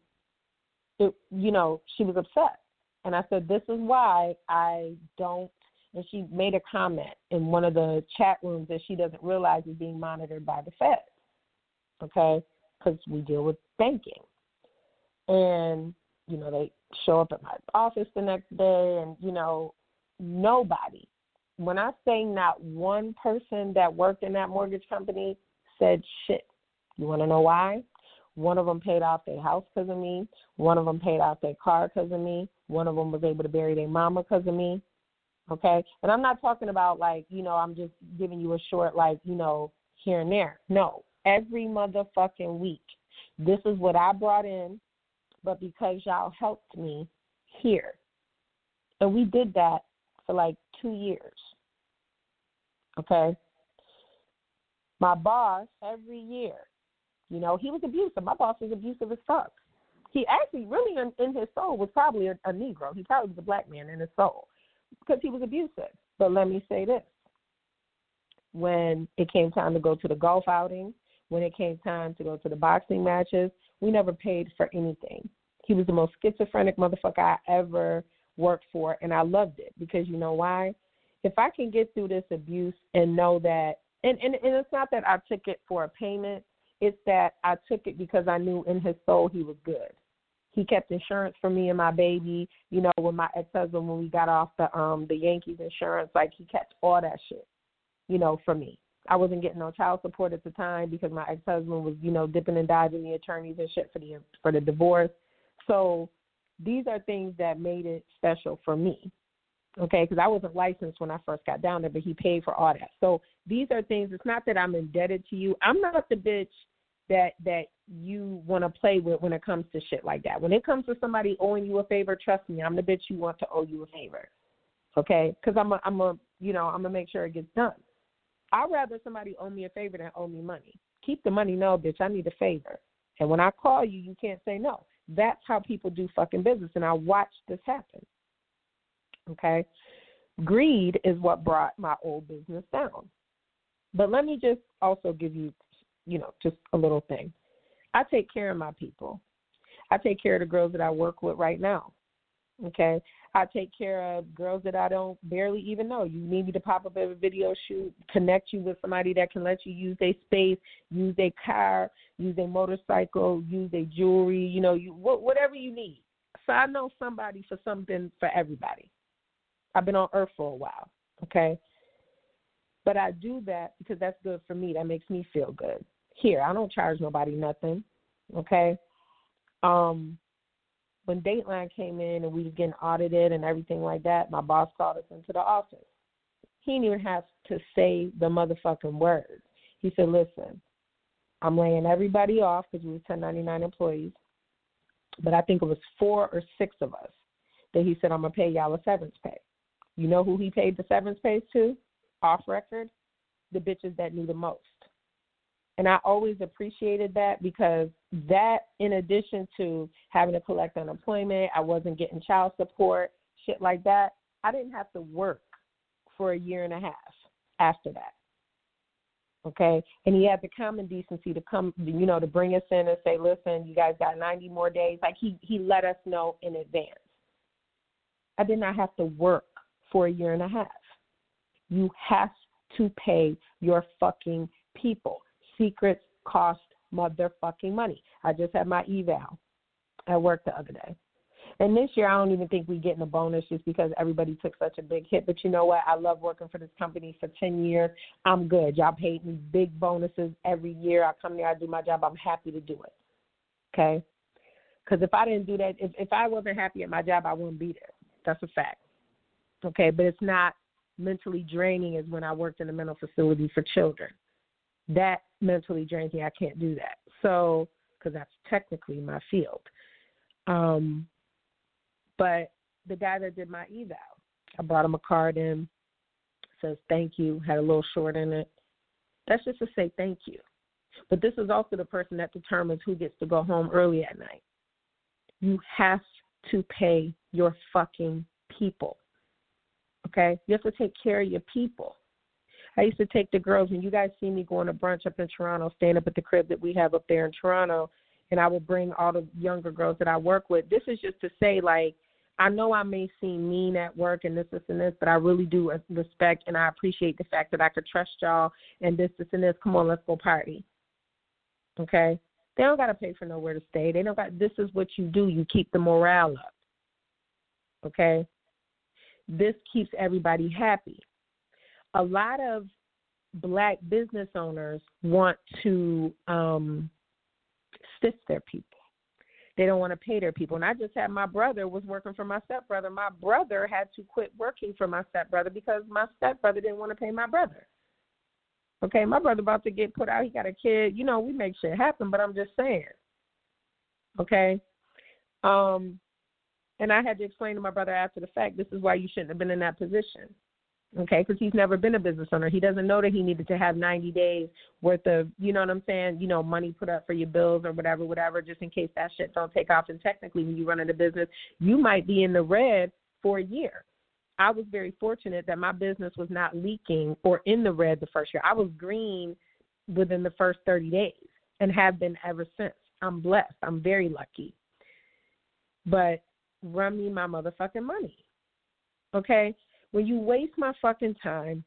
it 0.98 1.14
you 1.30 1.52
know, 1.52 1.82
she 1.98 2.04
was 2.04 2.16
upset. 2.16 2.60
And 3.04 3.14
I 3.14 3.22
said, 3.28 3.46
This 3.46 3.60
is 3.68 3.78
why 3.78 4.36
I 4.48 4.94
don't 5.18 5.50
and 5.92 6.02
she 6.10 6.24
made 6.32 6.54
a 6.54 6.60
comment 6.60 7.14
in 7.30 7.48
one 7.48 7.64
of 7.66 7.74
the 7.74 8.02
chat 8.16 8.38
rooms 8.42 8.68
that 8.68 8.80
she 8.88 8.96
doesn't 8.96 9.22
realize 9.22 9.64
is 9.66 9.76
being 9.76 10.00
monitored 10.00 10.46
by 10.46 10.62
the 10.64 10.70
Fed. 10.78 10.96
Okay? 12.02 12.42
Because 12.78 12.98
we 13.06 13.20
deal 13.20 13.44
with 13.44 13.56
banking. 13.78 14.22
And, 15.28 15.92
you 16.32 16.38
know, 16.38 16.50
they 16.50 16.72
show 17.04 17.20
up 17.20 17.32
at 17.32 17.42
my 17.42 17.54
office 17.74 18.08
the 18.14 18.22
next 18.22 18.56
day 18.56 19.02
and 19.02 19.16
you 19.20 19.32
know 19.32 19.74
nobody 20.20 21.04
when 21.56 21.78
i 21.78 21.90
say 22.06 22.22
not 22.22 22.62
one 22.62 23.14
person 23.22 23.72
that 23.74 23.92
worked 23.92 24.22
in 24.22 24.32
that 24.32 24.48
mortgage 24.48 24.84
company 24.88 25.36
said 25.78 26.02
shit. 26.26 26.46
You 26.96 27.06
want 27.06 27.22
to 27.22 27.26
know 27.26 27.40
why? 27.40 27.82
One 28.34 28.58
of 28.58 28.66
them 28.66 28.80
paid 28.80 29.02
off 29.02 29.24
their 29.26 29.42
house 29.42 29.64
because 29.74 29.90
of 29.90 29.98
me. 29.98 30.28
One 30.56 30.78
of 30.78 30.84
them 30.84 31.00
paid 31.00 31.20
off 31.20 31.40
their 31.40 31.54
car 31.62 31.88
because 31.88 32.12
of 32.12 32.20
me. 32.20 32.48
One 32.68 32.86
of 32.86 32.94
them 32.94 33.10
was 33.10 33.24
able 33.24 33.42
to 33.42 33.48
bury 33.48 33.74
their 33.74 33.88
mama 33.88 34.22
because 34.22 34.46
of 34.46 34.54
me 34.54 34.82
okay? 35.50 35.84
And 36.02 36.12
i'm 36.12 36.22
not 36.22 36.40
talking 36.40 36.68
about 36.68 36.98
like 36.98 37.26
you 37.28 37.42
know 37.42 37.54
i'm 37.54 37.74
just 37.74 37.92
giving 38.18 38.40
you 38.40 38.54
a 38.54 38.58
short 38.70 38.94
like 38.94 39.18
you 39.24 39.34
know 39.34 39.72
here 40.04 40.20
and 40.20 40.32
there. 40.32 40.58
No. 40.68 41.04
Every 41.24 41.66
motherfucking 41.66 42.58
week 42.58 42.82
this 43.38 43.60
is 43.64 43.78
what 43.78 43.96
i 43.96 44.12
brought 44.12 44.44
in 44.44 44.80
but 45.44 45.60
because 45.60 46.00
y'all 46.04 46.32
helped 46.38 46.76
me 46.76 47.08
here. 47.60 47.94
And 49.00 49.14
we 49.14 49.24
did 49.24 49.52
that 49.54 49.80
for 50.26 50.34
like 50.34 50.56
two 50.80 50.92
years. 50.92 51.38
Okay. 52.98 53.36
My 55.00 55.14
boss 55.14 55.66
every 55.82 56.20
year, 56.20 56.54
you 57.30 57.40
know, 57.40 57.56
he 57.56 57.70
was 57.70 57.80
abusive. 57.82 58.22
My 58.22 58.34
boss 58.34 58.56
was 58.60 58.70
abusive 58.72 59.10
as 59.10 59.18
fuck. 59.26 59.52
He 60.12 60.26
actually, 60.26 60.66
really, 60.66 61.00
in, 61.00 61.12
in 61.24 61.34
his 61.34 61.48
soul, 61.54 61.76
was 61.76 61.88
probably 61.92 62.28
a, 62.28 62.38
a 62.44 62.52
Negro. 62.52 62.94
He 62.94 63.02
probably 63.02 63.30
was 63.30 63.38
a 63.38 63.42
black 63.42 63.68
man 63.68 63.88
in 63.88 63.98
his 63.98 64.10
soul 64.14 64.46
because 65.00 65.18
he 65.22 65.30
was 65.30 65.42
abusive. 65.42 65.90
But 66.18 66.32
let 66.32 66.48
me 66.48 66.64
say 66.68 66.84
this: 66.84 67.02
when 68.52 69.08
it 69.16 69.32
came 69.32 69.50
time 69.50 69.72
to 69.72 69.80
go 69.80 69.94
to 69.94 70.06
the 70.06 70.14
golf 70.14 70.46
outing, 70.46 70.92
when 71.30 71.42
it 71.42 71.56
came 71.56 71.78
time 71.78 72.14
to 72.16 72.24
go 72.24 72.36
to 72.36 72.48
the 72.48 72.54
boxing 72.54 73.02
matches, 73.02 73.50
we 73.82 73.90
never 73.90 74.12
paid 74.12 74.50
for 74.56 74.70
anything. 74.72 75.28
He 75.66 75.74
was 75.74 75.86
the 75.86 75.92
most 75.92 76.12
schizophrenic 76.22 76.78
motherfucker 76.78 77.18
I 77.18 77.36
ever 77.48 78.04
worked 78.36 78.64
for, 78.72 78.96
and 79.02 79.12
I 79.12 79.22
loved 79.22 79.58
it 79.58 79.74
because 79.78 80.08
you 80.08 80.16
know 80.16 80.32
why? 80.32 80.74
If 81.24 81.34
I 81.36 81.50
can 81.50 81.70
get 81.70 81.92
through 81.92 82.08
this 82.08 82.24
abuse 82.30 82.74
and 82.94 83.14
know 83.14 83.38
that, 83.40 83.80
and, 84.04 84.18
and, 84.22 84.36
and 84.36 84.54
it's 84.54 84.72
not 84.72 84.88
that 84.92 85.06
I 85.06 85.18
took 85.28 85.46
it 85.46 85.60
for 85.68 85.84
a 85.84 85.88
payment, 85.88 86.42
it's 86.80 86.96
that 87.06 87.34
I 87.44 87.56
took 87.68 87.86
it 87.86 87.98
because 87.98 88.26
I 88.28 88.38
knew 88.38 88.64
in 88.66 88.80
his 88.80 88.96
soul 89.04 89.28
he 89.28 89.42
was 89.42 89.56
good. 89.64 89.90
He 90.52 90.64
kept 90.64 90.90
insurance 90.90 91.34
for 91.40 91.50
me 91.50 91.68
and 91.68 91.78
my 91.78 91.90
baby. 91.90 92.48
You 92.70 92.82
know, 92.82 92.92
with 92.98 93.14
my 93.14 93.28
ex 93.36 93.48
husband 93.54 93.88
when 93.88 93.98
we 93.98 94.08
got 94.08 94.28
off 94.28 94.50
the 94.58 94.76
um 94.76 95.06
the 95.08 95.16
Yankees 95.16 95.58
insurance, 95.60 96.10
like 96.14 96.32
he 96.36 96.44
kept 96.44 96.74
all 96.82 97.00
that 97.00 97.18
shit, 97.28 97.46
you 98.08 98.18
know, 98.18 98.40
for 98.44 98.54
me. 98.54 98.78
I 99.08 99.16
wasn't 99.16 99.42
getting 99.42 99.58
no 99.58 99.70
child 99.70 100.00
support 100.02 100.32
at 100.32 100.44
the 100.44 100.50
time 100.50 100.88
because 100.88 101.10
my 101.10 101.24
ex 101.28 101.40
husband 101.46 101.84
was, 101.84 101.94
you 102.00 102.10
know, 102.10 102.26
dipping 102.26 102.56
and 102.56 102.68
diving 102.68 103.02
the 103.02 103.14
attorneys 103.14 103.56
and 103.58 103.70
shit 103.70 103.90
for 103.92 103.98
the 103.98 104.18
for 104.42 104.52
the 104.52 104.60
divorce. 104.60 105.10
So 105.66 106.08
these 106.64 106.86
are 106.86 107.00
things 107.00 107.34
that 107.38 107.60
made 107.60 107.86
it 107.86 108.04
special 108.16 108.60
for 108.64 108.76
me. 108.76 109.10
Okay, 109.80 110.04
because 110.04 110.18
I 110.22 110.28
wasn't 110.28 110.54
licensed 110.54 111.00
when 111.00 111.10
I 111.10 111.18
first 111.24 111.46
got 111.46 111.62
down 111.62 111.80
there, 111.80 111.90
but 111.90 112.02
he 112.02 112.12
paid 112.12 112.44
for 112.44 112.54
all 112.54 112.74
that. 112.74 112.90
So 113.00 113.22
these 113.46 113.68
are 113.70 113.82
things. 113.82 114.10
It's 114.12 114.26
not 114.26 114.44
that 114.44 114.58
I'm 114.58 114.74
indebted 114.74 115.24
to 115.30 115.36
you. 115.36 115.56
I'm 115.62 115.80
not 115.80 116.08
the 116.08 116.14
bitch 116.14 116.48
that 117.08 117.32
that 117.44 117.64
you 117.88 118.42
want 118.46 118.64
to 118.64 118.80
play 118.80 119.00
with 119.00 119.20
when 119.20 119.32
it 119.32 119.44
comes 119.44 119.64
to 119.72 119.80
shit 119.88 120.04
like 120.04 120.22
that. 120.24 120.40
When 120.40 120.52
it 120.52 120.64
comes 120.64 120.86
to 120.86 120.96
somebody 121.00 121.36
owing 121.40 121.66
you 121.66 121.78
a 121.78 121.84
favor, 121.84 122.16
trust 122.22 122.48
me, 122.48 122.62
I'm 122.62 122.76
the 122.76 122.82
bitch 122.82 123.02
you 123.08 123.16
want 123.16 123.38
to 123.40 123.46
owe 123.52 123.64
you 123.64 123.82
a 123.82 123.86
favor. 123.86 124.28
Okay, 124.96 125.34
because 125.40 125.58
I'm 125.58 125.72
a 125.72 125.80
I'm 125.84 126.00
a 126.00 126.18
you 126.40 126.52
know 126.52 126.66
I'm 126.66 126.82
gonna 126.82 126.90
make 126.90 127.08
sure 127.08 127.24
it 127.24 127.34
gets 127.34 127.48
done. 127.56 127.72
I'd 128.52 128.70
rather 128.70 128.98
somebody 129.02 129.34
owe 129.40 129.50
me 129.50 129.64
a 129.64 129.70
favor 129.70 129.98
than 129.98 130.10
owe 130.14 130.28
me 130.28 130.42
money. 130.42 130.74
Keep 131.04 131.22
the 131.24 131.30
money, 131.30 131.56
no, 131.56 131.78
bitch. 131.78 132.00
I 132.00 132.08
need 132.08 132.26
a 132.26 132.32
favor. 132.32 132.78
And 133.18 133.28
when 133.28 133.40
I 133.40 133.50
call 133.50 133.84
you, 133.84 133.98
you 133.98 134.14
can't 134.20 134.40
say 134.44 134.58
no. 134.58 134.84
That's 135.08 135.40
how 135.46 135.58
people 135.60 135.90
do 135.90 136.08
fucking 136.14 136.42
business. 136.42 136.70
And 136.74 136.84
I 136.84 136.92
watched 136.92 137.40
this 137.48 137.58
happen. 137.64 138.04
Okay? 139.30 139.64
Greed 140.44 141.00
is 141.04 141.18
what 141.18 141.44
brought 141.44 141.78
my 141.78 141.94
old 142.02 142.28
business 142.28 142.64
down. 142.72 143.08
But 143.94 144.10
let 144.10 144.24
me 144.24 144.38
just 144.40 144.60
also 144.80 145.12
give 145.12 145.34
you, 145.34 145.52
you 146.06 146.18
know, 146.18 146.34
just 146.42 146.56
a 146.72 146.76
little 146.76 147.02
thing. 147.08 147.32
I 147.94 148.04
take 148.04 148.32
care 148.32 148.50
of 148.50 148.56
my 148.56 148.72
people. 148.78 149.20
I 149.90 149.98
take 149.98 150.22
care 150.22 150.36
of 150.36 150.40
the 150.40 150.46
girls 150.46 150.72
that 150.72 150.80
I 150.80 150.90
work 150.90 151.22
with 151.22 151.36
right 151.36 151.60
now. 151.60 151.92
Okay. 152.66 153.02
I 153.34 153.46
take 153.46 153.70
care 153.76 154.02
of 154.02 154.34
girls 154.34 154.62
that 154.64 154.74
I 154.74 154.88
don't 154.88 155.18
barely 155.28 155.60
even 155.60 155.88
know. 155.88 156.04
You 156.04 156.20
need 156.20 156.46
me 156.46 156.52
to 156.52 156.60
pop 156.60 156.84
up 156.84 156.96
a 156.96 157.14
video 157.14 157.54
shoot, 157.66 157.92
connect 158.10 158.52
you 158.52 158.60
with 158.60 158.76
somebody 158.82 159.14
that 159.14 159.32
can 159.32 159.42
let 159.42 159.64
you 159.64 159.72
use 159.72 159.96
their 159.98 160.12
space, 160.26 160.58
use 160.90 161.16
their 161.16 161.30
car, 161.44 161.90
use 162.18 162.36
their 162.36 162.48
motorcycle, 162.48 163.42
use 163.48 163.70
their 163.70 163.86
jewelry, 163.86 164.44
you 164.44 164.60
know, 164.60 164.74
you 164.74 164.92
whatever 164.92 165.54
you 165.54 165.74
need. 165.74 166.02
So 166.44 166.52
I 166.52 166.66
know 166.66 166.90
somebody 166.98 167.44
for 167.48 167.58
something 167.64 168.10
for 168.20 168.28
everybody. 168.34 168.90
I've 169.74 169.86
been 169.86 169.96
on 169.96 170.08
earth 170.12 170.30
for 170.36 170.52
a 170.52 170.56
while, 170.56 170.90
okay? 171.22 171.58
But 172.84 172.98
I 172.98 173.12
do 173.12 173.42
that 173.46 173.74
because 173.78 173.98
that's 173.98 174.18
good 174.22 174.40
for 174.46 174.54
me. 174.54 174.74
That 174.74 174.86
makes 174.86 175.08
me 175.08 175.26
feel 175.32 175.52
good. 175.52 175.82
Here, 176.16 176.42
I 176.42 176.52
don't 176.52 176.70
charge 176.70 177.00
nobody 177.00 177.32
nothing, 177.34 177.82
okay? 178.36 178.76
Um 179.62 180.18
when 181.04 181.20
Dateline 181.20 181.74
came 181.74 182.00
in 182.00 182.24
and 182.24 182.32
we 182.32 182.44
was 182.44 182.52
getting 182.56 182.74
audited 182.74 183.32
and 183.32 183.44
everything 183.44 183.82
like 183.82 184.02
that, 184.04 184.30
my 184.30 184.40
boss 184.40 184.70
called 184.76 184.98
us 184.98 185.04
into 185.10 185.32
the 185.32 185.40
office. 185.40 185.78
He 186.60 186.72
didn't 186.72 186.84
even 186.84 187.00
have 187.00 187.24
to 187.48 187.58
say 187.74 188.10
the 188.20 188.28
motherfucking 188.28 188.92
words. 188.92 189.42
He 189.80 189.92
said, 189.96 190.08
"Listen, 190.08 190.60
I'm 191.42 191.58
laying 191.58 191.86
everybody 191.86 192.40
off 192.40 192.66
because 192.70 192.84
we 192.84 192.92
were 192.92 193.00
1099 193.06 193.62
employees, 193.62 194.12
but 195.22 195.34
I 195.34 195.42
think 195.42 195.60
it 195.62 195.66
was 195.66 195.78
four 195.98 196.28
or 196.28 196.42
six 196.56 196.76
of 196.80 196.94
us 196.94 197.10
that 197.74 197.84
he 197.84 197.96
said 198.00 198.12
I'm 198.12 198.22
gonna 198.22 198.32
pay 198.32 198.48
y'all 198.48 198.74
a 198.74 198.82
severance 198.84 199.16
pay. 199.24 199.38
You 199.96 200.08
know 200.08 200.22
who 200.22 200.36
he 200.36 200.50
paid 200.50 200.76
the 200.76 200.84
severance 200.88 201.18
pays 201.20 201.42
to? 201.52 201.76
Off 202.22 202.44
record, 202.46 202.88
the 203.50 203.58
bitches 203.58 203.96
that 203.96 204.14
knew 204.14 204.26
the 204.26 204.34
most. 204.34 204.60
And 205.78 205.88
I 205.88 205.98
always 206.04 206.36
appreciated 206.40 207.14
that 207.14 207.42
because 207.42 207.88
that, 208.28 208.58
in 208.78 208.94
addition 208.94 209.48
to 209.56 209.88
having 210.10 210.34
to 210.34 210.40
collect 210.40 210.76
unemployment, 210.76 211.50
I 211.56 211.60
wasn't 211.60 211.98
getting 211.98 212.20
child 212.20 212.52
support, 212.56 213.12
shit 213.46 213.60
like 213.62 213.82
that. 213.84 214.10
I 214.44 214.52
didn't 214.52 214.72
have 214.72 214.92
to 214.92 215.00
work 215.00 215.40
for 216.16 216.32
a 216.32 216.38
year 216.38 216.64
and 216.64 216.74
a 216.74 216.80
half 216.80 216.94
after 217.58 217.90
that. 217.92 218.12
Okay, 219.44 219.82
and 220.06 220.14
he 220.14 220.24
had 220.24 220.40
the 220.40 220.48
common 220.48 220.86
decency 220.86 221.34
to 221.34 221.40
come, 221.50 221.74
you 221.82 222.06
know, 222.06 222.20
to 222.20 222.28
bring 222.28 222.54
us 222.54 222.62
in 222.70 222.86
and 222.86 222.96
say, 223.02 223.18
"Listen, 223.18 223.66
you 223.66 223.74
guys 223.74 223.96
got 223.98 224.16
90 224.16 224.48
more 224.48 224.70
days." 224.70 225.00
Like 225.02 225.16
he 225.18 225.36
he 225.42 225.58
let 225.58 225.84
us 225.84 225.96
know 226.06 226.36
in 226.42 226.56
advance. 226.56 227.00
I 228.38 228.44
did 228.44 228.60
not 228.60 228.76
have 228.76 228.94
to 228.96 229.06
work 229.06 229.46
for 229.90 230.06
a 230.06 230.10
year 230.10 230.32
and 230.32 230.42
a 230.42 230.48
half. 230.48 230.68
You 231.70 231.90
have 231.96 232.30
to 232.76 232.88
pay 232.90 233.36
your 233.60 233.84
fucking 233.98 234.48
people 234.74 235.22
secrets 235.62 236.02
cost 236.24 236.60
motherfucking 236.92 237.72
money. 237.72 238.02
I 238.24 238.32
just 238.32 238.54
had 238.54 238.66
my 238.66 238.82
eval 238.82 239.38
at 240.08 240.20
work 240.20 240.44
the 240.44 240.56
other 240.56 240.72
day. 240.72 240.96
And 241.60 241.76
this 241.76 241.90
year, 241.94 242.08
I 242.08 242.16
don't 242.16 242.32
even 242.32 242.48
think 242.48 242.66
we're 242.66 242.80
getting 242.80 243.02
a 243.02 243.06
bonus 243.06 243.44
just 243.48 243.64
because 243.64 243.92
everybody 243.98 244.36
took 244.40 244.56
such 244.58 244.78
a 244.78 244.82
big 244.82 245.06
hit. 245.08 245.26
But 245.26 245.44
you 245.44 245.50
know 245.50 245.64
what? 245.64 245.80
I 245.86 245.94
love 245.94 246.20
working 246.20 246.48
for 246.48 246.58
this 246.58 246.70
company 246.78 247.16
for 247.20 247.28
10 247.38 247.64
years. 247.64 247.90
I'm 248.24 248.48
good. 248.48 248.76
Y'all 248.76 248.92
paid 248.92 249.24
me 249.24 249.38
big 249.52 249.78
bonuses 249.78 250.32
every 250.44 250.72
year. 250.72 251.04
I 251.04 251.12
come 251.20 251.36
there, 251.36 251.46
I 251.46 251.54
do 251.54 251.66
my 251.66 251.82
job. 251.82 252.04
I'm 252.04 252.16
happy 252.16 252.50
to 252.52 252.60
do 252.60 252.78
it. 252.84 252.92
Okay? 253.72 254.02
Because 254.84 255.02
if 255.02 255.12
I 255.14 255.24
didn't 255.24 255.46
do 255.46 255.56
that, 255.58 255.76
if, 255.78 255.92
if 255.98 256.12
I 256.12 256.26
wasn't 256.26 256.58
happy 256.58 256.82
at 256.82 256.90
my 256.90 257.02
job, 257.02 257.26
I 257.26 257.32
wouldn't 257.32 257.58
be 257.58 257.72
there. 257.72 257.90
That's 258.24 258.42
a 258.42 258.48
fact. 258.48 258.78
Okay? 259.64 259.90
But 259.90 260.06
it's 260.06 260.22
not 260.22 260.54
mentally 260.98 261.46
draining 261.50 261.96
as 261.96 262.04
when 262.06 262.24
I 262.24 262.32
worked 262.32 262.60
in 262.60 262.68
a 262.68 262.72
mental 262.72 262.96
facility 262.98 263.50
for 263.54 263.62
children 263.74 264.10
that 264.88 265.22
mentally 265.42 265.84
drinking. 265.84 266.22
I 266.22 266.30
can't 266.30 266.58
do 266.58 266.74
that. 266.76 266.98
So, 267.20 267.68
because 267.98 268.14
that's 268.14 268.30
technically 268.48 269.00
my 269.00 269.18
field. 269.30 269.60
Um, 270.46 271.06
but 272.18 272.52
the 272.88 272.96
guy 272.96 273.18
that 273.18 273.36
did 273.36 273.50
my 273.50 273.64
eval, 273.64 273.96
I 274.58 274.62
brought 274.62 274.84
him 274.84 274.94
a 274.94 274.98
card 274.98 275.36
in, 275.36 275.68
says 276.60 276.76
thank 276.88 277.12
you, 277.16 277.40
had 277.46 277.58
a 277.58 277.60
little 277.60 277.84
short 277.94 278.16
in 278.16 278.32
it. 278.32 278.50
That's 279.28 279.44
just 279.44 279.58
to 279.60 279.66
say 279.76 279.92
thank 279.96 280.20
you. 280.24 280.38
But 281.10 281.20
this 281.22 281.34
is 281.38 281.50
also 281.50 281.76
the 281.76 281.84
person 281.84 282.16
that 282.18 282.32
determines 282.32 282.80
who 282.84 282.94
gets 282.94 283.18
to 283.20 283.26
go 283.26 283.42
home 283.42 283.70
early 283.72 284.04
at 284.04 284.18
night. 284.18 284.42
You 285.40 285.58
have 285.76 286.00
to 286.50 286.64
pay 286.64 287.14
your 287.32 287.56
fucking 287.72 288.24
people. 288.58 288.96
Okay? 290.08 290.38
You 290.46 290.52
have 290.52 290.62
to 290.62 290.70
take 290.72 290.92
care 291.02 291.20
of 291.20 291.28
your 291.28 291.42
people. 291.52 291.96
I 292.76 292.82
used 292.82 292.96
to 292.96 293.06
take 293.06 293.30
the 293.30 293.38
girls, 293.38 293.70
and 293.70 293.82
you 293.82 293.90
guys 293.90 294.10
see 294.18 294.30
me 294.30 294.44
going 294.44 294.66
to 294.66 294.72
brunch 294.72 295.06
up 295.06 295.18
in 295.18 295.28
Toronto, 295.28 295.70
staying 295.76 295.96
up 295.96 296.06
at 296.06 296.14
the 296.14 296.22
crib 296.22 296.48
that 296.48 296.60
we 296.60 296.72
have 296.74 296.94
up 296.94 297.04
there 297.08 297.26
in 297.26 297.32
Toronto, 297.38 297.90
and 298.30 298.40
I 298.40 298.46
would 298.46 298.66
bring 298.66 298.92
all 298.94 299.12
the 299.12 299.26
younger 299.38 299.70
girls 299.70 299.96
that 299.98 300.08
I 300.08 300.16
work 300.16 300.48
with. 300.48 300.68
This 300.70 300.82
is 300.86 300.98
just 301.00 301.20
to 301.20 301.28
say, 301.38 301.60
like, 301.60 301.94
I 302.38 302.48
know 302.48 302.72
I 302.72 302.82
may 302.82 303.10
seem 303.20 303.48
mean 303.48 303.76
at 303.76 303.94
work 303.96 304.24
and 304.24 304.36
this, 304.36 304.46
this, 304.50 304.62
and 304.68 304.80
this, 304.80 304.94
but 304.98 305.08
I 305.08 305.14
really 305.14 305.44
do 305.44 305.70
respect 305.90 306.44
and 306.46 306.56
I 306.56 306.68
appreciate 306.68 307.18
the 307.18 307.24
fact 307.24 307.50
that 307.50 307.60
I 307.60 307.68
could 307.68 307.86
trust 307.86 308.10
y'all 308.22 308.50
and 308.80 308.96
this, 308.96 309.10
this, 309.18 309.28
and 309.32 309.42
this. 309.42 309.54
Come 309.62 309.76
on, 309.76 309.86
let's 309.86 310.02
go 310.06 310.16
party. 310.16 310.64
Okay? 311.78 312.18
They 312.56 312.62
don't 312.62 312.78
got 312.78 312.86
to 312.86 312.94
pay 312.94 313.12
for 313.18 313.26
nowhere 313.26 313.54
to 313.54 313.62
stay. 313.68 313.92
They 313.92 314.02
don't 314.02 314.16
got. 314.16 314.38
This 314.38 314.50
is 314.58 314.70
what 314.72 314.88
you 314.96 315.06
do. 315.06 315.28
You 315.28 315.46
keep 315.52 315.70
the 315.72 315.78
morale 315.78 316.32
up. 316.32 316.54
Okay? 317.86 318.26
This 319.28 319.54
keeps 319.72 319.90
everybody 319.98 320.48
happy 320.48 320.98
a 321.94 322.02
lot 322.02 322.40
of 322.40 322.66
black 323.34 323.78
business 323.88 324.28
owners 324.34 324.82
want 325.02 325.38
to 325.62 326.12
um 326.28 326.90
stiff 327.96 328.14
their 328.28 328.40
people. 328.40 328.66
They 329.56 329.66
don't 329.66 329.80
want 329.80 329.92
to 329.92 329.96
pay 329.96 330.18
their 330.18 330.32
people. 330.32 330.56
And 330.56 330.64
I 330.64 330.74
just 330.74 330.94
had 330.94 331.10
my 331.10 331.26
brother 331.26 331.68
was 331.68 331.84
working 331.84 332.14
for 332.14 332.24
my 332.24 332.40
stepbrother. 332.46 332.90
My 332.90 333.10
brother 333.20 333.66
had 333.70 333.88
to 333.96 334.02
quit 334.02 334.32
working 334.38 334.74
for 334.76 334.86
my 334.86 335.02
stepbrother 335.10 335.50
because 335.50 335.82
my 335.88 336.06
stepbrother 336.16 336.60
didn't 336.60 336.78
want 336.78 336.90
to 336.90 336.96
pay 336.96 337.10
my 337.10 337.26
brother. 337.26 337.66
Okay, 338.82 339.04
my 339.04 339.20
brother 339.20 339.40
about 339.40 339.62
to 339.64 339.70
get 339.70 339.94
put 339.94 340.08
out. 340.08 340.24
He 340.24 340.30
got 340.30 340.46
a 340.46 340.52
kid. 340.52 340.96
You 340.96 341.04
know, 341.04 341.20
we 341.20 341.32
make 341.32 341.54
shit 341.60 341.76
happen, 341.76 342.10
but 342.10 342.20
I'm 342.20 342.34
just 342.34 342.50
saying. 342.56 342.86
Okay. 344.18 344.60
Um 345.44 345.98
and 346.80 346.92
I 346.92 347.02
had 347.02 347.18
to 347.18 347.24
explain 347.24 347.54
to 347.54 347.60
my 347.60 347.70
brother 347.70 347.94
after 347.94 348.18
the 348.18 348.26
fact, 348.28 348.56
this 348.56 348.66
is 348.72 348.80
why 348.80 348.94
you 348.94 349.06
shouldn't 349.06 349.28
have 349.28 349.38
been 349.38 349.52
in 349.52 349.60
that 349.60 349.78
position. 349.78 350.34
Okay? 350.98 351.24
Because 351.26 351.38
he's 351.38 351.54
never 351.54 351.76
been 351.76 351.94
a 351.94 351.98
business 351.98 352.28
owner. 352.32 352.48
He 352.48 352.60
doesn't 352.60 352.86
know 352.86 353.00
that 353.00 353.12
he 353.12 353.22
needed 353.22 353.48
to 353.48 353.58
have 353.58 353.76
90 353.76 354.10
days 354.12 354.48
worth 354.80 355.06
of, 355.06 355.28
you 355.38 355.52
know 355.52 355.60
what 355.60 355.70
I'm 355.70 355.82
saying, 355.86 356.20
you 356.20 356.26
know, 356.26 356.42
money 356.42 356.74
put 356.78 356.88
up 356.88 357.06
for 357.06 357.12
your 357.12 357.28
bills 357.28 357.64
or 357.64 357.72
whatever, 357.72 358.04
whatever, 358.04 358.42
just 358.42 358.62
in 358.62 358.70
case 358.70 358.90
that 358.96 359.10
shit 359.16 359.34
don't 359.34 359.52
take 359.52 359.70
off. 359.70 359.88
And 359.88 360.00
technically, 360.00 360.44
when 360.44 360.56
you 360.56 360.66
run 360.66 360.80
a 360.80 360.94
business, 360.94 361.28
you 361.58 361.78
might 361.78 362.06
be 362.06 362.24
in 362.24 362.32
the 362.32 362.42
red 362.42 362.92
for 363.22 363.38
a 363.38 363.44
year. 363.44 363.84
I 364.38 364.50
was 364.50 364.64
very 364.70 364.92
fortunate 364.98 365.46
that 365.46 365.58
my 365.58 365.72
business 365.72 366.12
was 366.16 366.28
not 366.30 366.56
leaking 366.56 367.16
or 367.22 367.42
in 367.46 367.62
the 367.62 367.72
red 367.72 368.00
the 368.00 368.06
first 368.06 368.34
year. 368.34 368.42
I 368.44 368.54
was 368.54 368.68
green 368.76 369.36
within 369.92 370.22
the 370.22 370.32
first 370.32 370.58
30 370.66 370.90
days 370.90 371.12
and 371.60 371.70
have 371.70 372.00
been 372.00 372.16
ever 372.24 372.46
since. 372.56 372.74
I'm 373.02 373.20
blessed. 373.20 373.54
I'm 373.62 373.80
very 373.80 374.08
lucky. 374.08 374.54
But 375.86 376.22
run 376.62 376.96
me 376.96 377.08
my 377.08 377.26
motherfucking 377.26 377.82
money. 377.82 378.16
Okay? 379.14 379.54
When 379.92 380.06
you 380.06 380.18
waste 380.18 380.52
my 380.58 380.72
fucking 380.82 381.14
time, 381.22 381.64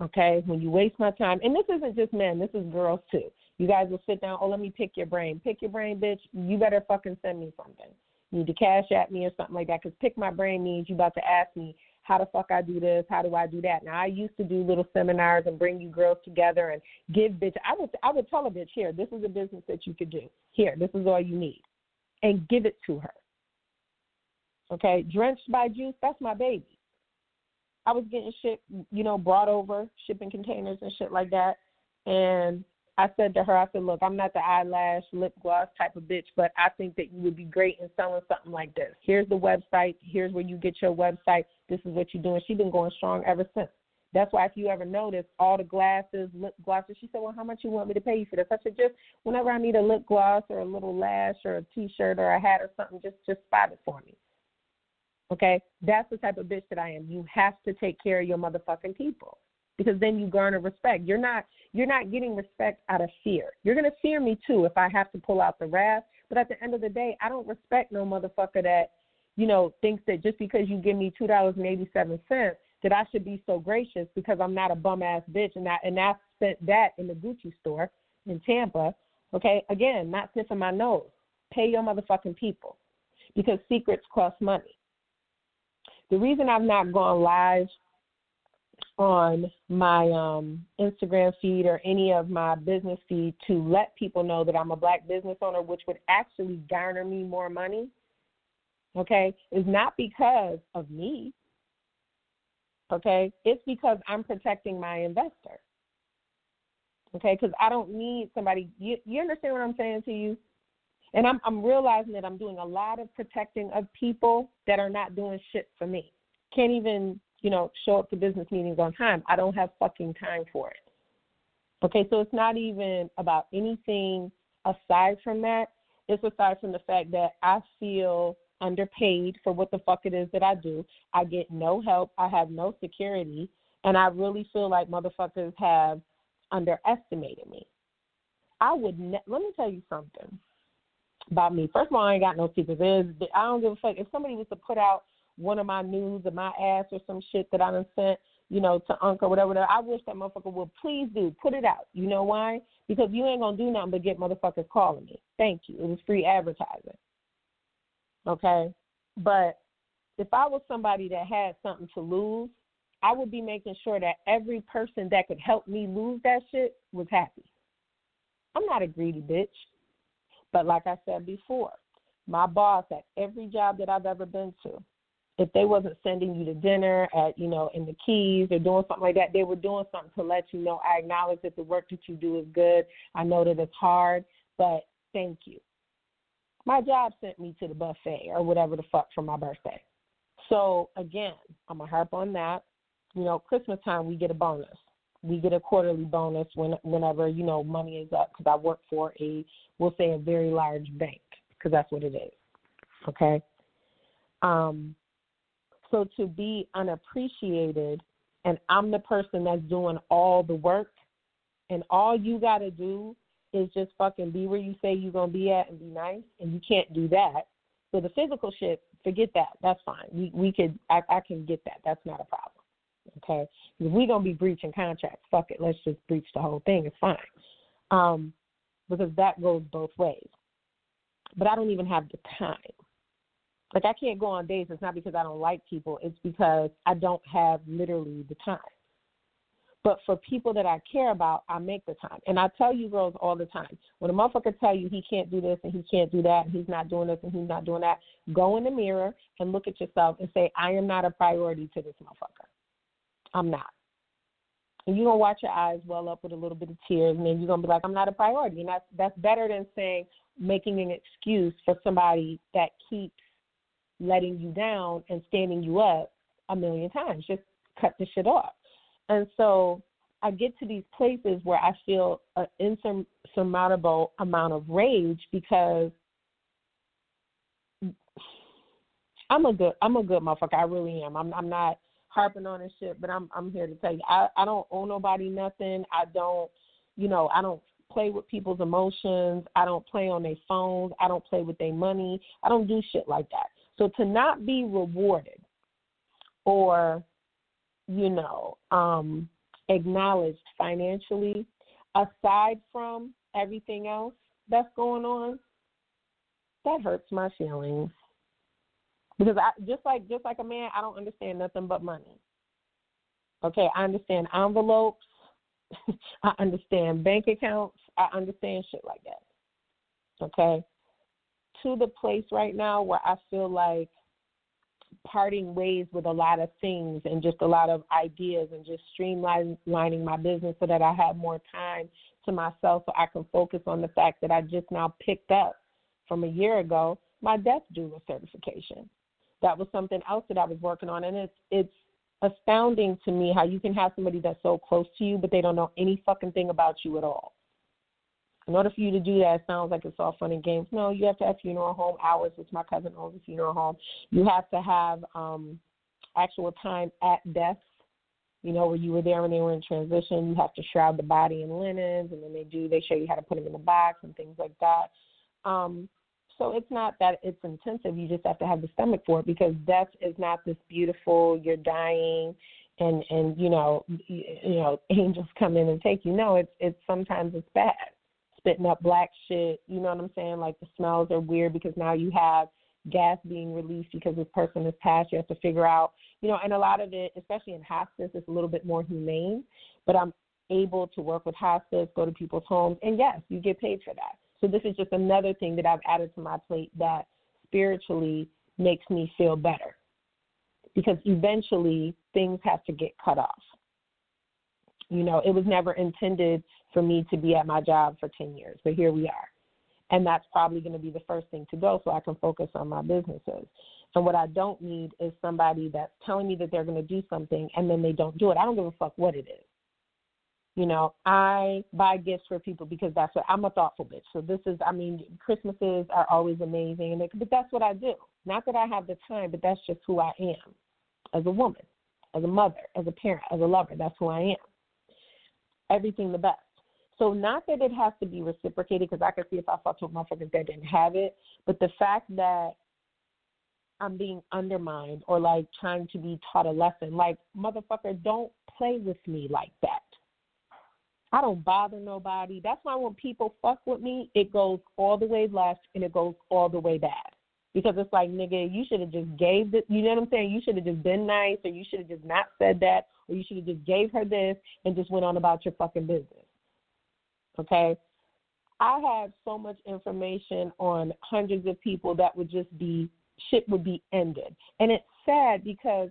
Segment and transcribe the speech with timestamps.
[0.00, 3.30] okay, when you waste my time, and this isn't just men, this is girls too.
[3.58, 5.40] You guys will sit down, oh, let me pick your brain.
[5.44, 6.20] Pick your brain, bitch.
[6.32, 7.92] You better fucking send me something.
[8.30, 10.88] You need to cash at me or something like that, because pick my brain means
[10.88, 13.60] you about to ask me how the fuck I do this, how do I do
[13.60, 13.84] that.
[13.84, 16.80] Now I used to do little seminars and bring you girls together and
[17.12, 17.54] give bitch.
[17.64, 20.10] I would I would tell a bitch here, this is a business that you could
[20.10, 20.22] do.
[20.52, 21.62] Here, this is all you need,
[22.22, 23.12] and give it to her.
[24.72, 26.66] Okay, drenched by juice, that's my baby.
[27.86, 28.60] I was getting shit,
[28.90, 31.58] you know, brought over, shipping containers and shit like that.
[32.06, 32.64] And
[32.98, 36.02] I said to her, I said, look, I'm not the eyelash, lip gloss type of
[36.02, 38.94] bitch, but I think that you would be great in selling something like this.
[39.00, 39.96] Here's the website.
[40.02, 41.44] Here's where you get your website.
[41.68, 42.42] This is what you're doing.
[42.46, 43.70] She's been going strong ever since.
[44.12, 47.44] That's why if you ever notice all the glasses, lip glosses, she said, well, how
[47.44, 48.46] much you want me to pay you for this?
[48.50, 51.62] I said, just whenever I need a lip gloss or a little lash or a
[51.74, 54.16] T-shirt or a hat or something, just just spot it for me.
[55.32, 55.60] Okay?
[55.82, 57.06] That's the type of bitch that I am.
[57.08, 59.38] You have to take care of your motherfucking people.
[59.78, 61.06] Because then you garner respect.
[61.06, 63.50] You're not you're not getting respect out of fear.
[63.62, 66.02] You're gonna fear me too if I have to pull out the wrath.
[66.28, 68.90] But at the end of the day, I don't respect no motherfucker that,
[69.36, 72.56] you know, thinks that just because you give me two dollars and eighty seven cents
[72.82, 75.76] that I should be so gracious because I'm not a bum ass bitch and I
[75.82, 77.90] and I spent that in the Gucci store
[78.26, 78.94] in Tampa.
[79.32, 81.08] Okay, again, not sniffing my nose.
[81.52, 82.76] Pay your motherfucking people
[83.34, 84.76] because secrets cost money.
[86.10, 87.68] The reason I've not gone live
[88.98, 94.44] on my um, Instagram feed or any of my business feed to let people know
[94.44, 97.88] that I'm a black business owner, which would actually garner me more money,
[98.96, 101.32] okay, is not because of me.
[102.92, 105.60] Okay, it's because I'm protecting my investor.
[107.14, 108.68] Okay, because I don't need somebody.
[108.78, 110.36] You, you understand what I'm saying to you?
[111.14, 114.90] And I'm I'm realizing that I'm doing a lot of protecting of people that are
[114.90, 116.12] not doing shit for me.
[116.54, 119.22] Can't even, you know, show up to business meetings on time.
[119.28, 120.76] I don't have fucking time for it.
[121.82, 124.30] Okay, so it's not even about anything
[124.64, 125.66] aside from that.
[126.08, 130.28] It's aside from the fact that I feel underpaid for what the fuck it is
[130.32, 130.84] that I do.
[131.14, 132.12] I get no help.
[132.18, 133.48] I have no security.
[133.84, 136.00] And I really feel like motherfuckers have
[136.52, 137.66] underestimated me.
[138.60, 140.38] I would ne- let me tell you something
[141.30, 141.68] about me.
[141.72, 142.78] First of all, I ain't got no secrets.
[142.78, 143.96] There's, I don't give a fuck.
[143.96, 145.04] If somebody was to put out
[145.36, 148.18] one of my news or my ass or some shit that I done sent,
[148.48, 151.34] you know, to Uncle whatever, whatever, I wish that motherfucker would please do.
[151.40, 151.86] Put it out.
[151.92, 152.60] You know why?
[152.88, 155.20] Because you ain't gonna do nothing but get motherfuckers calling me.
[155.38, 155.76] Thank you.
[155.76, 156.96] It was free advertising.
[158.26, 158.72] Okay?
[159.16, 159.58] But
[160.18, 162.50] if I was somebody that had something to lose,
[163.02, 166.74] I would be making sure that every person that could help me lose that shit
[166.92, 167.44] was happy.
[168.54, 169.48] I'm not a greedy bitch.
[170.52, 171.72] But like I said before,
[172.26, 174.82] my boss at every job that I've ever been to,
[175.38, 178.84] if they wasn't sending you to dinner at, you know, in the keys or doing
[178.88, 181.62] something like that, they were doing something to let you know I acknowledge that the
[181.62, 182.84] work that you do is good.
[183.14, 184.24] I know that it's hard,
[184.58, 184.80] but
[185.12, 185.58] thank you.
[186.66, 189.80] My job sent me to the buffet or whatever the fuck for my birthday.
[190.50, 191.32] So again,
[191.68, 192.64] I'm gonna harp on that.
[193.14, 194.68] You know, Christmas time we get a bonus
[195.22, 198.80] we get a quarterly bonus when whenever you know money is up because I work
[198.88, 199.44] for a
[199.78, 201.20] we'll say a very large bank
[201.58, 202.32] because that's what it is.
[203.08, 203.42] Okay.
[204.42, 204.94] Um,
[205.90, 208.00] so to be unappreciated,
[208.44, 210.92] and I'm the person that's doing all the work,
[211.68, 213.14] and all you got to do
[213.52, 216.52] is just fucking be where you say you're gonna be at and be nice, and
[216.52, 217.42] you can't do that.
[217.92, 219.58] So the physical shit, forget that.
[219.62, 220.06] That's fine.
[220.12, 221.80] We we could I, I can get that.
[221.84, 222.59] That's not a problem.
[223.18, 223.48] Okay,
[223.78, 226.86] we're gonna be breaching contracts, fuck it, let's just breach the whole thing.
[226.86, 227.16] It's fine,
[227.90, 228.32] um,
[228.88, 230.28] because that goes both ways.
[231.36, 232.56] But I don't even have the time.
[233.74, 234.70] Like I can't go on dates.
[234.72, 235.98] It's not because I don't like people.
[236.02, 238.58] It's because I don't have literally the time.
[239.82, 242.18] But for people that I care about, I make the time.
[242.26, 245.30] And I tell you girls all the time, when a motherfucker tell you he can't
[245.30, 247.64] do this and he can't do that and he's not doing this and he's not
[247.64, 247.98] doing that,
[248.34, 251.70] go in the mirror and look at yourself and say, I am not a priority
[251.72, 252.39] to this motherfucker.
[253.34, 253.70] I'm not.
[254.86, 257.26] And you're gonna watch your eyes well up with a little bit of tears, and
[257.26, 258.60] then you're gonna be like, I'm not a priority.
[258.60, 260.06] And that's that's better than saying
[260.38, 263.14] making an excuse for somebody that keeps
[264.00, 266.12] letting you down and standing you up
[266.48, 267.24] a million times.
[267.26, 267.42] Just
[267.80, 268.52] cut the shit off.
[269.08, 269.82] And so
[270.22, 275.90] I get to these places where I feel an insurmountable amount of rage because
[279.30, 280.54] I'm a good I'm a good motherfucker.
[280.54, 281.16] I really am.
[281.16, 281.78] I'm I'm not
[282.10, 284.84] harping on this shit, but I'm I'm here to tell you I I don't owe
[284.84, 285.84] nobody nothing.
[285.92, 286.50] I don't
[286.96, 289.44] you know I don't play with people's emotions.
[289.56, 290.92] I don't play on their phones.
[291.00, 292.20] I don't play with their money.
[292.44, 293.46] I don't do shit like that.
[293.78, 295.40] So to not be rewarded
[296.44, 297.02] or
[297.88, 299.28] you know um
[299.68, 301.46] acknowledged financially
[301.94, 304.14] aside from everything else
[304.48, 305.38] that's going on
[306.64, 307.90] that hurts my feelings
[309.20, 312.18] because I just like just like a man, I don't understand nothing but money.
[313.44, 315.04] Okay, I understand envelopes,
[316.22, 320.24] I understand bank accounts, I understand shit like that.
[320.24, 320.64] Okay.
[321.62, 323.90] To the place right now where I feel like
[325.06, 328.82] parting ways with a lot of things and just a lot of ideas and just
[328.98, 331.90] streamlining my business so that I have more time
[332.24, 335.56] to myself so I can focus on the fact that I just now picked up
[336.08, 338.88] from a year ago my death doula certification
[339.42, 341.72] that was something else that I was working on, and it's it's
[342.22, 345.40] astounding to me how you can have somebody that's so close to you, but they
[345.40, 347.34] don't know any fucking thing about you at all.
[348.46, 350.66] In order for you to do that, it sounds like it's all fun and games.
[350.72, 353.76] No, you have to have funeral home hours, which my cousin owns a funeral home.
[354.10, 355.58] You have to have um
[356.16, 357.58] actual time at death,
[358.42, 360.30] you know, where you were there when they were in transition.
[360.30, 363.06] You have to shroud the body in linens, and then they do, they show you
[363.08, 365.48] how to put them in the box and things like that.
[365.48, 365.88] Um,
[366.40, 367.98] so it's not that it's intensive.
[367.98, 371.38] You just have to have the stomach for it because death is not this beautiful.
[371.44, 372.34] You're dying,
[372.78, 374.24] and and you know you
[374.54, 376.12] know angels come in and take you.
[376.12, 377.74] No, it's it's sometimes it's bad.
[378.38, 379.60] Spitting up black shit.
[379.68, 380.38] You know what I'm saying?
[380.38, 382.48] Like the smells are weird because now you have
[382.90, 385.12] gas being released because this person has passed.
[385.12, 388.10] You have to figure out, you know, and a lot of it, especially in hospice,
[388.14, 389.44] is a little bit more humane.
[389.84, 390.14] But I'm
[390.50, 393.92] able to work with hospice, go to people's homes, and yes, you get paid for
[393.92, 394.16] that.
[394.40, 397.06] So this is just another thing that I've added to my plate that
[397.46, 398.28] spiritually
[398.58, 399.76] makes me feel better.
[400.74, 403.42] Because eventually things have to get cut off.
[404.88, 408.36] You know, it was never intended for me to be at my job for 10
[408.36, 409.28] years, but here we are.
[409.90, 412.48] And that's probably going to be the first thing to go so I can focus
[412.54, 413.46] on my businesses.
[413.94, 417.02] And what I don't need is somebody that's telling me that they're going to do
[417.10, 418.36] something and then they don't do it.
[418.36, 419.44] I don't give a fuck what it is.
[420.56, 424.02] You know, I buy gifts for people because that's what I'm a thoughtful bitch.
[424.12, 427.94] So this is, I mean, Christmases are always amazing, and but that's what I do.
[428.26, 430.54] Not that I have the time, but that's just who I am
[431.14, 431.62] as a woman,
[432.14, 433.74] as a mother, as a parent, as a lover.
[433.76, 434.36] That's who I am.
[435.70, 436.40] Everything the best.
[436.98, 439.82] So not that it has to be reciprocated, because I could see if I fucked
[439.82, 442.50] with motherfuckers that didn't have it, but the fact that
[443.80, 448.78] I'm being undermined or like trying to be taught a lesson, like motherfucker, don't play
[448.78, 449.80] with me like that.
[451.12, 452.40] I don't bother nobody.
[452.42, 455.92] That's why when people fuck with me, it goes all the way left and it
[455.92, 456.90] goes all the way bad.
[457.52, 459.64] Because it's like, nigga, you should have just gave it.
[459.68, 460.30] You know what I'm saying?
[460.30, 463.16] You should have just been nice, or you should have just not said that, or
[463.16, 466.26] you should have just gave her this and just went on about your fucking business.
[467.40, 467.76] Okay?
[468.60, 472.88] I have so much information on hundreds of people that would just be
[473.30, 474.36] shit would be ended.
[474.60, 475.90] And it's sad because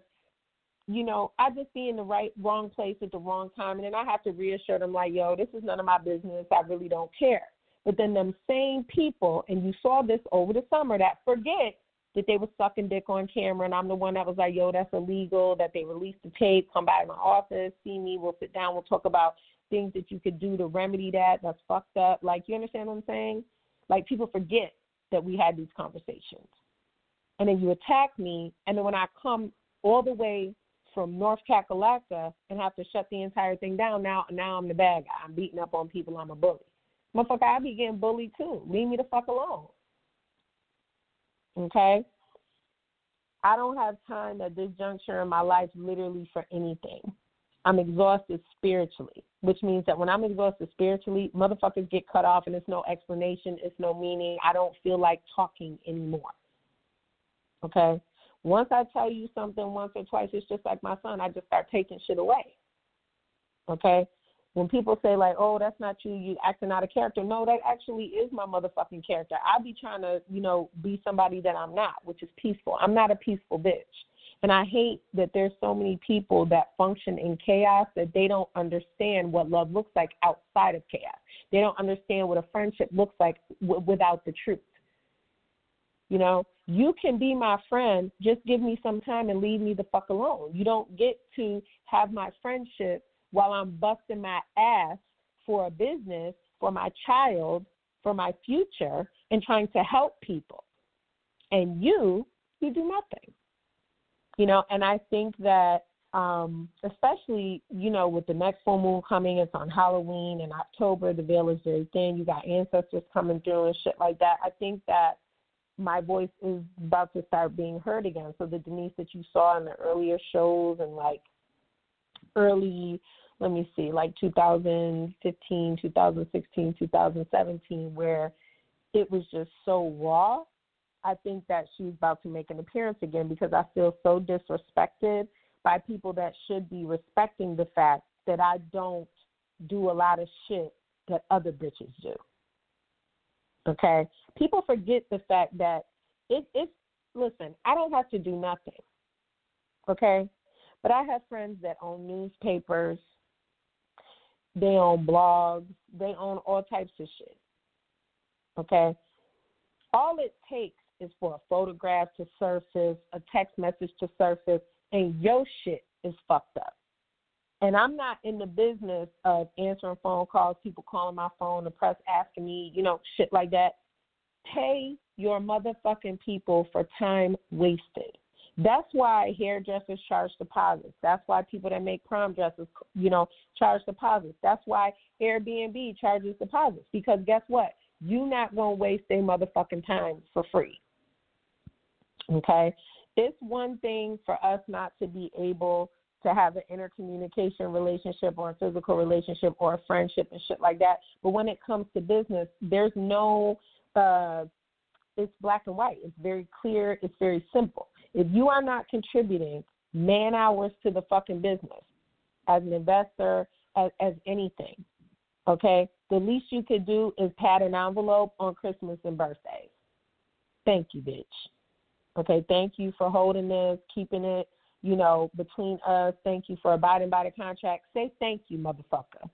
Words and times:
you 0.91 1.03
know, 1.03 1.31
I 1.37 1.51
just 1.51 1.71
be 1.75 1.87
in 1.87 1.97
the 1.97 2.03
right 2.03 2.33
wrong 2.41 2.71
place 2.71 2.95
at 3.03 3.11
the 3.11 3.19
wrong 3.19 3.51
time 3.55 3.77
and 3.77 3.85
then 3.85 3.93
I 3.93 4.03
have 4.05 4.23
to 4.23 4.31
reassure 4.31 4.79
them 4.79 4.91
like, 4.91 5.13
yo, 5.13 5.35
this 5.35 5.47
is 5.53 5.63
none 5.63 5.79
of 5.79 5.85
my 5.85 5.99
business. 5.99 6.47
I 6.51 6.67
really 6.67 6.89
don't 6.89 7.11
care. 7.17 7.43
But 7.85 7.95
then 7.95 8.13
them 8.13 8.33
same 8.49 8.85
people, 8.85 9.45
and 9.47 9.63
you 9.63 9.71
saw 9.83 10.01
this 10.01 10.19
over 10.31 10.51
the 10.51 10.63
summer, 10.69 10.97
that 10.97 11.19
forget 11.25 11.77
that 12.15 12.25
they 12.25 12.37
were 12.37 12.47
sucking 12.57 12.89
dick 12.89 13.03
on 13.07 13.27
camera, 13.27 13.65
and 13.65 13.73
I'm 13.73 13.87
the 13.87 13.93
one 13.93 14.15
that 14.15 14.25
was 14.25 14.35
like, 14.37 14.55
yo, 14.55 14.71
that's 14.71 14.91
illegal. 14.91 15.55
That 15.55 15.71
they 15.73 15.83
released 15.83 16.17
the 16.23 16.31
tape, 16.37 16.67
come 16.73 16.85
by 16.85 17.05
my 17.07 17.13
office, 17.13 17.71
see 17.83 17.99
me, 17.99 18.17
we'll 18.19 18.35
sit 18.39 18.51
down, 18.51 18.73
we'll 18.73 18.83
talk 18.83 19.05
about 19.05 19.35
things 19.69 19.93
that 19.93 20.09
you 20.09 20.19
could 20.19 20.39
do 20.39 20.57
to 20.57 20.65
remedy 20.65 21.11
that. 21.11 21.37
That's 21.43 21.59
fucked 21.67 21.97
up. 21.97 22.19
Like, 22.23 22.43
you 22.47 22.55
understand 22.55 22.87
what 22.87 22.97
I'm 22.97 23.03
saying? 23.05 23.43
Like, 23.89 24.07
people 24.07 24.27
forget 24.27 24.73
that 25.11 25.23
we 25.23 25.37
had 25.37 25.55
these 25.55 25.69
conversations, 25.77 26.47
and 27.37 27.47
then 27.47 27.59
you 27.59 27.71
attack 27.71 28.17
me, 28.17 28.51
and 28.65 28.75
then 28.75 28.83
when 28.83 28.95
I 28.95 29.05
come 29.21 29.51
all 29.83 30.01
the 30.01 30.13
way 30.13 30.53
from 30.93 31.17
North 31.17 31.39
Kakalaka 31.49 32.33
and 32.49 32.59
have 32.59 32.75
to 32.75 32.83
shut 32.91 33.07
the 33.11 33.21
entire 33.23 33.55
thing 33.55 33.77
down. 33.77 34.01
Now, 34.01 34.25
now 34.31 34.57
I'm 34.57 34.67
the 34.67 34.73
bad 34.73 35.05
guy. 35.05 35.25
I'm 35.25 35.33
beating 35.33 35.59
up 35.59 35.73
on 35.73 35.87
people. 35.87 36.17
I'm 36.17 36.31
a 36.31 36.35
bully. 36.35 36.59
Motherfucker, 37.15 37.43
I 37.43 37.59
be 37.59 37.73
getting 37.73 37.97
bullied 37.97 38.31
too. 38.37 38.61
Leave 38.67 38.87
me 38.87 38.97
the 38.97 39.05
fuck 39.09 39.27
alone. 39.27 39.67
Okay? 41.57 42.03
I 43.43 43.55
don't 43.55 43.77
have 43.77 43.95
time 44.07 44.41
at 44.41 44.55
this 44.55 44.69
juncture 44.77 45.21
in 45.21 45.27
my 45.27 45.41
life 45.41 45.69
literally 45.75 46.29
for 46.33 46.45
anything. 46.51 47.01
I'm 47.65 47.79
exhausted 47.79 48.41
spiritually, 48.57 49.23
which 49.41 49.61
means 49.63 49.85
that 49.85 49.97
when 49.97 50.09
I'm 50.09 50.23
exhausted 50.23 50.69
spiritually, 50.71 51.31
motherfuckers 51.35 51.89
get 51.89 52.07
cut 52.07 52.25
off 52.25 52.47
and 52.47 52.55
it's 52.55 52.67
no 52.67 52.83
explanation, 52.89 53.57
it's 53.61 53.75
no 53.79 53.93
meaning. 53.93 54.37
I 54.43 54.53
don't 54.53 54.73
feel 54.83 54.99
like 54.99 55.21
talking 55.35 55.77
anymore. 55.87 56.31
Okay? 57.63 58.01
Once 58.43 58.69
I 58.71 58.83
tell 58.93 59.11
you 59.11 59.27
something 59.35 59.73
once 59.73 59.91
or 59.95 60.05
twice, 60.05 60.29
it's 60.31 60.47
just 60.47 60.65
like 60.65 60.81
my 60.81 60.95
son. 61.01 61.19
I 61.19 61.29
just 61.29 61.47
start 61.47 61.67
taking 61.71 61.99
shit 62.07 62.17
away. 62.17 62.55
Okay? 63.69 64.07
When 64.53 64.67
people 64.67 64.97
say 65.01 65.15
like, 65.15 65.35
"Oh, 65.37 65.59
that's 65.59 65.79
not 65.79 65.97
you. 66.03 66.13
You 66.15 66.37
acting 66.43 66.71
out 66.71 66.83
of 66.83 66.89
character," 66.91 67.23
no, 67.23 67.45
that 67.45 67.59
actually 67.65 68.05
is 68.05 68.31
my 68.31 68.45
motherfucking 68.45 69.05
character. 69.05 69.35
I 69.45 69.61
be 69.61 69.73
trying 69.79 70.01
to, 70.01 70.21
you 70.29 70.41
know, 70.41 70.69
be 70.81 71.01
somebody 71.03 71.39
that 71.41 71.55
I'm 71.55 71.75
not, 71.75 71.95
which 72.03 72.23
is 72.23 72.29
peaceful. 72.35 72.77
I'm 72.81 72.93
not 72.93 73.11
a 73.11 73.15
peaceful 73.15 73.59
bitch. 73.59 73.83
And 74.41 74.51
I 74.51 74.63
hate 74.63 75.01
that 75.13 75.31
there's 75.33 75.51
so 75.59 75.75
many 75.75 75.99
people 76.05 76.45
that 76.45 76.71
function 76.77 77.17
in 77.19 77.37
chaos 77.37 77.87
that 77.95 78.13
they 78.13 78.27
don't 78.27 78.49
understand 78.55 79.31
what 79.31 79.49
love 79.49 79.71
looks 79.71 79.91
like 79.95 80.11
outside 80.23 80.75
of 80.75 80.83
chaos. 80.89 81.17
They 81.51 81.59
don't 81.59 81.77
understand 81.77 82.27
what 82.27 82.37
a 82.37 82.45
friendship 82.51 82.89
looks 82.91 83.15
like 83.19 83.37
w- 83.61 83.81
without 83.81 84.23
the 84.25 84.33
truth. 84.43 84.59
You 86.07 86.19
know, 86.19 86.43
You 86.69 86.93
can 87.01 87.17
be 87.17 87.33
my 87.33 87.57
friend, 87.67 88.11
just 88.21 88.45
give 88.45 88.61
me 88.61 88.79
some 88.83 89.01
time 89.01 89.29
and 89.29 89.41
leave 89.41 89.59
me 89.59 89.73
the 89.73 89.85
fuck 89.91 90.09
alone. 90.09 90.51
You 90.53 90.63
don't 90.63 90.95
get 90.95 91.19
to 91.35 91.63
have 91.85 92.13
my 92.13 92.29
friendship 92.43 93.03
while 93.31 93.53
I'm 93.53 93.71
busting 93.71 94.21
my 94.21 94.39
ass 94.55 94.99
for 95.47 95.65
a 95.65 95.71
business, 95.71 96.35
for 96.59 96.71
my 96.71 96.91
child, 97.07 97.65
for 98.03 98.13
my 98.13 98.35
future, 98.45 99.09
and 99.31 99.41
trying 99.41 99.67
to 99.69 99.79
help 99.79 100.21
people. 100.21 100.63
And 101.51 101.83
you, 101.83 102.27
you 102.59 102.71
do 102.71 102.81
nothing. 102.87 103.33
You 104.37 104.45
know, 104.45 104.63
and 104.69 104.85
I 104.85 104.99
think 105.09 105.35
that 105.37 105.85
um, 106.13 106.69
especially, 106.83 107.63
you 107.71 107.89
know, 107.89 108.07
with 108.07 108.27
the 108.27 108.33
next 108.35 108.59
full 108.63 108.79
moon 108.79 109.01
coming, 109.09 109.39
it's 109.39 109.55
on 109.55 109.69
Halloween 109.69 110.41
in 110.41 110.51
October, 110.51 111.13
the 111.13 111.23
veil 111.23 111.49
is 111.49 111.59
very 111.63 111.87
thin, 111.93 112.15
you 112.15 112.25
got 112.25 112.47
ancestors 112.47 113.03
coming 113.11 113.41
through 113.41 113.67
and 113.67 113.75
shit 113.83 113.95
like 113.99 114.19
that. 114.19 114.37
I 114.43 114.51
think 114.51 114.81
that 114.87 115.17
my 115.79 116.01
voice 116.01 116.29
is 116.43 116.61
about 116.77 117.13
to 117.13 117.23
start 117.27 117.55
being 117.55 117.79
heard 117.79 118.05
again. 118.05 118.33
So 118.37 118.45
the 118.45 118.59
Denise 118.59 118.91
that 118.97 119.13
you 119.13 119.23
saw 119.31 119.57
in 119.57 119.65
the 119.65 119.73
earlier 119.73 120.17
shows 120.31 120.79
and 120.79 120.95
like 120.95 121.21
early 122.35 123.01
let 123.39 123.51
me 123.51 123.71
see, 123.75 123.91
like 123.91 124.13
2015, 124.19 125.77
2016, 125.81 126.75
2017, 126.77 127.95
where 127.95 128.33
it 128.93 129.09
was 129.09 129.23
just 129.31 129.49
so 129.65 129.95
raw. 129.99 130.43
I 131.05 131.15
think 131.23 131.45
that 131.47 131.65
she's 131.77 131.93
about 131.93 132.21
to 132.23 132.27
make 132.27 132.49
an 132.49 132.59
appearance 132.59 132.97
again 133.01 133.29
because 133.29 133.53
I 133.53 133.63
feel 133.73 133.95
so 134.03 134.19
disrespected 134.19 135.27
by 135.63 135.77
people 135.77 136.11
that 136.13 136.33
should 136.47 136.69
be 136.69 136.83
respecting 136.83 137.55
the 137.55 137.67
fact 137.73 138.03
that 138.27 138.41
I 138.41 138.57
don't 138.73 139.07
do 139.67 139.89
a 139.89 139.93
lot 139.93 140.19
of 140.19 140.27
shit 140.47 140.73
that 141.07 141.23
other 141.31 141.53
bitches 141.53 141.91
do. 142.01 142.13
Okay? 143.67 144.07
People 144.37 144.63
forget 144.65 145.03
the 145.11 145.19
fact 145.27 145.57
that 145.57 145.85
it, 146.29 146.45
it's, 146.53 146.71
listen, 147.15 147.55
I 147.65 147.75
don't 147.75 147.91
have 147.91 148.09
to 148.09 148.19
do 148.19 148.35
nothing. 148.35 148.73
Okay? 149.87 150.29
But 150.81 150.91
I 150.91 151.03
have 151.03 151.21
friends 151.27 151.57
that 151.61 151.77
own 151.81 152.07
newspapers, 152.07 152.99
they 154.55 154.67
own 154.67 155.05
blogs, 155.05 155.67
they 155.97 156.15
own 156.17 156.37
all 156.39 156.63
types 156.63 156.93
of 156.99 157.07
shit. 157.17 157.37
Okay? 158.57 158.95
All 159.93 160.17
it 160.19 160.35
takes 160.49 160.81
is 160.99 161.11
for 161.19 161.35
a 161.35 161.39
photograph 161.49 162.09
to 162.17 162.25
surface, 162.37 162.97
a 163.13 163.21
text 163.31 163.57
message 163.57 163.91
to 163.99 164.09
surface, 164.17 164.61
and 164.91 165.19
your 165.21 165.43
shit 165.63 165.83
is 166.03 166.13
fucked 166.27 166.57
up. 166.57 166.73
And 167.61 167.75
I'm 167.75 167.95
not 167.95 168.19
in 168.23 168.39
the 168.39 168.45
business 168.45 169.09
of 169.25 169.49
answering 169.57 169.97
phone 170.01 170.25
calls, 170.27 170.55
people 170.63 170.85
calling 170.89 171.15
my 171.15 171.27
phone, 171.37 171.65
the 171.65 171.71
press 171.71 171.95
asking 172.09 172.45
me, 172.45 172.71
you 172.73 172.83
know, 172.83 173.01
shit 173.17 173.31
like 173.33 173.51
that. 173.51 173.77
Pay 174.53 174.95
your 175.17 175.39
motherfucking 175.41 176.19
people 176.25 176.67
for 176.71 176.87
time 176.97 177.35
wasted. 177.51 178.17
That's 178.57 178.87
why 178.93 179.33
hairdressers 179.37 179.99
charge 180.07 180.31
deposits. 180.37 180.93
That's 181.01 181.21
why 181.27 181.43
people 181.43 181.69
that 181.69 181.83
make 181.83 182.03
prom 182.05 182.33
dresses, 182.33 182.67
you 182.93 183.09
know, 183.09 183.27
charge 183.57 183.81
deposits. 183.85 184.35
That's 184.41 184.61
why 184.65 184.93
Airbnb 185.21 185.97
charges 185.99 186.35
deposits. 186.39 186.85
Because 186.91 187.19
guess 187.25 187.41
what? 187.47 187.75
You're 188.01 188.27
not 188.27 188.55
gonna 188.55 188.75
waste 188.75 189.03
their 189.09 189.21
motherfucking 189.21 189.85
time 189.85 190.21
for 190.33 190.43
free. 190.51 190.79
Okay? 192.31 192.75
It's 193.17 193.35
one 193.39 193.77
thing 193.77 194.19
for 194.25 194.43
us 194.45 194.61
not 194.67 194.93
to 195.01 195.07
be 195.07 195.31
able 195.37 195.91
to 196.23 196.33
have 196.33 196.55
an 196.57 196.63
intercommunication 196.71 197.73
relationship 197.73 198.33
or 198.37 198.51
a 198.51 198.55
physical 198.55 198.97
relationship 198.97 199.53
or 199.59 199.75
a 199.75 199.79
friendship 199.87 200.27
and 200.31 200.41
shit 200.47 200.59
like 200.59 200.79
that. 200.79 200.97
But 201.23 201.29
when 201.29 201.47
it 201.47 201.59
comes 201.65 201.85
to 201.93 202.01
business, 202.01 202.47
there's 202.61 202.91
no 202.95 203.59
uh 203.95 204.45
it's 205.17 205.31
black 205.41 205.63
and 205.65 205.75
white. 205.75 205.97
It's 206.03 206.13
very 206.21 206.47
clear, 206.61 206.97
it's 207.01 207.13
very 207.19 207.45
simple. 207.53 207.87
If 208.13 208.27
you 208.31 208.47
are 208.47 208.61
not 208.61 208.87
contributing 208.87 209.63
man 209.93 210.33
hours 210.33 210.71
to 210.83 210.91
the 210.91 211.01
fucking 211.09 211.41
business 211.41 211.83
as 212.47 212.63
an 212.63 212.73
investor, 212.73 213.47
as, 213.75 213.91
as 213.99 214.13
anything, 214.25 214.75
okay, 215.47 215.89
the 216.09 216.15
least 216.15 216.45
you 216.51 216.63
could 216.63 216.85
do 216.85 217.13
is 217.17 217.31
pad 217.37 217.61
an 217.61 217.75
envelope 217.75 218.33
on 218.39 218.55
Christmas 218.55 218.97
and 219.03 219.17
birthdays. 219.17 219.69
Thank 220.65 220.87
you, 220.93 221.01
bitch. 221.01 221.25
Okay, 222.17 222.45
thank 222.47 222.73
you 222.77 222.93
for 222.97 223.09
holding 223.09 223.47
this, 223.47 223.77
keeping 223.93 224.23
it, 224.23 224.47
you 224.81 224.95
know, 224.95 225.29
between 225.35 225.79
us. 225.85 226.13
Thank 226.23 226.49
you 226.49 226.57
for 226.61 226.73
abiding 226.73 227.09
by 227.09 227.25
the 227.25 227.31
contract. 227.31 227.85
Say 227.93 228.11
thank 228.19 228.41
you, 228.47 228.57
motherfucker. 228.57 229.29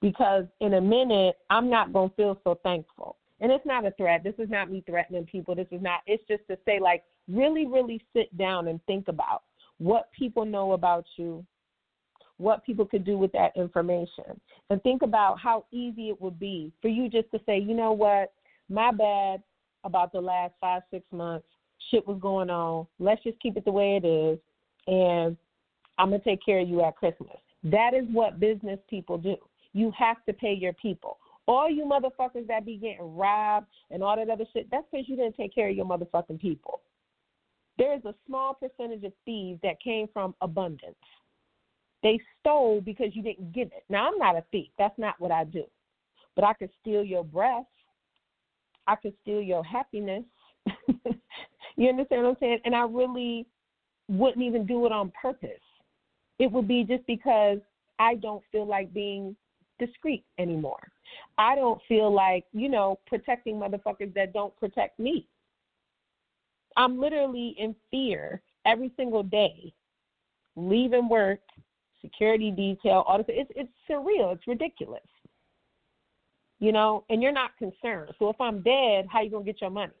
Because 0.00 0.44
in 0.60 0.74
a 0.74 0.80
minute, 0.80 1.36
I'm 1.50 1.68
not 1.68 1.92
going 1.92 2.10
to 2.10 2.16
feel 2.16 2.40
so 2.44 2.58
thankful. 2.62 3.16
And 3.40 3.52
it's 3.52 3.66
not 3.66 3.84
a 3.84 3.90
threat. 3.92 4.24
This 4.24 4.34
is 4.38 4.48
not 4.48 4.70
me 4.70 4.82
threatening 4.86 5.24
people. 5.24 5.54
This 5.54 5.68
is 5.70 5.82
not, 5.82 6.00
it's 6.06 6.22
just 6.28 6.42
to 6.48 6.58
say, 6.64 6.80
like, 6.80 7.04
really, 7.28 7.66
really 7.66 8.02
sit 8.12 8.36
down 8.36 8.68
and 8.68 8.80
think 8.86 9.08
about 9.08 9.42
what 9.78 10.10
people 10.12 10.44
know 10.44 10.72
about 10.72 11.04
you, 11.16 11.44
what 12.38 12.64
people 12.64 12.84
could 12.84 13.04
do 13.04 13.18
with 13.18 13.32
that 13.32 13.52
information, 13.56 14.40
and 14.70 14.82
think 14.82 15.02
about 15.02 15.38
how 15.38 15.66
easy 15.70 16.08
it 16.08 16.20
would 16.20 16.38
be 16.38 16.72
for 16.80 16.88
you 16.88 17.08
just 17.08 17.30
to 17.32 17.40
say, 17.46 17.58
you 17.58 17.74
know 17.74 17.92
what, 17.92 18.32
my 18.68 18.90
bad 18.90 19.42
about 19.84 20.12
the 20.12 20.20
last 20.20 20.54
five, 20.60 20.82
six 20.90 21.04
months. 21.12 21.46
Shit 21.90 22.06
was 22.06 22.18
going 22.20 22.50
on. 22.50 22.86
Let's 22.98 23.22
just 23.22 23.40
keep 23.40 23.56
it 23.56 23.64
the 23.64 23.72
way 23.72 24.00
it 24.02 24.06
is, 24.06 24.38
and 24.86 25.36
I'm 25.98 26.10
to 26.10 26.18
take 26.20 26.44
care 26.44 26.60
of 26.60 26.68
you 26.68 26.82
at 26.82 26.96
Christmas. 26.96 27.36
That 27.64 27.92
is 27.94 28.04
what 28.12 28.40
business 28.40 28.78
people 28.88 29.18
do. 29.18 29.36
You 29.72 29.92
have 29.98 30.24
to 30.26 30.32
pay 30.32 30.54
your 30.54 30.72
people. 30.74 31.18
All 31.46 31.70
you 31.70 31.84
motherfuckers 31.84 32.46
that 32.46 32.66
be 32.66 32.76
getting 32.76 33.16
robbed 33.16 33.66
and 33.90 34.02
all 34.02 34.16
that 34.16 34.28
other 34.28 34.44
shit, 34.52 34.70
that's 34.70 34.84
because 34.90 35.08
you 35.08 35.16
didn't 35.16 35.36
take 35.36 35.54
care 35.54 35.70
of 35.70 35.76
your 35.76 35.86
motherfucking 35.86 36.40
people. 36.40 36.82
There 37.78 37.94
is 37.94 38.04
a 38.04 38.14
small 38.26 38.54
percentage 38.54 39.04
of 39.04 39.12
thieves 39.24 39.60
that 39.62 39.80
came 39.80 40.08
from 40.12 40.34
abundance. 40.40 40.94
They 42.02 42.20
stole 42.40 42.80
because 42.80 43.08
you 43.14 43.22
didn't 43.22 43.52
give 43.52 43.68
it. 43.68 43.84
Now, 43.88 44.08
I'm 44.08 44.18
not 44.18 44.36
a 44.36 44.44
thief. 44.52 44.68
That's 44.78 44.98
not 44.98 45.14
what 45.18 45.32
I 45.32 45.44
do. 45.44 45.64
But 46.36 46.44
I 46.44 46.52
could 46.52 46.70
steal 46.80 47.02
your 47.02 47.24
breath. 47.24 47.64
I 48.86 48.96
could 48.96 49.14
steal 49.22 49.40
your 49.40 49.64
happiness. 49.64 50.24
you 51.78 51.88
understand 51.88 52.24
what 52.24 52.30
I'm 52.30 52.36
saying? 52.40 52.58
And 52.64 52.74
I 52.74 52.82
really 52.82 53.46
wouldn't 54.08 54.42
even 54.42 54.66
do 54.66 54.84
it 54.84 54.92
on 54.92 55.12
purpose. 55.20 55.50
It 56.40 56.50
would 56.50 56.66
be 56.66 56.82
just 56.82 57.06
because 57.06 57.58
I 58.00 58.16
don't 58.16 58.42
feel 58.50 58.66
like 58.66 58.92
being 58.92 59.36
discreet 59.78 60.24
anymore. 60.38 60.90
I 61.38 61.54
don't 61.54 61.80
feel 61.88 62.12
like, 62.12 62.44
you 62.52 62.68
know, 62.68 62.98
protecting 63.06 63.54
motherfuckers 63.54 64.12
that 64.14 64.32
don't 64.32 64.54
protect 64.56 64.98
me. 64.98 65.26
I'm 66.76 66.98
literally 67.00 67.54
in 67.58 67.76
fear 67.90 68.42
every 68.66 68.92
single 68.96 69.22
day, 69.22 69.72
leaving 70.56 71.08
work, 71.08 71.40
security 72.00 72.50
detail, 72.50 73.04
all 73.06 73.18
this. 73.18 73.26
It's 73.28 73.50
it's 73.54 73.72
surreal. 73.88 74.34
It's 74.34 74.46
ridiculous. 74.46 75.00
You 76.58 76.72
know, 76.72 77.04
and 77.08 77.22
you're 77.22 77.32
not 77.32 77.56
concerned. 77.56 78.12
So 78.18 78.30
if 78.30 78.40
I'm 78.40 78.62
dead, 78.62 79.06
how 79.08 79.22
you 79.22 79.30
gonna 79.30 79.44
get 79.44 79.60
your 79.60 79.70
money? 79.70 79.92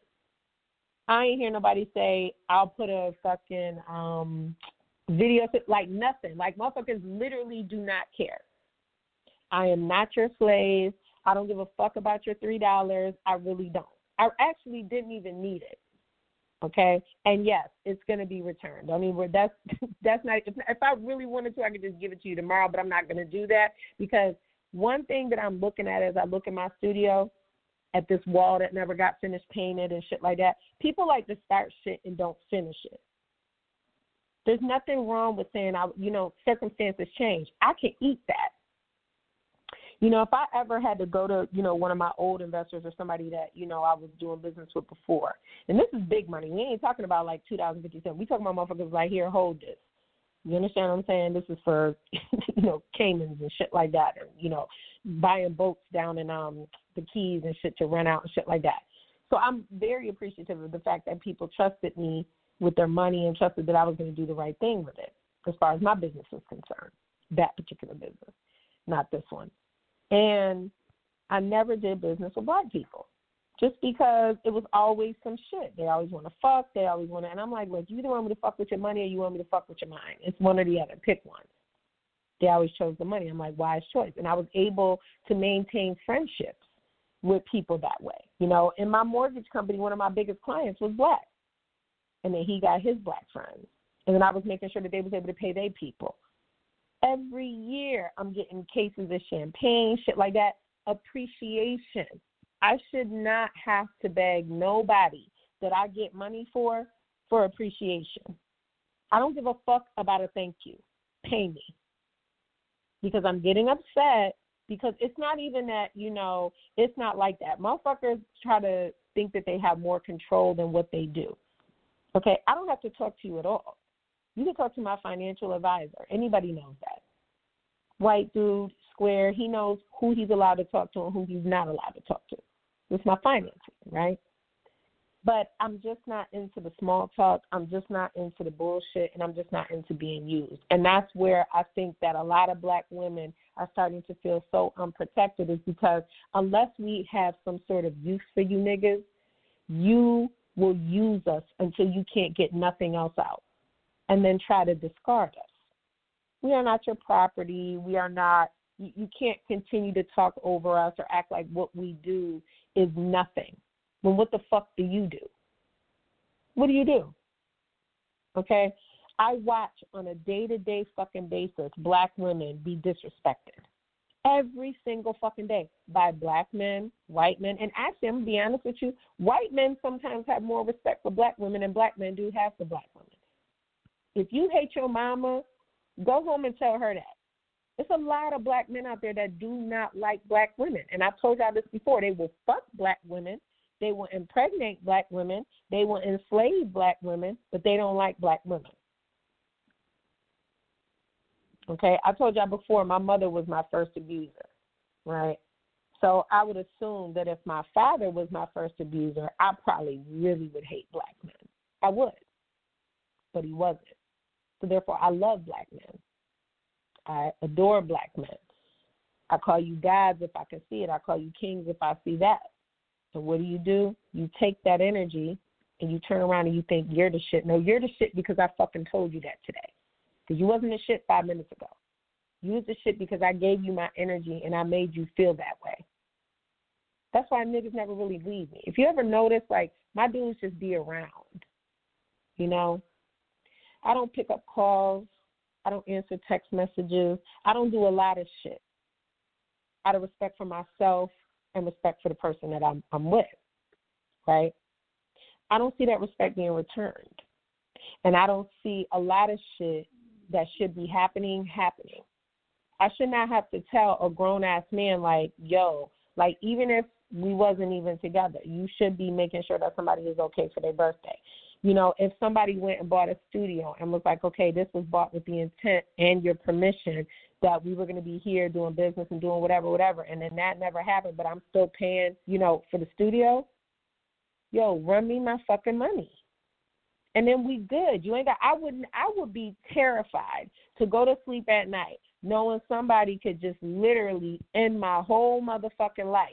I 1.08 1.24
ain't 1.24 1.40
hear 1.40 1.50
nobody 1.50 1.88
say 1.94 2.34
I'll 2.48 2.66
put 2.66 2.90
a 2.90 3.12
fucking 3.22 3.80
um 3.88 4.54
video 5.10 5.46
like 5.66 5.88
nothing. 5.88 6.36
Like 6.36 6.56
motherfuckers 6.56 7.00
literally 7.02 7.66
do 7.68 7.78
not 7.78 8.06
care. 8.16 8.38
I 9.50 9.66
am 9.66 9.88
not 9.88 10.14
your 10.14 10.28
slave. 10.38 10.92
I 11.24 11.34
don't 11.34 11.48
give 11.48 11.58
a 11.58 11.66
fuck 11.76 11.96
about 11.96 12.26
your 12.26 12.34
three 12.36 12.58
dollars. 12.58 13.14
I 13.26 13.34
really 13.34 13.70
don't. 13.72 13.86
I 14.18 14.28
actually 14.38 14.82
didn't 14.82 15.12
even 15.12 15.40
need 15.40 15.62
it. 15.62 15.78
Okay, 16.62 17.00
and 17.24 17.46
yes, 17.46 17.68
it's 17.84 18.02
to 18.18 18.26
be 18.26 18.42
returned. 18.42 18.90
I 18.90 18.98
mean, 18.98 19.14
we're, 19.14 19.28
that's 19.28 19.54
that's 20.02 20.24
not. 20.24 20.38
If, 20.44 20.54
if 20.68 20.78
I 20.82 20.94
really 20.98 21.26
wanted 21.26 21.54
to, 21.56 21.62
I 21.62 21.70
could 21.70 21.82
just 21.82 22.00
give 22.00 22.12
it 22.12 22.20
to 22.22 22.28
you 22.28 22.36
tomorrow, 22.36 22.68
but 22.68 22.80
I'm 22.80 22.88
not 22.88 23.08
to 23.24 23.24
do 23.24 23.46
that 23.46 23.68
because 23.98 24.34
one 24.72 25.04
thing 25.04 25.30
that 25.30 25.38
I'm 25.38 25.60
looking 25.60 25.88
at 25.88 26.02
as 26.02 26.16
I 26.16 26.26
look 26.26 26.46
in 26.46 26.54
my 26.54 26.68
studio 26.78 27.30
at 27.94 28.06
this 28.08 28.20
wall 28.26 28.58
that 28.58 28.74
never 28.74 28.94
got 28.94 29.20
finished 29.20 29.48
painted 29.50 29.92
and 29.92 30.04
shit 30.08 30.22
like 30.22 30.38
that. 30.38 30.56
People 30.80 31.06
like 31.06 31.26
to 31.26 31.36
start 31.44 31.72
shit 31.84 32.00
and 32.04 32.16
don't 32.16 32.36
finish 32.50 32.76
it. 32.84 33.00
There's 34.46 34.60
nothing 34.62 35.06
wrong 35.06 35.36
with 35.36 35.46
saying 35.52 35.74
I, 35.74 35.86
you 35.96 36.10
know, 36.10 36.32
circumstances 36.44 37.06
change. 37.18 37.48
I 37.60 37.72
can 37.80 37.92
eat 38.00 38.20
that. 38.28 38.50
You 40.00 40.10
know, 40.10 40.22
if 40.22 40.28
I 40.32 40.44
ever 40.54 40.80
had 40.80 40.98
to 40.98 41.06
go 41.06 41.26
to, 41.26 41.48
you 41.50 41.62
know, 41.62 41.74
one 41.74 41.90
of 41.90 41.98
my 41.98 42.12
old 42.18 42.40
investors 42.40 42.82
or 42.84 42.92
somebody 42.96 43.28
that, 43.30 43.50
you 43.54 43.66
know, 43.66 43.82
I 43.82 43.94
was 43.94 44.10
doing 44.20 44.38
business 44.38 44.68
with 44.74 44.88
before, 44.88 45.34
and 45.68 45.76
this 45.76 45.88
is 45.92 46.02
big 46.08 46.28
money. 46.28 46.50
We 46.50 46.60
ain't 46.60 46.80
talking 46.80 47.04
about 47.04 47.26
like 47.26 47.42
two 47.48 47.56
thousand 47.56 47.82
fifty 47.82 48.00
cents. 48.02 48.16
We 48.16 48.24
talking 48.24 48.46
about 48.46 48.68
motherfuckers 48.68 48.92
like 48.92 49.10
here, 49.10 49.28
hold 49.28 49.60
this. 49.60 49.76
You 50.48 50.56
understand 50.56 50.88
what 50.88 50.98
I'm 50.98 51.04
saying? 51.06 51.32
This 51.34 51.44
is 51.48 51.58
for, 51.62 51.94
you 52.12 52.62
know, 52.62 52.82
Caymans 52.96 53.38
and 53.40 53.52
shit 53.58 53.68
like 53.72 53.92
that, 53.92 54.14
and 54.18 54.30
you 54.38 54.48
know, 54.48 54.66
buying 55.04 55.52
boats 55.52 55.82
down 55.92 56.18
in 56.18 56.30
um 56.30 56.66
the 56.96 57.04
Keys 57.12 57.42
and 57.44 57.54
shit 57.60 57.76
to 57.78 57.86
rent 57.86 58.08
out 58.08 58.22
and 58.22 58.32
shit 58.32 58.48
like 58.48 58.62
that. 58.62 58.80
So 59.30 59.36
I'm 59.36 59.64
very 59.78 60.08
appreciative 60.08 60.62
of 60.62 60.72
the 60.72 60.78
fact 60.80 61.04
that 61.06 61.20
people 61.20 61.50
trusted 61.54 61.96
me 61.96 62.26
with 62.60 62.74
their 62.76 62.88
money 62.88 63.26
and 63.26 63.36
trusted 63.36 63.66
that 63.66 63.76
I 63.76 63.84
was 63.84 63.96
going 63.96 64.10
to 64.10 64.16
do 64.16 64.26
the 64.26 64.34
right 64.34 64.58
thing 64.58 64.84
with 64.84 64.98
it, 64.98 65.12
as 65.46 65.54
far 65.60 65.74
as 65.74 65.82
my 65.82 65.94
business 65.94 66.26
is 66.32 66.40
concerned. 66.48 66.92
That 67.30 67.54
particular 67.56 67.94
business, 67.94 68.34
not 68.86 69.10
this 69.10 69.24
one. 69.28 69.50
And 70.10 70.70
I 71.28 71.40
never 71.40 71.76
did 71.76 72.00
business 72.00 72.32
with 72.34 72.46
black 72.46 72.72
people. 72.72 73.06
Just 73.60 73.74
because 73.82 74.36
it 74.44 74.50
was 74.50 74.64
always 74.72 75.14
some 75.24 75.36
shit. 75.50 75.76
They 75.76 75.88
always 75.88 76.10
want 76.10 76.26
to 76.26 76.32
fuck. 76.40 76.66
They 76.74 76.86
always 76.86 77.08
want 77.08 77.24
to, 77.24 77.30
and 77.30 77.40
I'm 77.40 77.50
like, 77.50 77.68
look, 77.68 77.86
you 77.88 77.98
either 77.98 78.08
want 78.08 78.26
me 78.26 78.34
to 78.34 78.40
fuck 78.40 78.58
with 78.58 78.70
your 78.70 78.80
money 78.80 79.02
or 79.02 79.06
you 79.06 79.18
want 79.18 79.34
me 79.34 79.38
to 79.38 79.48
fuck 79.48 79.68
with 79.68 79.78
your 79.80 79.90
mind. 79.90 80.18
It's 80.22 80.38
one 80.40 80.58
or 80.58 80.64
the 80.64 80.80
other. 80.80 80.94
Pick 81.02 81.20
one. 81.24 81.42
They 82.40 82.48
always 82.48 82.70
chose 82.78 82.94
the 82.98 83.04
money. 83.04 83.26
I'm 83.26 83.38
like, 83.38 83.58
wise 83.58 83.82
choice. 83.92 84.12
And 84.16 84.28
I 84.28 84.34
was 84.34 84.46
able 84.54 85.00
to 85.26 85.34
maintain 85.34 85.96
friendships 86.06 86.64
with 87.22 87.42
people 87.50 87.78
that 87.78 88.00
way. 88.00 88.14
You 88.38 88.46
know, 88.46 88.72
in 88.78 88.88
my 88.88 89.02
mortgage 89.02 89.46
company, 89.52 89.78
one 89.78 89.92
of 89.92 89.98
my 89.98 90.08
biggest 90.08 90.40
clients 90.42 90.80
was 90.80 90.92
black, 90.92 91.26
and 92.22 92.32
then 92.32 92.44
he 92.44 92.60
got 92.60 92.80
his 92.80 92.96
black 92.98 93.26
friends, 93.32 93.66
and 94.06 94.14
then 94.14 94.22
I 94.22 94.30
was 94.30 94.44
making 94.44 94.70
sure 94.70 94.82
that 94.82 94.92
they 94.92 95.00
was 95.00 95.12
able 95.12 95.26
to 95.26 95.34
pay 95.34 95.52
their 95.52 95.70
people. 95.70 96.16
Every 97.04 97.48
year, 97.48 98.12
I'm 98.18 98.32
getting 98.32 98.64
cases 98.72 99.10
of 99.10 99.20
champagne, 99.30 99.98
shit 100.04 100.16
like 100.16 100.34
that. 100.34 100.52
Appreciation 100.86 102.06
I 102.62 102.76
should 102.90 103.10
not 103.10 103.50
have 103.64 103.86
to 104.02 104.08
beg 104.08 104.50
nobody 104.50 105.26
that 105.62 105.72
I 105.72 105.88
get 105.88 106.14
money 106.14 106.46
for 106.52 106.86
for 107.28 107.44
appreciation. 107.44 108.22
I 109.12 109.18
don't 109.18 109.34
give 109.34 109.46
a 109.46 109.54
fuck 109.64 109.84
about 109.96 110.22
a 110.22 110.28
thank 110.28 110.54
you. 110.64 110.74
Pay 111.24 111.48
me. 111.48 111.62
Because 113.02 113.24
I'm 113.24 113.40
getting 113.40 113.68
upset 113.68 114.36
because 114.68 114.94
it's 115.00 115.16
not 115.18 115.38
even 115.38 115.66
that, 115.66 115.88
you 115.94 116.10
know, 116.10 116.52
it's 116.76 116.96
not 116.98 117.16
like 117.16 117.38
that. 117.38 117.60
Motherfuckers 117.60 118.20
try 118.42 118.60
to 118.60 118.92
think 119.14 119.32
that 119.32 119.44
they 119.46 119.58
have 119.58 119.78
more 119.78 120.00
control 120.00 120.54
than 120.54 120.72
what 120.72 120.90
they 120.92 121.06
do. 121.06 121.36
Okay, 122.14 122.38
I 122.46 122.54
don't 122.54 122.68
have 122.68 122.80
to 122.82 122.90
talk 122.90 123.14
to 123.22 123.28
you 123.28 123.38
at 123.38 123.46
all. 123.46 123.76
You 124.34 124.44
can 124.44 124.54
talk 124.54 124.74
to 124.74 124.80
my 124.80 124.96
financial 125.02 125.52
advisor. 125.52 126.06
Anybody 126.10 126.52
knows 126.52 126.74
that. 126.80 127.02
White 127.98 128.32
dude, 128.34 128.70
square, 128.92 129.32
he 129.32 129.48
knows 129.48 129.78
who 129.98 130.14
he's 130.14 130.30
allowed 130.30 130.56
to 130.56 130.64
talk 130.64 130.92
to 130.92 131.04
and 131.04 131.12
who 131.12 131.24
he's 131.24 131.44
not 131.44 131.68
allowed 131.68 131.94
to 131.94 132.00
talk 132.02 132.26
to 132.28 132.36
with 132.90 133.04
my 133.04 133.16
financing, 133.22 133.60
right? 133.90 134.18
But 135.24 135.52
I'm 135.60 135.80
just 135.82 136.00
not 136.06 136.28
into 136.32 136.60
the 136.60 136.72
small 136.78 137.10
talk. 137.14 137.42
I'm 137.52 137.68
just 137.68 137.90
not 137.90 138.12
into 138.14 138.44
the 138.44 138.50
bullshit, 138.50 139.10
and 139.14 139.22
I'm 139.22 139.34
just 139.34 139.50
not 139.52 139.70
into 139.70 139.92
being 139.92 140.28
used. 140.28 140.62
And 140.70 140.84
that's 140.84 141.12
where 141.14 141.46
I 141.52 141.64
think 141.74 141.96
that 142.00 142.14
a 142.14 142.22
lot 142.22 142.50
of 142.50 142.62
black 142.62 142.86
women 142.90 143.32
are 143.56 143.68
starting 143.72 144.02
to 144.06 144.14
feel 144.22 144.44
so 144.50 144.72
unprotected 144.76 145.50
is 145.50 145.58
because 145.66 146.02
unless 146.34 146.68
we 146.78 147.06
have 147.10 147.34
some 147.44 147.60
sort 147.66 147.84
of 147.84 147.92
use 148.02 148.22
for 148.32 148.42
you 148.42 148.58
niggas, 148.58 149.02
you 149.68 150.30
will 150.56 150.76
use 150.76 151.20
us 151.26 151.42
until 151.58 151.86
you 151.86 152.04
can't 152.12 152.36
get 152.36 152.54
nothing 152.54 152.94
else 152.94 153.12
out 153.18 153.42
and 154.08 154.24
then 154.24 154.38
try 154.46 154.64
to 154.64 154.74
discard 154.74 155.30
us. 155.30 155.50
We 156.42 156.52
are 156.52 156.62
not 156.62 156.86
your 156.86 156.96
property. 156.96 157.76
We 157.76 157.96
are 157.96 158.08
not, 158.08 158.52
you, 158.78 158.92
you 158.94 159.08
can't 159.18 159.38
continue 159.46 159.92
to 159.94 160.04
talk 160.14 160.34
over 160.42 160.78
us 160.78 160.94
or 160.98 161.06
act 161.10 161.30
like 161.30 161.46
what 161.52 161.74
we 161.74 161.96
do 162.04 162.40
is 162.76 162.88
nothing. 162.96 163.56
Well, 164.02 164.14
what 164.14 164.30
the 164.30 164.40
fuck 164.50 164.68
do 164.76 164.84
you 164.84 165.06
do? 165.06 165.18
What 166.54 166.66
do 166.68 166.72
you 166.72 166.84
do? 166.84 167.14
Okay? 168.36 168.72
I 169.18 169.34
watch 169.34 169.72
on 169.94 170.08
a 170.08 170.14
day 170.14 170.46
to 170.46 170.58
day 170.58 170.86
fucking 170.94 171.28
basis 171.28 171.72
black 171.78 172.12
women 172.16 172.60
be 172.64 172.76
disrespected. 172.76 173.58
Every 174.24 174.76
single 174.84 175.16
fucking 175.20 175.46
day 175.46 175.68
by 175.88 176.12
black 176.12 176.48
men, 176.52 176.92
white 177.06 177.40
men, 177.40 177.56
and 177.60 177.70
actually, 177.76 178.08
I'm 178.08 178.14
gonna 178.16 178.26
be 178.26 178.40
honest 178.40 178.64
with 178.64 178.76
you, 178.80 178.92
white 179.16 179.52
men 179.52 179.76
sometimes 179.80 180.24
have 180.28 180.42
more 180.42 180.64
respect 180.64 181.02
for 181.02 181.10
black 181.10 181.38
women 181.38 181.62
than 181.62 181.72
black 181.72 181.98
men 181.98 182.14
do 182.14 182.30
have 182.36 182.52
for 182.58 182.64
black 182.64 182.88
women. 182.94 183.08
If 184.14 184.32
you 184.32 184.48
hate 184.52 184.74
your 184.74 184.88
mama, 184.88 185.42
go 186.04 186.22
home 186.24 186.44
and 186.44 186.56
tell 186.56 186.78
her 186.78 186.94
that. 186.94 187.17
There's 187.78 187.88
a 187.94 188.04
lot 188.04 188.34
of 188.34 188.42
black 188.42 188.68
men 188.68 188.86
out 188.86 189.00
there 189.00 189.14
that 189.14 189.38
do 189.38 189.54
not 189.54 189.96
like 189.96 190.20
black 190.28 190.50
women. 190.58 190.82
And 190.90 191.02
I've 191.02 191.18
told 191.20 191.38
y'all 191.38 191.54
this 191.54 191.64
before. 191.72 192.00
They 192.00 192.10
will 192.10 192.32
fuck 192.44 192.64
black 192.74 192.98
women. 193.06 193.40
They 193.80 193.92
will 193.92 194.08
impregnate 194.12 194.84
black 194.84 195.06
women. 195.10 195.46
They 195.70 195.84
will 195.84 196.02
enslave 196.02 196.72
black 196.72 196.96
women, 197.02 197.38
but 197.52 197.62
they 197.62 197.76
don't 197.76 197.96
like 197.96 198.18
black 198.18 198.40
women. 198.44 198.72
Okay, 201.70 201.96
I 202.04 202.12
told 202.12 202.34
y'all 202.34 202.48
before 202.48 202.84
my 202.84 202.98
mother 202.98 203.30
was 203.30 203.46
my 203.46 203.62
first 203.70 203.92
abuser, 203.96 204.48
right? 205.04 205.36
So 206.00 206.26
I 206.32 206.42
would 206.42 206.56
assume 206.56 207.12
that 207.14 207.28
if 207.28 207.38
my 207.44 207.62
father 207.74 208.10
was 208.10 208.26
my 208.30 208.46
first 208.54 208.74
abuser, 208.80 209.28
I 209.38 209.52
probably 209.62 210.00
really 210.10 210.50
would 210.54 210.64
hate 210.64 210.90
black 210.92 211.14
men. 211.22 211.34
I 211.82 211.90
would. 211.90 212.12
But 213.34 213.44
he 213.44 213.52
wasn't. 213.52 213.84
So 214.60 214.66
therefore 214.66 214.98
I 215.00 215.10
love 215.10 215.44
black 215.44 215.68
men. 215.70 215.98
I 217.08 217.30
adore 217.42 217.80
black 217.80 218.10
men. 218.16 218.28
I 219.30 219.38
call 219.38 219.58
you 219.58 219.76
gods 219.76 220.20
if 220.22 220.30
I 220.36 220.44
can 220.44 220.60
see 220.70 220.82
it. 220.82 220.90
I 220.90 220.98
call 220.98 221.18
you 221.18 221.32
kings 221.38 221.64
if 221.66 221.76
I 221.82 221.94
see 222.04 222.16
that. 222.16 222.38
And 223.14 223.24
what 223.24 223.38
do 223.38 223.44
you 223.44 223.58
do? 223.58 223.96
You 224.12 224.30
take 224.38 224.62
that 224.64 224.80
energy 224.80 225.38
and 225.80 225.90
you 225.90 225.98
turn 226.00 226.20
around 226.20 226.46
and 226.46 226.54
you 226.54 226.62
think 226.68 226.88
you're 226.90 227.10
the 227.10 227.20
shit. 227.30 227.46
No, 227.46 227.58
you're 227.58 227.80
the 227.80 227.88
shit 227.98 228.14
because 228.14 228.38
I 228.38 228.48
fucking 228.56 228.86
told 228.90 229.12
you 229.12 229.20
that 229.22 229.38
today. 229.44 229.58
Because 230.26 230.38
you 230.38 230.46
wasn't 230.46 230.72
the 230.72 230.78
shit 230.86 231.04
five 231.06 231.24
minutes 231.26 231.50
ago. 231.52 231.68
You 232.42 232.52
was 232.52 232.64
the 232.66 232.76
shit 232.84 232.98
because 232.98 233.22
I 233.22 233.32
gave 233.32 233.64
you 233.64 233.72
my 233.72 233.88
energy 233.96 234.42
and 234.44 234.54
I 234.54 234.62
made 234.62 234.94
you 234.94 235.06
feel 235.16 235.34
that 235.34 235.58
way. 235.64 235.84
That's 237.12 237.30
why 237.30 237.44
niggas 237.44 237.74
never 237.74 237.94
really 237.94 238.20
leave 238.24 238.52
me. 238.52 238.60
If 238.64 238.76
you 238.76 238.86
ever 238.86 239.02
notice, 239.02 239.42
like 239.48 239.72
my 239.94 240.08
dudes 240.08 240.38
just 240.40 240.58
be 240.58 240.74
around. 240.74 241.08
You 242.36 242.46
know, 242.46 242.80
I 243.82 243.94
don't 243.94 244.12
pick 244.12 244.30
up 244.30 244.44
calls. 244.46 245.06
I 245.68 245.70
don't 245.70 245.86
answer 245.86 246.16
text 246.26 246.50
messages. 246.50 247.18
I 247.44 247.52
don't 247.52 247.70
do 247.70 247.86
a 247.86 247.90
lot 247.90 248.16
of 248.16 248.26
shit 248.42 248.62
out 249.84 249.94
of 249.94 250.00
respect 250.00 250.38
for 250.38 250.46
myself 250.46 251.10
and 251.54 251.66
respect 251.66 252.00
for 252.02 252.08
the 252.08 252.14
person 252.14 252.48
that 252.52 252.62
I'm, 252.62 252.82
I'm 252.90 253.10
with, 253.10 253.26
right? 254.26 254.54
I 255.50 255.58
don't 255.58 255.74
see 255.76 255.84
that 255.84 256.00
respect 256.00 256.36
being 256.36 256.52
returned. 256.52 257.20
And 258.04 258.16
I 258.16 258.26
don't 258.26 258.48
see 258.62 258.86
a 258.92 258.98
lot 258.98 259.28
of 259.28 259.38
shit 259.58 259.86
that 260.32 260.46
should 260.56 260.74
be 260.74 260.86
happening 260.86 261.44
happening. 261.44 262.00
I 262.80 262.88
should 262.96 263.10
not 263.10 263.28
have 263.28 263.50
to 263.50 263.62
tell 263.70 263.98
a 264.02 264.08
grown 264.08 264.44
ass 264.44 264.64
man 264.72 265.02
like, 265.02 265.32
yo, 265.36 265.90
like 266.16 266.38
even 266.40 266.70
if 266.70 266.86
we 267.12 267.34
wasn't 267.34 267.74
even 267.74 267.98
together, 267.98 268.38
you 268.42 268.66
should 268.78 268.96
be 268.96 269.10
making 269.10 269.42
sure 269.46 269.58
that 269.58 269.74
somebody 269.76 270.02
is 270.02 270.18
okay 270.18 270.50
for 270.54 270.60
their 270.60 270.72
birthday. 270.72 271.18
You 271.62 271.74
know, 271.74 271.92
if 271.98 272.12
somebody 272.20 272.56
went 272.56 272.80
and 272.80 272.88
bought 272.88 273.08
a 273.08 273.16
studio 273.28 273.74
and 273.80 273.90
was 273.90 274.02
like, 274.04 274.22
okay, 274.22 274.52
this 274.52 274.68
was 274.72 274.84
bought 274.84 275.12
with 275.12 275.24
the 275.24 275.40
intent 275.40 275.84
and 275.98 276.22
your 276.22 276.34
permission 276.34 277.04
that 277.42 277.64
we 277.64 277.74
were 277.74 277.84
going 277.84 277.96
to 277.96 278.02
be 278.02 278.18
here 278.18 278.48
doing 278.48 278.74
business 278.74 279.08
and 279.10 279.20
doing 279.20 279.40
whatever, 279.40 279.68
whatever, 279.68 280.02
and 280.02 280.22
then 280.22 280.34
that 280.36 280.58
never 280.58 280.82
happened, 280.82 281.16
but 281.16 281.26
I'm 281.26 281.42
still 281.50 281.70
paying, 281.78 282.16
you 282.26 282.38
know, 282.38 282.62
for 282.70 282.78
the 282.78 282.86
studio, 282.94 283.46
yo, 284.52 284.78
run 284.78 285.08
me 285.08 285.18
my 285.20 285.36
fucking 285.46 285.78
money. 285.78 286.10
And 287.14 287.26
then 287.26 287.46
we 287.46 287.58
good. 287.58 288.04
You 288.04 288.14
ain't 288.14 288.26
got 288.26 288.36
I 288.40 288.54
wouldn't 288.54 288.84
I 288.94 289.10
would 289.16 289.32
be 289.32 289.56
terrified 289.72 290.50
to 290.78 290.86
go 290.86 291.04
to 291.04 291.16
sleep 291.24 291.48
at 291.48 291.68
night 291.68 291.98
knowing 292.22 292.60
somebody 292.68 293.18
could 293.20 293.40
just 293.40 293.58
literally 293.62 294.40
end 294.54 294.78
my 294.78 295.00
whole 295.00 295.42
motherfucking 295.42 296.10
life 296.10 296.30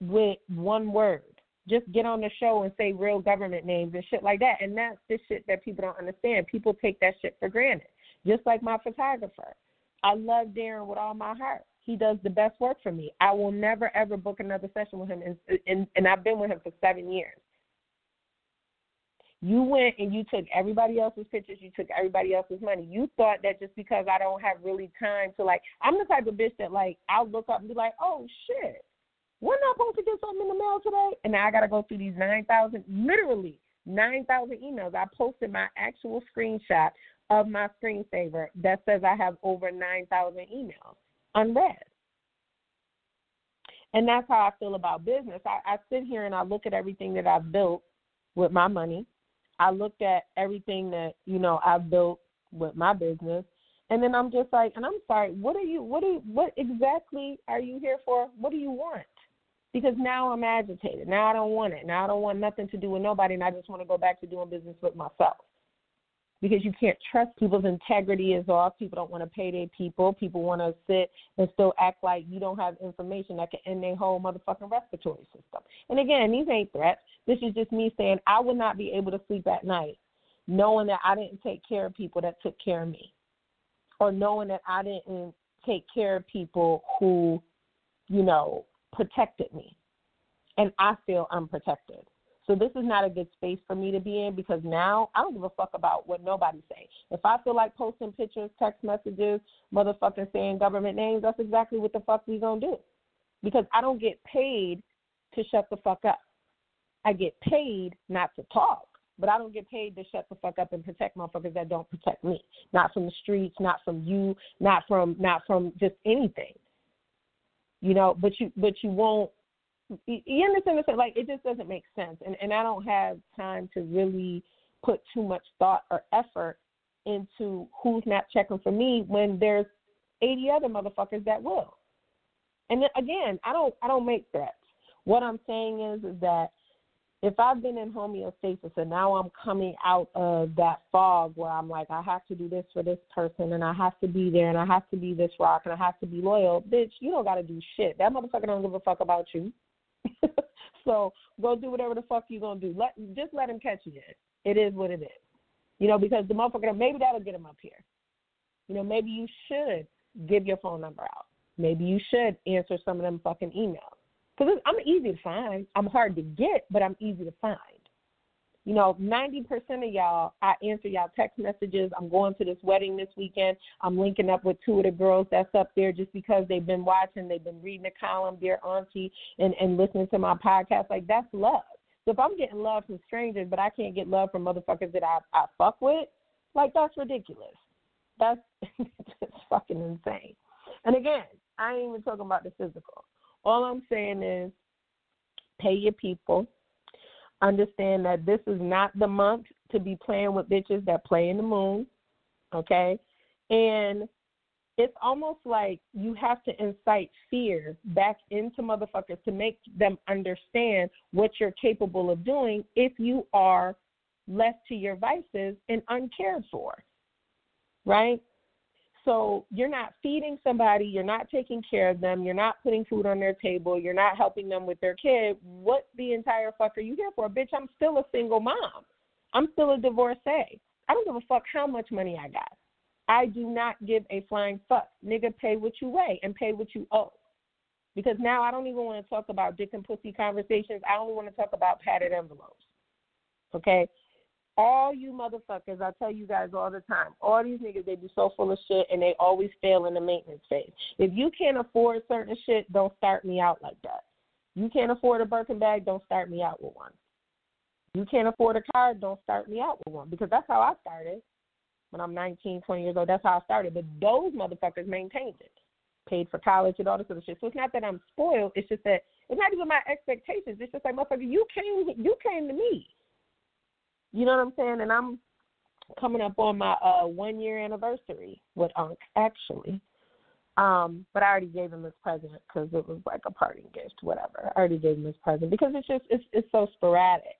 with 0.00 0.38
one 0.48 0.92
word 0.92 1.33
just 1.68 1.90
get 1.92 2.04
on 2.04 2.20
the 2.20 2.30
show 2.38 2.62
and 2.62 2.72
say 2.76 2.92
real 2.92 3.20
government 3.20 3.64
names 3.64 3.94
and 3.94 4.04
shit 4.10 4.22
like 4.22 4.40
that. 4.40 4.56
And 4.60 4.76
that's 4.76 4.98
the 5.08 5.18
shit 5.28 5.44
that 5.48 5.64
people 5.64 5.82
don't 5.82 5.98
understand. 5.98 6.46
People 6.46 6.74
take 6.74 7.00
that 7.00 7.14
shit 7.22 7.36
for 7.40 7.48
granted. 7.48 7.88
Just 8.26 8.44
like 8.46 8.62
my 8.62 8.78
photographer. 8.82 9.54
I 10.02 10.14
love 10.14 10.48
Darren 10.48 10.86
with 10.86 10.98
all 10.98 11.14
my 11.14 11.34
heart. 11.34 11.62
He 11.80 11.96
does 11.96 12.18
the 12.22 12.30
best 12.30 12.58
work 12.60 12.78
for 12.82 12.92
me. 12.92 13.12
I 13.20 13.32
will 13.32 13.52
never 13.52 13.94
ever 13.94 14.16
book 14.16 14.40
another 14.40 14.68
session 14.74 14.98
with 14.98 15.08
him 15.08 15.22
and 15.22 15.36
and, 15.66 15.86
and 15.96 16.08
I've 16.08 16.24
been 16.24 16.38
with 16.38 16.50
him 16.50 16.60
for 16.62 16.72
seven 16.80 17.10
years. 17.10 17.38
You 19.40 19.62
went 19.62 19.96
and 19.98 20.14
you 20.14 20.24
took 20.24 20.46
everybody 20.54 20.98
else's 20.98 21.26
pictures, 21.30 21.58
you 21.60 21.70
took 21.76 21.88
everybody 21.96 22.34
else's 22.34 22.62
money. 22.62 22.86
You 22.90 23.10
thought 23.18 23.38
that 23.42 23.60
just 23.60 23.76
because 23.76 24.06
I 24.10 24.18
don't 24.18 24.40
have 24.40 24.56
really 24.62 24.90
time 24.98 25.32
to 25.36 25.44
like 25.44 25.60
I'm 25.82 25.98
the 25.98 26.06
type 26.06 26.26
of 26.26 26.34
bitch 26.34 26.56
that 26.58 26.72
like 26.72 26.98
I'll 27.10 27.28
look 27.28 27.46
up 27.50 27.60
and 27.60 27.68
be 27.68 27.74
like, 27.74 27.92
Oh 28.00 28.26
shit 28.46 28.82
we're 29.44 29.60
not 29.60 29.76
supposed 29.76 29.96
to 29.96 30.02
get 30.02 30.18
something 30.20 30.40
in 30.40 30.48
the 30.48 30.54
mail 30.54 30.80
today. 30.82 31.10
And 31.22 31.32
now 31.32 31.46
I 31.46 31.50
got 31.50 31.60
to 31.60 31.68
go 31.68 31.84
through 31.86 31.98
these 31.98 32.14
9,000, 32.16 32.82
literally 32.88 33.58
9,000 33.84 34.56
emails. 34.56 34.94
I 34.94 35.04
posted 35.16 35.52
my 35.52 35.66
actual 35.76 36.22
screenshot 36.34 36.90
of 37.28 37.48
my 37.48 37.68
screensaver 37.82 38.46
that 38.62 38.80
says 38.86 39.02
I 39.04 39.14
have 39.16 39.36
over 39.42 39.70
9,000 39.70 40.38
emails 40.38 40.96
unread. 41.34 41.76
And 43.92 44.08
that's 44.08 44.26
how 44.28 44.40
I 44.40 44.50
feel 44.58 44.76
about 44.76 45.04
business. 45.04 45.42
I, 45.46 45.58
I 45.66 45.76
sit 45.90 46.04
here 46.04 46.24
and 46.24 46.34
I 46.34 46.42
look 46.42 46.64
at 46.64 46.72
everything 46.72 47.12
that 47.14 47.26
I've 47.26 47.52
built 47.52 47.82
with 48.34 48.50
my 48.50 48.66
money. 48.66 49.04
I 49.58 49.70
looked 49.70 50.00
at 50.00 50.22
everything 50.38 50.90
that, 50.92 51.12
you 51.26 51.38
know, 51.38 51.60
I've 51.64 51.90
built 51.90 52.18
with 52.50 52.74
my 52.76 52.94
business. 52.94 53.44
And 53.90 54.02
then 54.02 54.14
I'm 54.14 54.32
just 54.32 54.48
like, 54.52 54.72
and 54.74 54.86
I'm 54.86 55.00
sorry, 55.06 55.32
what 55.32 55.54
are 55.54 55.60
you, 55.60 55.82
what 55.82 56.02
are 56.02 56.12
you, 56.12 56.22
what 56.26 56.52
exactly 56.56 57.38
are 57.46 57.60
you 57.60 57.78
here 57.78 57.98
for? 58.06 58.28
What 58.38 58.50
do 58.50 58.56
you 58.56 58.70
want? 58.70 59.04
Because 59.74 59.94
now 59.98 60.32
I'm 60.32 60.44
agitated. 60.44 61.06
Now 61.06 61.26
I 61.26 61.34
don't 61.34 61.50
want 61.50 61.74
it. 61.74 61.84
Now 61.84 62.04
I 62.04 62.06
don't 62.06 62.22
want 62.22 62.38
nothing 62.38 62.68
to 62.68 62.78
do 62.78 62.88
with 62.88 63.02
nobody, 63.02 63.34
and 63.34 63.44
I 63.44 63.50
just 63.50 63.68
want 63.68 63.82
to 63.82 63.86
go 63.86 63.98
back 63.98 64.20
to 64.22 64.26
doing 64.26 64.48
business 64.48 64.76
with 64.80 64.96
myself. 64.96 65.36
because 66.40 66.64
you 66.64 66.72
can't 66.78 66.98
trust 67.10 67.30
people's 67.38 67.64
integrity 67.64 68.34
is 68.34 68.48
off. 68.50 68.78
People 68.78 68.96
don't 68.96 69.10
want 69.10 69.24
to 69.24 69.30
pay 69.30 69.50
their 69.50 69.66
people. 69.76 70.12
People 70.12 70.42
want 70.42 70.60
to 70.60 70.74
sit 70.86 71.10
and 71.38 71.48
still 71.54 71.72
act 71.80 72.04
like 72.04 72.24
you 72.28 72.38
don't 72.38 72.58
have 72.58 72.76
information 72.82 73.36
that 73.38 73.50
can 73.50 73.60
end 73.66 73.82
their 73.82 73.96
whole 73.96 74.20
motherfucking 74.20 74.70
respiratory 74.70 75.24
system. 75.32 75.62
And 75.88 75.98
again, 75.98 76.30
these 76.30 76.46
ain't 76.50 76.70
threats. 76.72 77.00
This 77.26 77.38
is 77.40 77.54
just 77.54 77.72
me 77.72 77.94
saying 77.96 78.18
I 78.26 78.40
would 78.40 78.58
not 78.58 78.76
be 78.76 78.92
able 78.92 79.10
to 79.12 79.20
sleep 79.26 79.46
at 79.46 79.64
night 79.64 79.98
knowing 80.46 80.86
that 80.86 81.00
I 81.02 81.14
didn't 81.14 81.42
take 81.42 81.62
care 81.66 81.86
of 81.86 81.94
people 81.94 82.20
that 82.20 82.36
took 82.42 82.54
care 82.62 82.82
of 82.82 82.90
me, 82.90 83.14
or 83.98 84.12
knowing 84.12 84.48
that 84.48 84.60
I 84.68 84.82
didn't 84.82 85.32
take 85.64 85.86
care 85.94 86.16
of 86.16 86.26
people 86.26 86.84
who, 87.00 87.42
you 88.08 88.22
know, 88.22 88.66
protected 88.94 89.52
me, 89.52 89.76
and 90.56 90.72
I 90.78 90.94
feel 91.06 91.26
unprotected. 91.30 92.06
So 92.46 92.54
this 92.54 92.70
is 92.76 92.84
not 92.84 93.04
a 93.04 93.10
good 93.10 93.28
space 93.34 93.58
for 93.66 93.74
me 93.74 93.90
to 93.90 94.00
be 94.00 94.26
in 94.26 94.34
because 94.34 94.60
now 94.64 95.08
I 95.14 95.22
don't 95.22 95.34
give 95.34 95.44
a 95.44 95.50
fuck 95.50 95.70
about 95.72 96.06
what 96.06 96.22
nobody 96.22 96.62
say. 96.68 96.88
If 97.10 97.20
I 97.24 97.38
feel 97.42 97.56
like 97.56 97.74
posting 97.74 98.12
pictures, 98.12 98.50
text 98.58 98.84
messages, 98.84 99.40
motherfucking 99.72 100.30
saying 100.32 100.58
government 100.58 100.96
names, 100.96 101.22
that's 101.22 101.40
exactly 101.40 101.78
what 101.78 101.92
the 101.92 102.00
fuck 102.00 102.22
we 102.26 102.38
gonna 102.38 102.60
do. 102.60 102.78
Because 103.42 103.64
I 103.72 103.80
don't 103.80 104.00
get 104.00 104.22
paid 104.24 104.82
to 105.34 105.44
shut 105.50 105.68
the 105.70 105.78
fuck 105.78 106.04
up. 106.04 106.20
I 107.04 107.12
get 107.14 107.38
paid 107.40 107.94
not 108.08 108.30
to 108.36 108.44
talk, 108.52 108.88
but 109.18 109.28
I 109.28 109.38
don't 109.38 109.52
get 109.52 109.68
paid 109.70 109.96
to 109.96 110.04
shut 110.12 110.26
the 110.28 110.36
fuck 110.36 110.58
up 110.58 110.72
and 110.72 110.84
protect 110.84 111.16
motherfuckers 111.16 111.54
that 111.54 111.68
don't 111.68 111.88
protect 111.88 112.24
me. 112.24 112.42
Not 112.72 112.92
from 112.92 113.06
the 113.06 113.12
streets, 113.22 113.56
not 113.58 113.80
from 113.84 114.02
you, 114.02 114.36
not 114.60 114.84
from 114.86 115.16
not 115.18 115.42
from 115.46 115.72
just 115.78 115.94
anything. 116.04 116.52
You 117.84 117.92
know, 117.92 118.16
but 118.18 118.32
you 118.40 118.50
but 118.56 118.72
you 118.82 118.88
won't 118.88 119.30
you 120.06 120.42
understand 120.42 120.76
what 120.76 120.78
I'm 120.78 120.84
saying? 120.86 120.98
Like 120.98 121.12
it 121.16 121.26
just 121.26 121.42
doesn't 121.42 121.68
make 121.68 121.84
sense. 121.94 122.16
And 122.24 122.34
and 122.40 122.50
I 122.50 122.62
don't 122.62 122.82
have 122.84 123.18
time 123.36 123.68
to 123.74 123.82
really 123.82 124.42
put 124.82 125.02
too 125.12 125.22
much 125.22 125.42
thought 125.58 125.82
or 125.90 126.02
effort 126.14 126.56
into 127.04 127.68
who's 127.82 128.02
not 128.06 128.24
checking 128.32 128.58
for 128.60 128.72
me 128.72 129.04
when 129.06 129.38
there's 129.38 129.66
80 130.22 130.48
other 130.56 130.68
motherfuckers 130.68 131.26
that 131.26 131.42
will. 131.42 131.76
And 132.70 132.80
then, 132.80 132.88
again, 132.96 133.38
I 133.44 133.52
don't 133.52 133.74
I 133.82 133.88
don't 133.88 134.06
make 134.06 134.24
threats. 134.32 134.54
What 135.04 135.22
I'm 135.22 135.38
saying 135.46 135.82
is 135.82 136.04
is 136.04 136.18
that 136.22 136.52
if 137.24 137.40
I've 137.40 137.62
been 137.62 137.78
in 137.78 137.90
homeostasis 137.90 138.76
and 138.76 138.90
now 138.90 139.14
I'm 139.16 139.30
coming 139.42 139.74
out 139.82 140.10
of 140.14 140.54
that 140.56 140.82
fog 140.92 141.32
where 141.36 141.50
I'm 141.50 141.70
like, 141.70 141.90
I 141.90 142.02
have 142.02 142.26
to 142.26 142.34
do 142.34 142.50
this 142.50 142.66
for 142.74 142.82
this 142.82 142.98
person 143.14 143.54
and 143.54 143.64
I 143.64 143.72
have 143.72 143.98
to 144.00 144.06
be 144.06 144.28
there 144.28 144.50
and 144.50 144.58
I 144.58 144.66
have 144.66 144.88
to 144.90 144.96
be 144.96 145.14
this 145.14 145.30
rock 145.40 145.62
and 145.64 145.72
I 145.72 145.76
have 145.76 145.98
to 146.00 146.06
be 146.06 146.20
loyal, 146.20 146.60
bitch, 146.62 146.90
you 147.00 147.10
don't 147.10 147.24
got 147.24 147.36
to 147.36 147.42
do 147.42 147.58
shit. 147.76 147.96
That 147.96 148.12
motherfucker 148.12 148.44
don't 148.44 148.60
give 148.60 148.74
a 148.74 148.80
fuck 148.80 149.00
about 149.00 149.24
you. 149.32 149.50
so 150.84 151.14
go 151.40 151.56
do 151.56 151.70
whatever 151.70 151.94
the 151.94 152.02
fuck 152.02 152.24
you 152.28 152.40
gonna 152.40 152.60
do. 152.60 152.74
Let 152.76 152.94
just 153.16 153.32
let 153.32 153.48
him 153.48 153.58
catch 153.58 153.80
you. 153.84 154.02
It 154.44 154.58
is 154.58 154.74
what 154.74 154.90
it 154.90 155.00
is. 155.00 155.08
You 155.78 155.88
know, 155.88 155.98
because 155.98 156.28
the 156.28 156.34
motherfucker 156.34 156.76
maybe 156.76 156.98
that'll 156.98 157.20
get 157.20 157.34
him 157.34 157.46
up 157.46 157.56
here. 157.62 157.72
You 158.68 158.74
know, 158.74 158.82
maybe 158.82 159.10
you 159.10 159.26
should 159.48 159.86
give 160.28 160.46
your 160.46 160.58
phone 160.58 160.82
number 160.82 161.02
out. 161.04 161.26
Maybe 161.56 161.84
you 161.84 161.98
should 162.10 162.36
answer 162.46 162.76
some 162.84 162.98
of 162.98 163.02
them 163.02 163.18
fucking 163.24 163.52
emails. 163.52 164.03
Because 164.36 164.58
I'm 164.66 164.80
easy 164.84 165.12
to 165.12 165.22
find. 165.22 165.66
I'm 165.76 165.86
hard 165.86 166.16
to 166.16 166.22
get, 166.22 166.66
but 166.70 166.82
I'm 166.82 166.96
easy 167.00 167.24
to 167.24 167.32
find. 167.40 167.58
You 168.64 168.74
know, 168.74 168.96
90% 168.98 169.44
of 169.86 169.92
y'all, 169.92 170.32
I 170.40 170.54
answer 170.62 170.88
y'all 170.88 171.10
text 171.14 171.38
messages. 171.38 171.92
I'm 171.98 172.08
going 172.08 172.34
to 172.36 172.46
this 172.46 172.56
wedding 172.62 172.96
this 172.96 173.10
weekend. 173.16 173.58
I'm 173.82 173.98
linking 173.98 174.30
up 174.30 174.42
with 174.42 174.56
two 174.64 174.78
of 174.78 174.84
the 174.84 174.90
girls 174.90 175.26
that's 175.30 175.54
up 175.54 175.68
there 175.76 175.92
just 175.92 176.12
because 176.14 176.46
they've 176.48 176.64
been 176.64 176.84
watching, 176.84 177.28
they've 177.28 177.44
been 177.44 177.60
reading 177.60 177.82
the 177.82 177.90
column, 178.00 178.36
dear 178.40 178.58
auntie, 178.64 179.12
and, 179.38 179.54
and 179.60 179.76
listening 179.76 180.08
to 180.08 180.18
my 180.18 180.34
podcast. 180.34 180.88
Like, 180.88 181.06
that's 181.06 181.26
love. 181.32 181.62
So 182.06 182.12
if 182.12 182.18
I'm 182.18 182.38
getting 182.38 182.58
love 182.58 182.86
from 182.86 182.98
strangers, 183.06 183.48
but 183.50 183.58
I 183.58 183.68
can't 183.68 183.94
get 183.94 184.08
love 184.08 184.30
from 184.32 184.44
motherfuckers 184.44 184.92
that 184.92 185.02
I, 185.02 185.18
I 185.34 185.44
fuck 185.58 185.80
with, 185.82 186.08
like, 186.54 186.72
that's 186.72 186.96
ridiculous. 186.96 187.54
That's 188.18 188.40
just 188.78 189.32
fucking 189.50 189.80
insane. 189.80 190.36
And 190.86 190.96
again, 190.96 191.24
I 191.58 191.74
ain't 191.74 191.88
even 191.90 192.02
talking 192.02 192.24
about 192.24 192.44
the 192.44 192.52
physical. 192.56 193.04
All 193.44 193.64
I'm 193.64 193.82
saying 193.90 194.22
is 194.22 194.50
pay 195.60 195.74
your 195.74 195.92
people. 195.92 196.46
Understand 197.42 198.04
that 198.06 198.24
this 198.24 198.40
is 198.46 198.60
not 198.60 198.96
the 198.98 199.06
month 199.06 199.46
to 199.72 199.78
be 199.78 199.98
playing 200.04 200.34
with 200.34 200.48
bitches 200.48 200.84
that 200.86 201.04
play 201.04 201.28
in 201.28 201.36
the 201.36 201.42
moon. 201.42 201.86
Okay? 202.54 202.98
And 203.50 204.08
it's 204.76 204.94
almost 205.00 205.40
like 205.44 205.80
you 205.92 206.14
have 206.14 206.42
to 206.44 206.62
incite 206.62 207.10
fear 207.30 207.76
back 207.86 208.16
into 208.30 208.62
motherfuckers 208.62 209.22
to 209.24 209.30
make 209.30 209.58
them 209.78 209.98
understand 210.08 210.90
what 211.12 211.32
you're 211.38 211.52
capable 211.52 212.10
of 212.10 212.24
doing 212.24 212.64
if 212.74 212.92
you 212.98 213.26
are 213.32 213.76
left 214.26 214.58
to 214.68 214.74
your 214.74 214.96
vices 214.96 215.54
and 215.68 215.82
uncared 215.88 216.44
for. 216.50 216.82
Right? 217.84 218.20
So 219.04 219.44
you're 219.50 219.68
not 219.68 219.94
feeding 220.02 220.38
somebody, 220.42 220.86
you're 220.86 221.04
not 221.04 221.28
taking 221.30 221.62
care 221.68 221.90
of 221.90 222.00
them, 222.00 222.22
you're 222.22 222.32
not 222.32 222.62
putting 222.62 222.86
food 222.86 223.04
on 223.04 223.20
their 223.20 223.34
table, 223.34 223.78
you're 223.78 223.92
not 223.92 224.16
helping 224.16 224.48
them 224.48 224.64
with 224.64 224.80
their 224.80 224.94
kid. 224.94 225.36
What 225.42 225.88
the 225.98 226.14
entire 226.14 226.52
fuck 226.56 226.78
are 226.78 226.82
you 226.82 226.96
here 226.96 227.10
for? 227.14 227.28
Bitch, 227.28 227.50
I'm 227.54 227.68
still 227.76 227.98
a 227.98 228.04
single 228.12 228.40
mom. 228.40 228.84
I'm 229.34 229.48
still 229.52 229.72
a 229.72 229.78
divorcee. 229.78 230.60
I 230.88 230.92
don't 230.92 231.06
give 231.06 231.16
a 231.16 231.20
fuck 231.28 231.42
how 231.52 231.66
much 231.66 231.90
money 231.90 232.18
I 232.18 232.28
got. 232.28 232.52
I 233.08 233.26
do 233.26 233.50
not 233.50 233.76
give 233.84 234.04
a 234.10 234.24
flying 234.28 234.58
fuck. 234.68 234.88
Nigga, 235.06 235.36
pay 235.36 235.56
what 235.56 235.72
you 235.82 235.88
weigh 235.90 236.18
and 236.22 236.34
pay 236.34 236.52
what 236.52 236.74
you 236.74 236.86
owe. 236.90 237.12
Because 237.94 238.16
now 238.18 238.42
I 238.42 238.50
don't 238.50 238.66
even 238.66 238.84
want 238.84 239.04
to 239.04 239.08
talk 239.08 239.26
about 239.28 239.56
dick 239.56 239.70
and 239.72 239.84
pussy 239.84 240.12
conversations. 240.12 240.82
I 240.88 240.98
only 240.98 241.12
want 241.12 241.28
to 241.28 241.34
talk 241.34 241.50
about 241.52 241.80
padded 241.80 242.12
envelopes. 242.12 242.64
Okay? 243.54 243.86
All 244.56 244.94
you 244.94 245.12
motherfuckers, 245.12 245.80
I 245.80 245.90
tell 245.98 246.12
you 246.12 246.26
guys 246.26 246.50
all 246.54 246.70
the 246.70 246.80
time, 246.80 247.12
all 247.20 247.42
these 247.42 247.58
niggas, 247.58 247.86
they 247.86 247.96
be 247.96 248.10
so 248.14 248.32
full 248.36 248.52
of 248.52 248.58
shit 248.68 248.86
and 248.90 249.02
they 249.02 249.14
always 249.18 249.50
fail 249.60 249.86
in 249.86 249.94
the 249.94 250.00
maintenance 250.00 250.42
phase. 250.48 250.70
If 250.98 251.10
you 251.14 251.30
can't 251.36 251.58
afford 251.58 252.02
certain 252.08 252.36
shit, 252.46 252.72
don't 252.72 252.96
start 252.96 253.24
me 253.24 253.40
out 253.40 253.58
like 253.62 253.80
that. 253.82 254.04
You 254.54 254.68
can't 254.68 254.92
afford 254.92 255.20
a 255.20 255.24
Birkin 255.26 255.58
bag, 255.58 255.84
don't 255.84 256.04
start 256.04 256.30
me 256.30 256.42
out 256.42 256.62
with 256.62 256.74
one. 256.74 256.92
You 257.94 258.04
can't 258.10 258.28
afford 258.28 258.56
a 258.56 258.62
car, 258.72 258.94
don't 258.94 259.20
start 259.22 259.48
me 259.48 259.60
out 259.60 259.78
with 259.84 259.94
one 259.94 260.08
because 260.08 260.30
that's 260.30 260.46
how 260.48 260.60
I 260.60 260.74
started 260.80 261.22
when 261.90 262.00
I'm 262.00 262.14
19, 262.14 262.62
20 262.62 262.82
years 262.82 262.96
old. 262.96 263.08
That's 263.08 263.22
how 263.22 263.38
I 263.38 263.44
started. 263.44 263.74
But 263.74 263.84
those 264.00 264.32
motherfuckers 264.32 264.86
maintained 264.86 265.36
it, 265.40 265.52
paid 266.08 266.28
for 266.30 266.38
college 266.38 266.76
and 266.78 266.88
all 266.88 266.98
this 266.98 267.06
other 267.10 267.22
shit. 267.24 267.38
So 267.40 267.48
it's 267.48 267.56
not 267.56 267.72
that 267.72 267.84
I'm 267.84 268.00
spoiled. 268.12 268.52
It's 268.54 268.68
just 268.68 268.84
that 268.84 269.02
it's 269.28 269.38
not 269.38 269.52
even 269.52 269.68
my 269.68 269.80
expectations. 269.90 270.58
It's 270.60 270.72
just 270.72 270.84
like 270.84 270.96
motherfucker, 270.96 271.28
you 271.28 271.46
came, 271.54 271.96
you 271.96 272.16
came 272.22 272.48
to 272.48 272.54
me. 272.54 272.88
You 274.14 274.24
know 274.24 274.36
what 274.36 274.46
I'm 274.46 274.52
saying? 274.56 274.80
And 274.80 274.92
I'm 274.92 275.18
coming 276.00 276.22
up 276.22 276.38
on 276.38 276.56
my 276.56 276.74
uh 276.74 277.06
one 277.06 277.40
year 277.40 277.58
anniversary 277.58 278.40
with 278.54 278.70
Unc 278.76 278.96
actually. 279.16 279.80
Um, 280.56 281.04
but 281.12 281.24
I 281.24 281.30
already 281.30 281.46
gave 281.46 281.72
him 281.72 281.82
his 281.82 281.92
present 282.00 282.32
because 282.46 282.68
it 282.72 282.88
was 282.88 283.00
like 283.04 283.22
a 283.26 283.32
parting 283.32 283.66
gift, 283.74 283.96
whatever. 284.02 284.52
I 284.54 284.58
already 284.58 284.78
gave 284.78 284.96
him 284.96 285.04
his 285.04 285.16
present 285.16 285.50
because 285.50 285.72
it's 285.74 285.88
just 285.88 286.04
it's 286.10 286.24
it's 286.32 286.48
so 286.52 286.68
sporadic. 286.74 287.36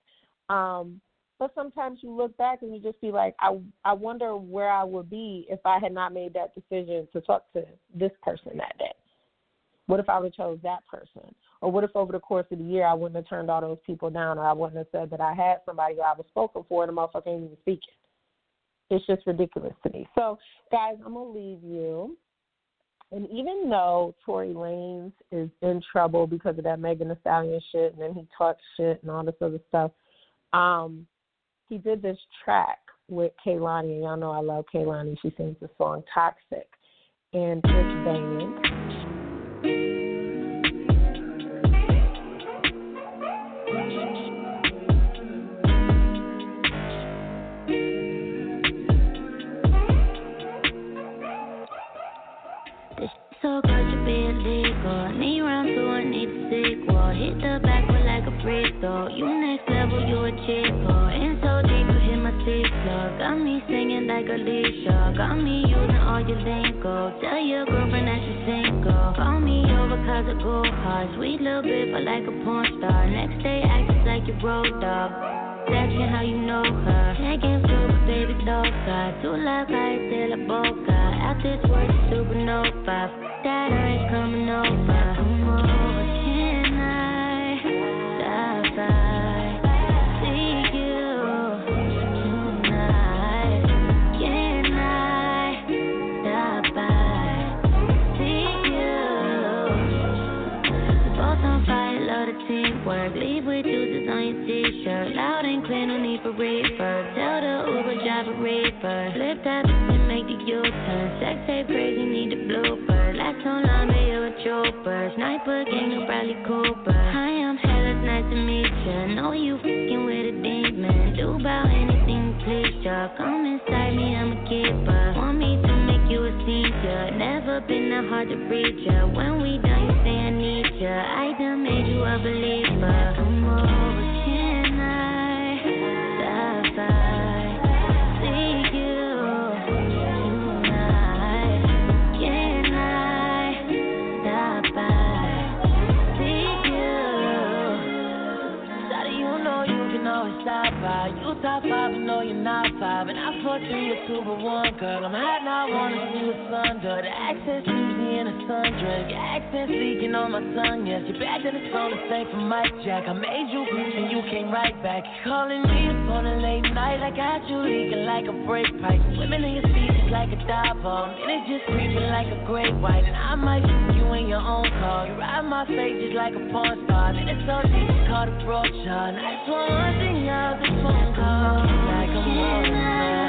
Um, 0.49 0.99
but 1.39 1.51
sometimes 1.55 1.99
you 2.01 2.11
look 2.11 2.35
back 2.37 2.61
and 2.61 2.75
you 2.75 2.81
just 2.81 2.99
be 2.99 3.11
like, 3.11 3.35
I 3.39 3.57
I 3.85 3.93
wonder 3.93 4.35
where 4.35 4.69
I 4.69 4.83
would 4.83 5.09
be 5.09 5.47
if 5.49 5.59
I 5.65 5.79
had 5.79 5.93
not 5.93 6.13
made 6.13 6.33
that 6.33 6.53
decision 6.55 7.07
to 7.13 7.21
talk 7.21 7.51
to 7.53 7.63
this 7.93 8.11
person 8.21 8.51
that 8.57 8.77
day. 8.77 8.93
What 9.87 10.01
if 10.01 10.09
I 10.09 10.19
would 10.19 10.33
chose 10.33 10.59
that 10.63 10.85
person? 10.87 11.33
Or 11.65 11.71
what 11.71 11.83
if 11.83 11.95
over 11.95 12.11
the 12.11 12.19
course 12.19 12.45
of 12.51 12.59
the 12.59 12.63
year 12.63 12.85
I 12.85 12.93
wouldn't 12.93 13.15
have 13.15 13.27
turned 13.27 13.49
all 13.49 13.59
those 13.59 13.79
people 13.87 14.11
down 14.11 14.37
or 14.37 14.45
I 14.45 14.53
wouldn't 14.53 14.77
have 14.77 14.85
said 14.91 15.09
that 15.09 15.19
I 15.19 15.33
had 15.33 15.61
somebody 15.65 15.95
I 15.95 16.13
was 16.15 16.27
spoken 16.29 16.63
for 16.69 16.83
and 16.83 16.95
the 16.95 17.01
motherfucker 17.01 17.27
ain't 17.27 17.45
even 17.45 17.57
speaking? 17.61 17.95
It's 18.91 19.03
just 19.07 19.25
ridiculous 19.25 19.73
to 19.81 19.89
me. 19.89 20.07
So, 20.13 20.37
guys, 20.71 20.93
I'm 21.03 21.15
going 21.15 21.33
to 21.33 21.39
leave 21.39 21.63
you. 21.63 22.15
And 23.11 23.27
even 23.31 23.67
though 23.67 24.13
Tory 24.23 24.49
Lanez 24.49 25.11
is 25.31 25.49
in 25.63 25.81
trouble 25.91 26.27
because 26.27 26.55
of 26.59 26.65
that 26.65 26.79
Megan 26.79 27.09
Thee 27.09 27.15
Stallion 27.21 27.59
shit 27.71 27.93
and 27.93 28.01
then 28.01 28.13
he 28.13 28.27
talked 28.37 28.61
shit 28.77 29.01
and 29.01 29.09
all 29.09 29.25
this 29.25 29.33
other 29.41 29.59
stuff, 29.69 29.89
um, 30.53 31.07
he 31.67 31.79
did 31.79 31.99
this 31.99 32.19
track 32.43 32.77
with 33.09 33.31
Kehlani, 33.43 33.93
and 33.93 34.03
y'all 34.03 34.17
know 34.17 34.29
I 34.29 34.41
love 34.41 34.65
Kehlani. 34.71 35.17
She 35.19 35.33
sings 35.35 35.55
the 35.59 35.69
song 35.79 36.03
Toxic. 36.13 36.69
And 37.33 37.59
it's 37.65 38.05
banging. 38.05 38.74
Singing 64.05 64.25
like 64.25 64.27
Alicia. 64.29 65.13
Got 65.17 65.35
me 65.35 65.61
using 65.67 65.97
all 65.97 66.21
your 66.21 66.39
lingo. 66.39 67.19
Tell 67.21 67.39
your 67.39 67.65
girlfriend 67.65 68.07
that 68.07 68.21
you're 68.21 68.45
single. 68.45 69.13
Call 69.15 69.39
me 69.39 69.63
over 69.65 69.97
cause 70.05 70.25
I 70.27 70.35
go 70.41 70.63
hard. 70.63 71.15
Sweet 71.15 71.41
little 71.41 71.63
bit, 71.63 71.91
but 71.91 72.03
like 72.03 72.23
a 72.23 72.35
porn 72.43 72.65
star. 72.77 73.09
Next 73.09 73.43
day, 73.43 73.61
acting 73.65 74.05
like 74.05 74.27
you 74.27 74.35
rolled 74.43 74.83
up. 74.83 75.11
section, 75.67 76.09
how 76.09 76.21
you 76.21 76.37
know 76.37 76.63
her. 76.63 77.15
Get 77.35 77.61
through, 77.67 77.87
but 77.91 78.05
baby, 78.07 78.33
stop. 78.43 78.65
Too 79.21 79.35
loud, 79.35 79.67
I 79.69 79.97
de 79.97 80.27
la 80.31 80.39
boca. 80.47 80.93
At 80.93 81.37
this 81.41 81.59
word, 81.69 81.89
supernova. 82.09 83.09
That 83.43 83.71
orange 83.71 84.09
coming 84.09 84.49
over, 84.49 85.14
ya. 128.51 129.05
When 129.07 129.41
we 129.41 129.57
done, 129.57 129.85
you 129.85 129.93
say 130.03 130.17
I 130.17 130.29
need 130.29 130.65
ya. 130.79 130.89
I 130.89 131.33
done 131.37 131.63
made 131.63 131.87
you 131.87 132.03
a 132.03 132.17
believer. 132.19 133.13
Come 133.17 133.45
over, 133.45 134.05
can 134.25 134.79
I 134.79 135.57
stop 136.15 136.65
by? 136.75 137.41
See 138.21 138.53
you 138.77 138.93
tonight. 140.61 141.63
Can 142.21 142.65
I 142.73 143.57
stop 144.21 144.63
by? 144.75 145.25
See 146.17 146.45
you. 146.69 146.97
Shawty, 148.89 149.13
you 149.17 149.33
know 149.43 149.61
you 149.65 149.81
can 149.97 150.05
always 150.05 150.37
stop 150.43 150.71
by. 150.81 151.09
You 151.17 151.33
top 151.41 151.61
five, 151.63 151.91
but 151.91 151.97
know 151.97 152.21
you're 152.21 152.35
not 152.35 152.69
five. 152.79 153.07
And 153.07 153.17
I 153.17 153.41
fuck 153.43 153.61
you, 153.61 153.77
you're 153.77 154.05
two 154.07 154.21
but 154.23 154.37
one, 154.39 154.77
girl. 154.77 155.05
I'm 155.05 155.11
hot 155.11 155.41
now, 155.43 155.67
I 155.67 155.69
wanna 155.73 156.13
see 156.13 156.25
what's 156.27 156.53
under. 156.69 157.01
The 157.01 157.09
access 157.09 157.65
sundress. 158.55 159.09
Your 159.09 159.19
accent's 159.19 159.73
leaking 159.75 160.15
on 160.15 160.31
my 160.31 160.43
tongue, 160.55 160.87
yes. 160.87 161.03
You're 161.07 161.19
back 161.19 161.43
to 161.43 161.51
the 161.51 161.63
phone 161.71 161.91
to 161.91 161.99
say 162.07 162.23
for 162.31 162.39
Mike 162.39 162.71
Jack. 162.83 163.07
I 163.07 163.13
made 163.13 163.49
you, 163.51 163.61
and 163.67 164.11
you 164.11 164.21
came 164.31 164.51
right 164.51 164.75
back. 164.83 165.03
Calling 165.23 165.63
me 165.63 165.91
up 165.91 166.09
on 166.15 166.23
a 166.25 166.35
late 166.39 166.67
night. 166.71 167.03
I 167.03 167.11
got 167.11 167.43
you 167.49 167.59
leaking 167.59 168.05
like 168.07 168.25
a 168.27 168.35
brake 168.47 168.71
pipe. 168.79 169.01
Swimming 169.15 169.43
in 169.43 169.51
your 169.59 169.67
speeches 169.67 170.07
like 170.11 170.31
a 170.31 170.39
dive 170.47 170.79
bomb. 170.83 171.11
And 171.11 171.29
it 171.31 171.41
just 171.51 171.65
creeping 171.67 172.09
like 172.11 172.29
a 172.31 172.39
great 172.47 172.75
white. 172.79 173.03
And 173.03 173.15
I 173.15 173.35
might 173.35 173.63
shoot 173.63 173.99
you 173.99 174.07
in 174.15 174.27
your 174.27 174.43
own 174.43 174.67
car. 174.79 175.07
You 175.07 175.15
ride 175.19 175.45
my 175.45 175.65
face 175.67 175.97
just 175.99 176.15
like 176.15 176.33
a 176.33 176.43
porn 176.51 176.79
star. 176.85 177.11
And 177.11 177.27
it's 177.27 177.43
so 177.43 177.59
deep, 177.67 177.89
called 178.07 178.29
a 178.31 178.35
brochure. 178.45 179.03
And 179.11 179.17
I 179.19 179.31
just 179.35 179.49
want 179.51 179.69
one 179.71 179.95
thing 179.99 180.29
out 180.29 180.55
of 180.55 180.59
this 180.63 180.75
phone 180.79 181.09
call. 181.15 181.59
Like 181.59 182.13
I'm 182.15 182.37
on 182.39 183.24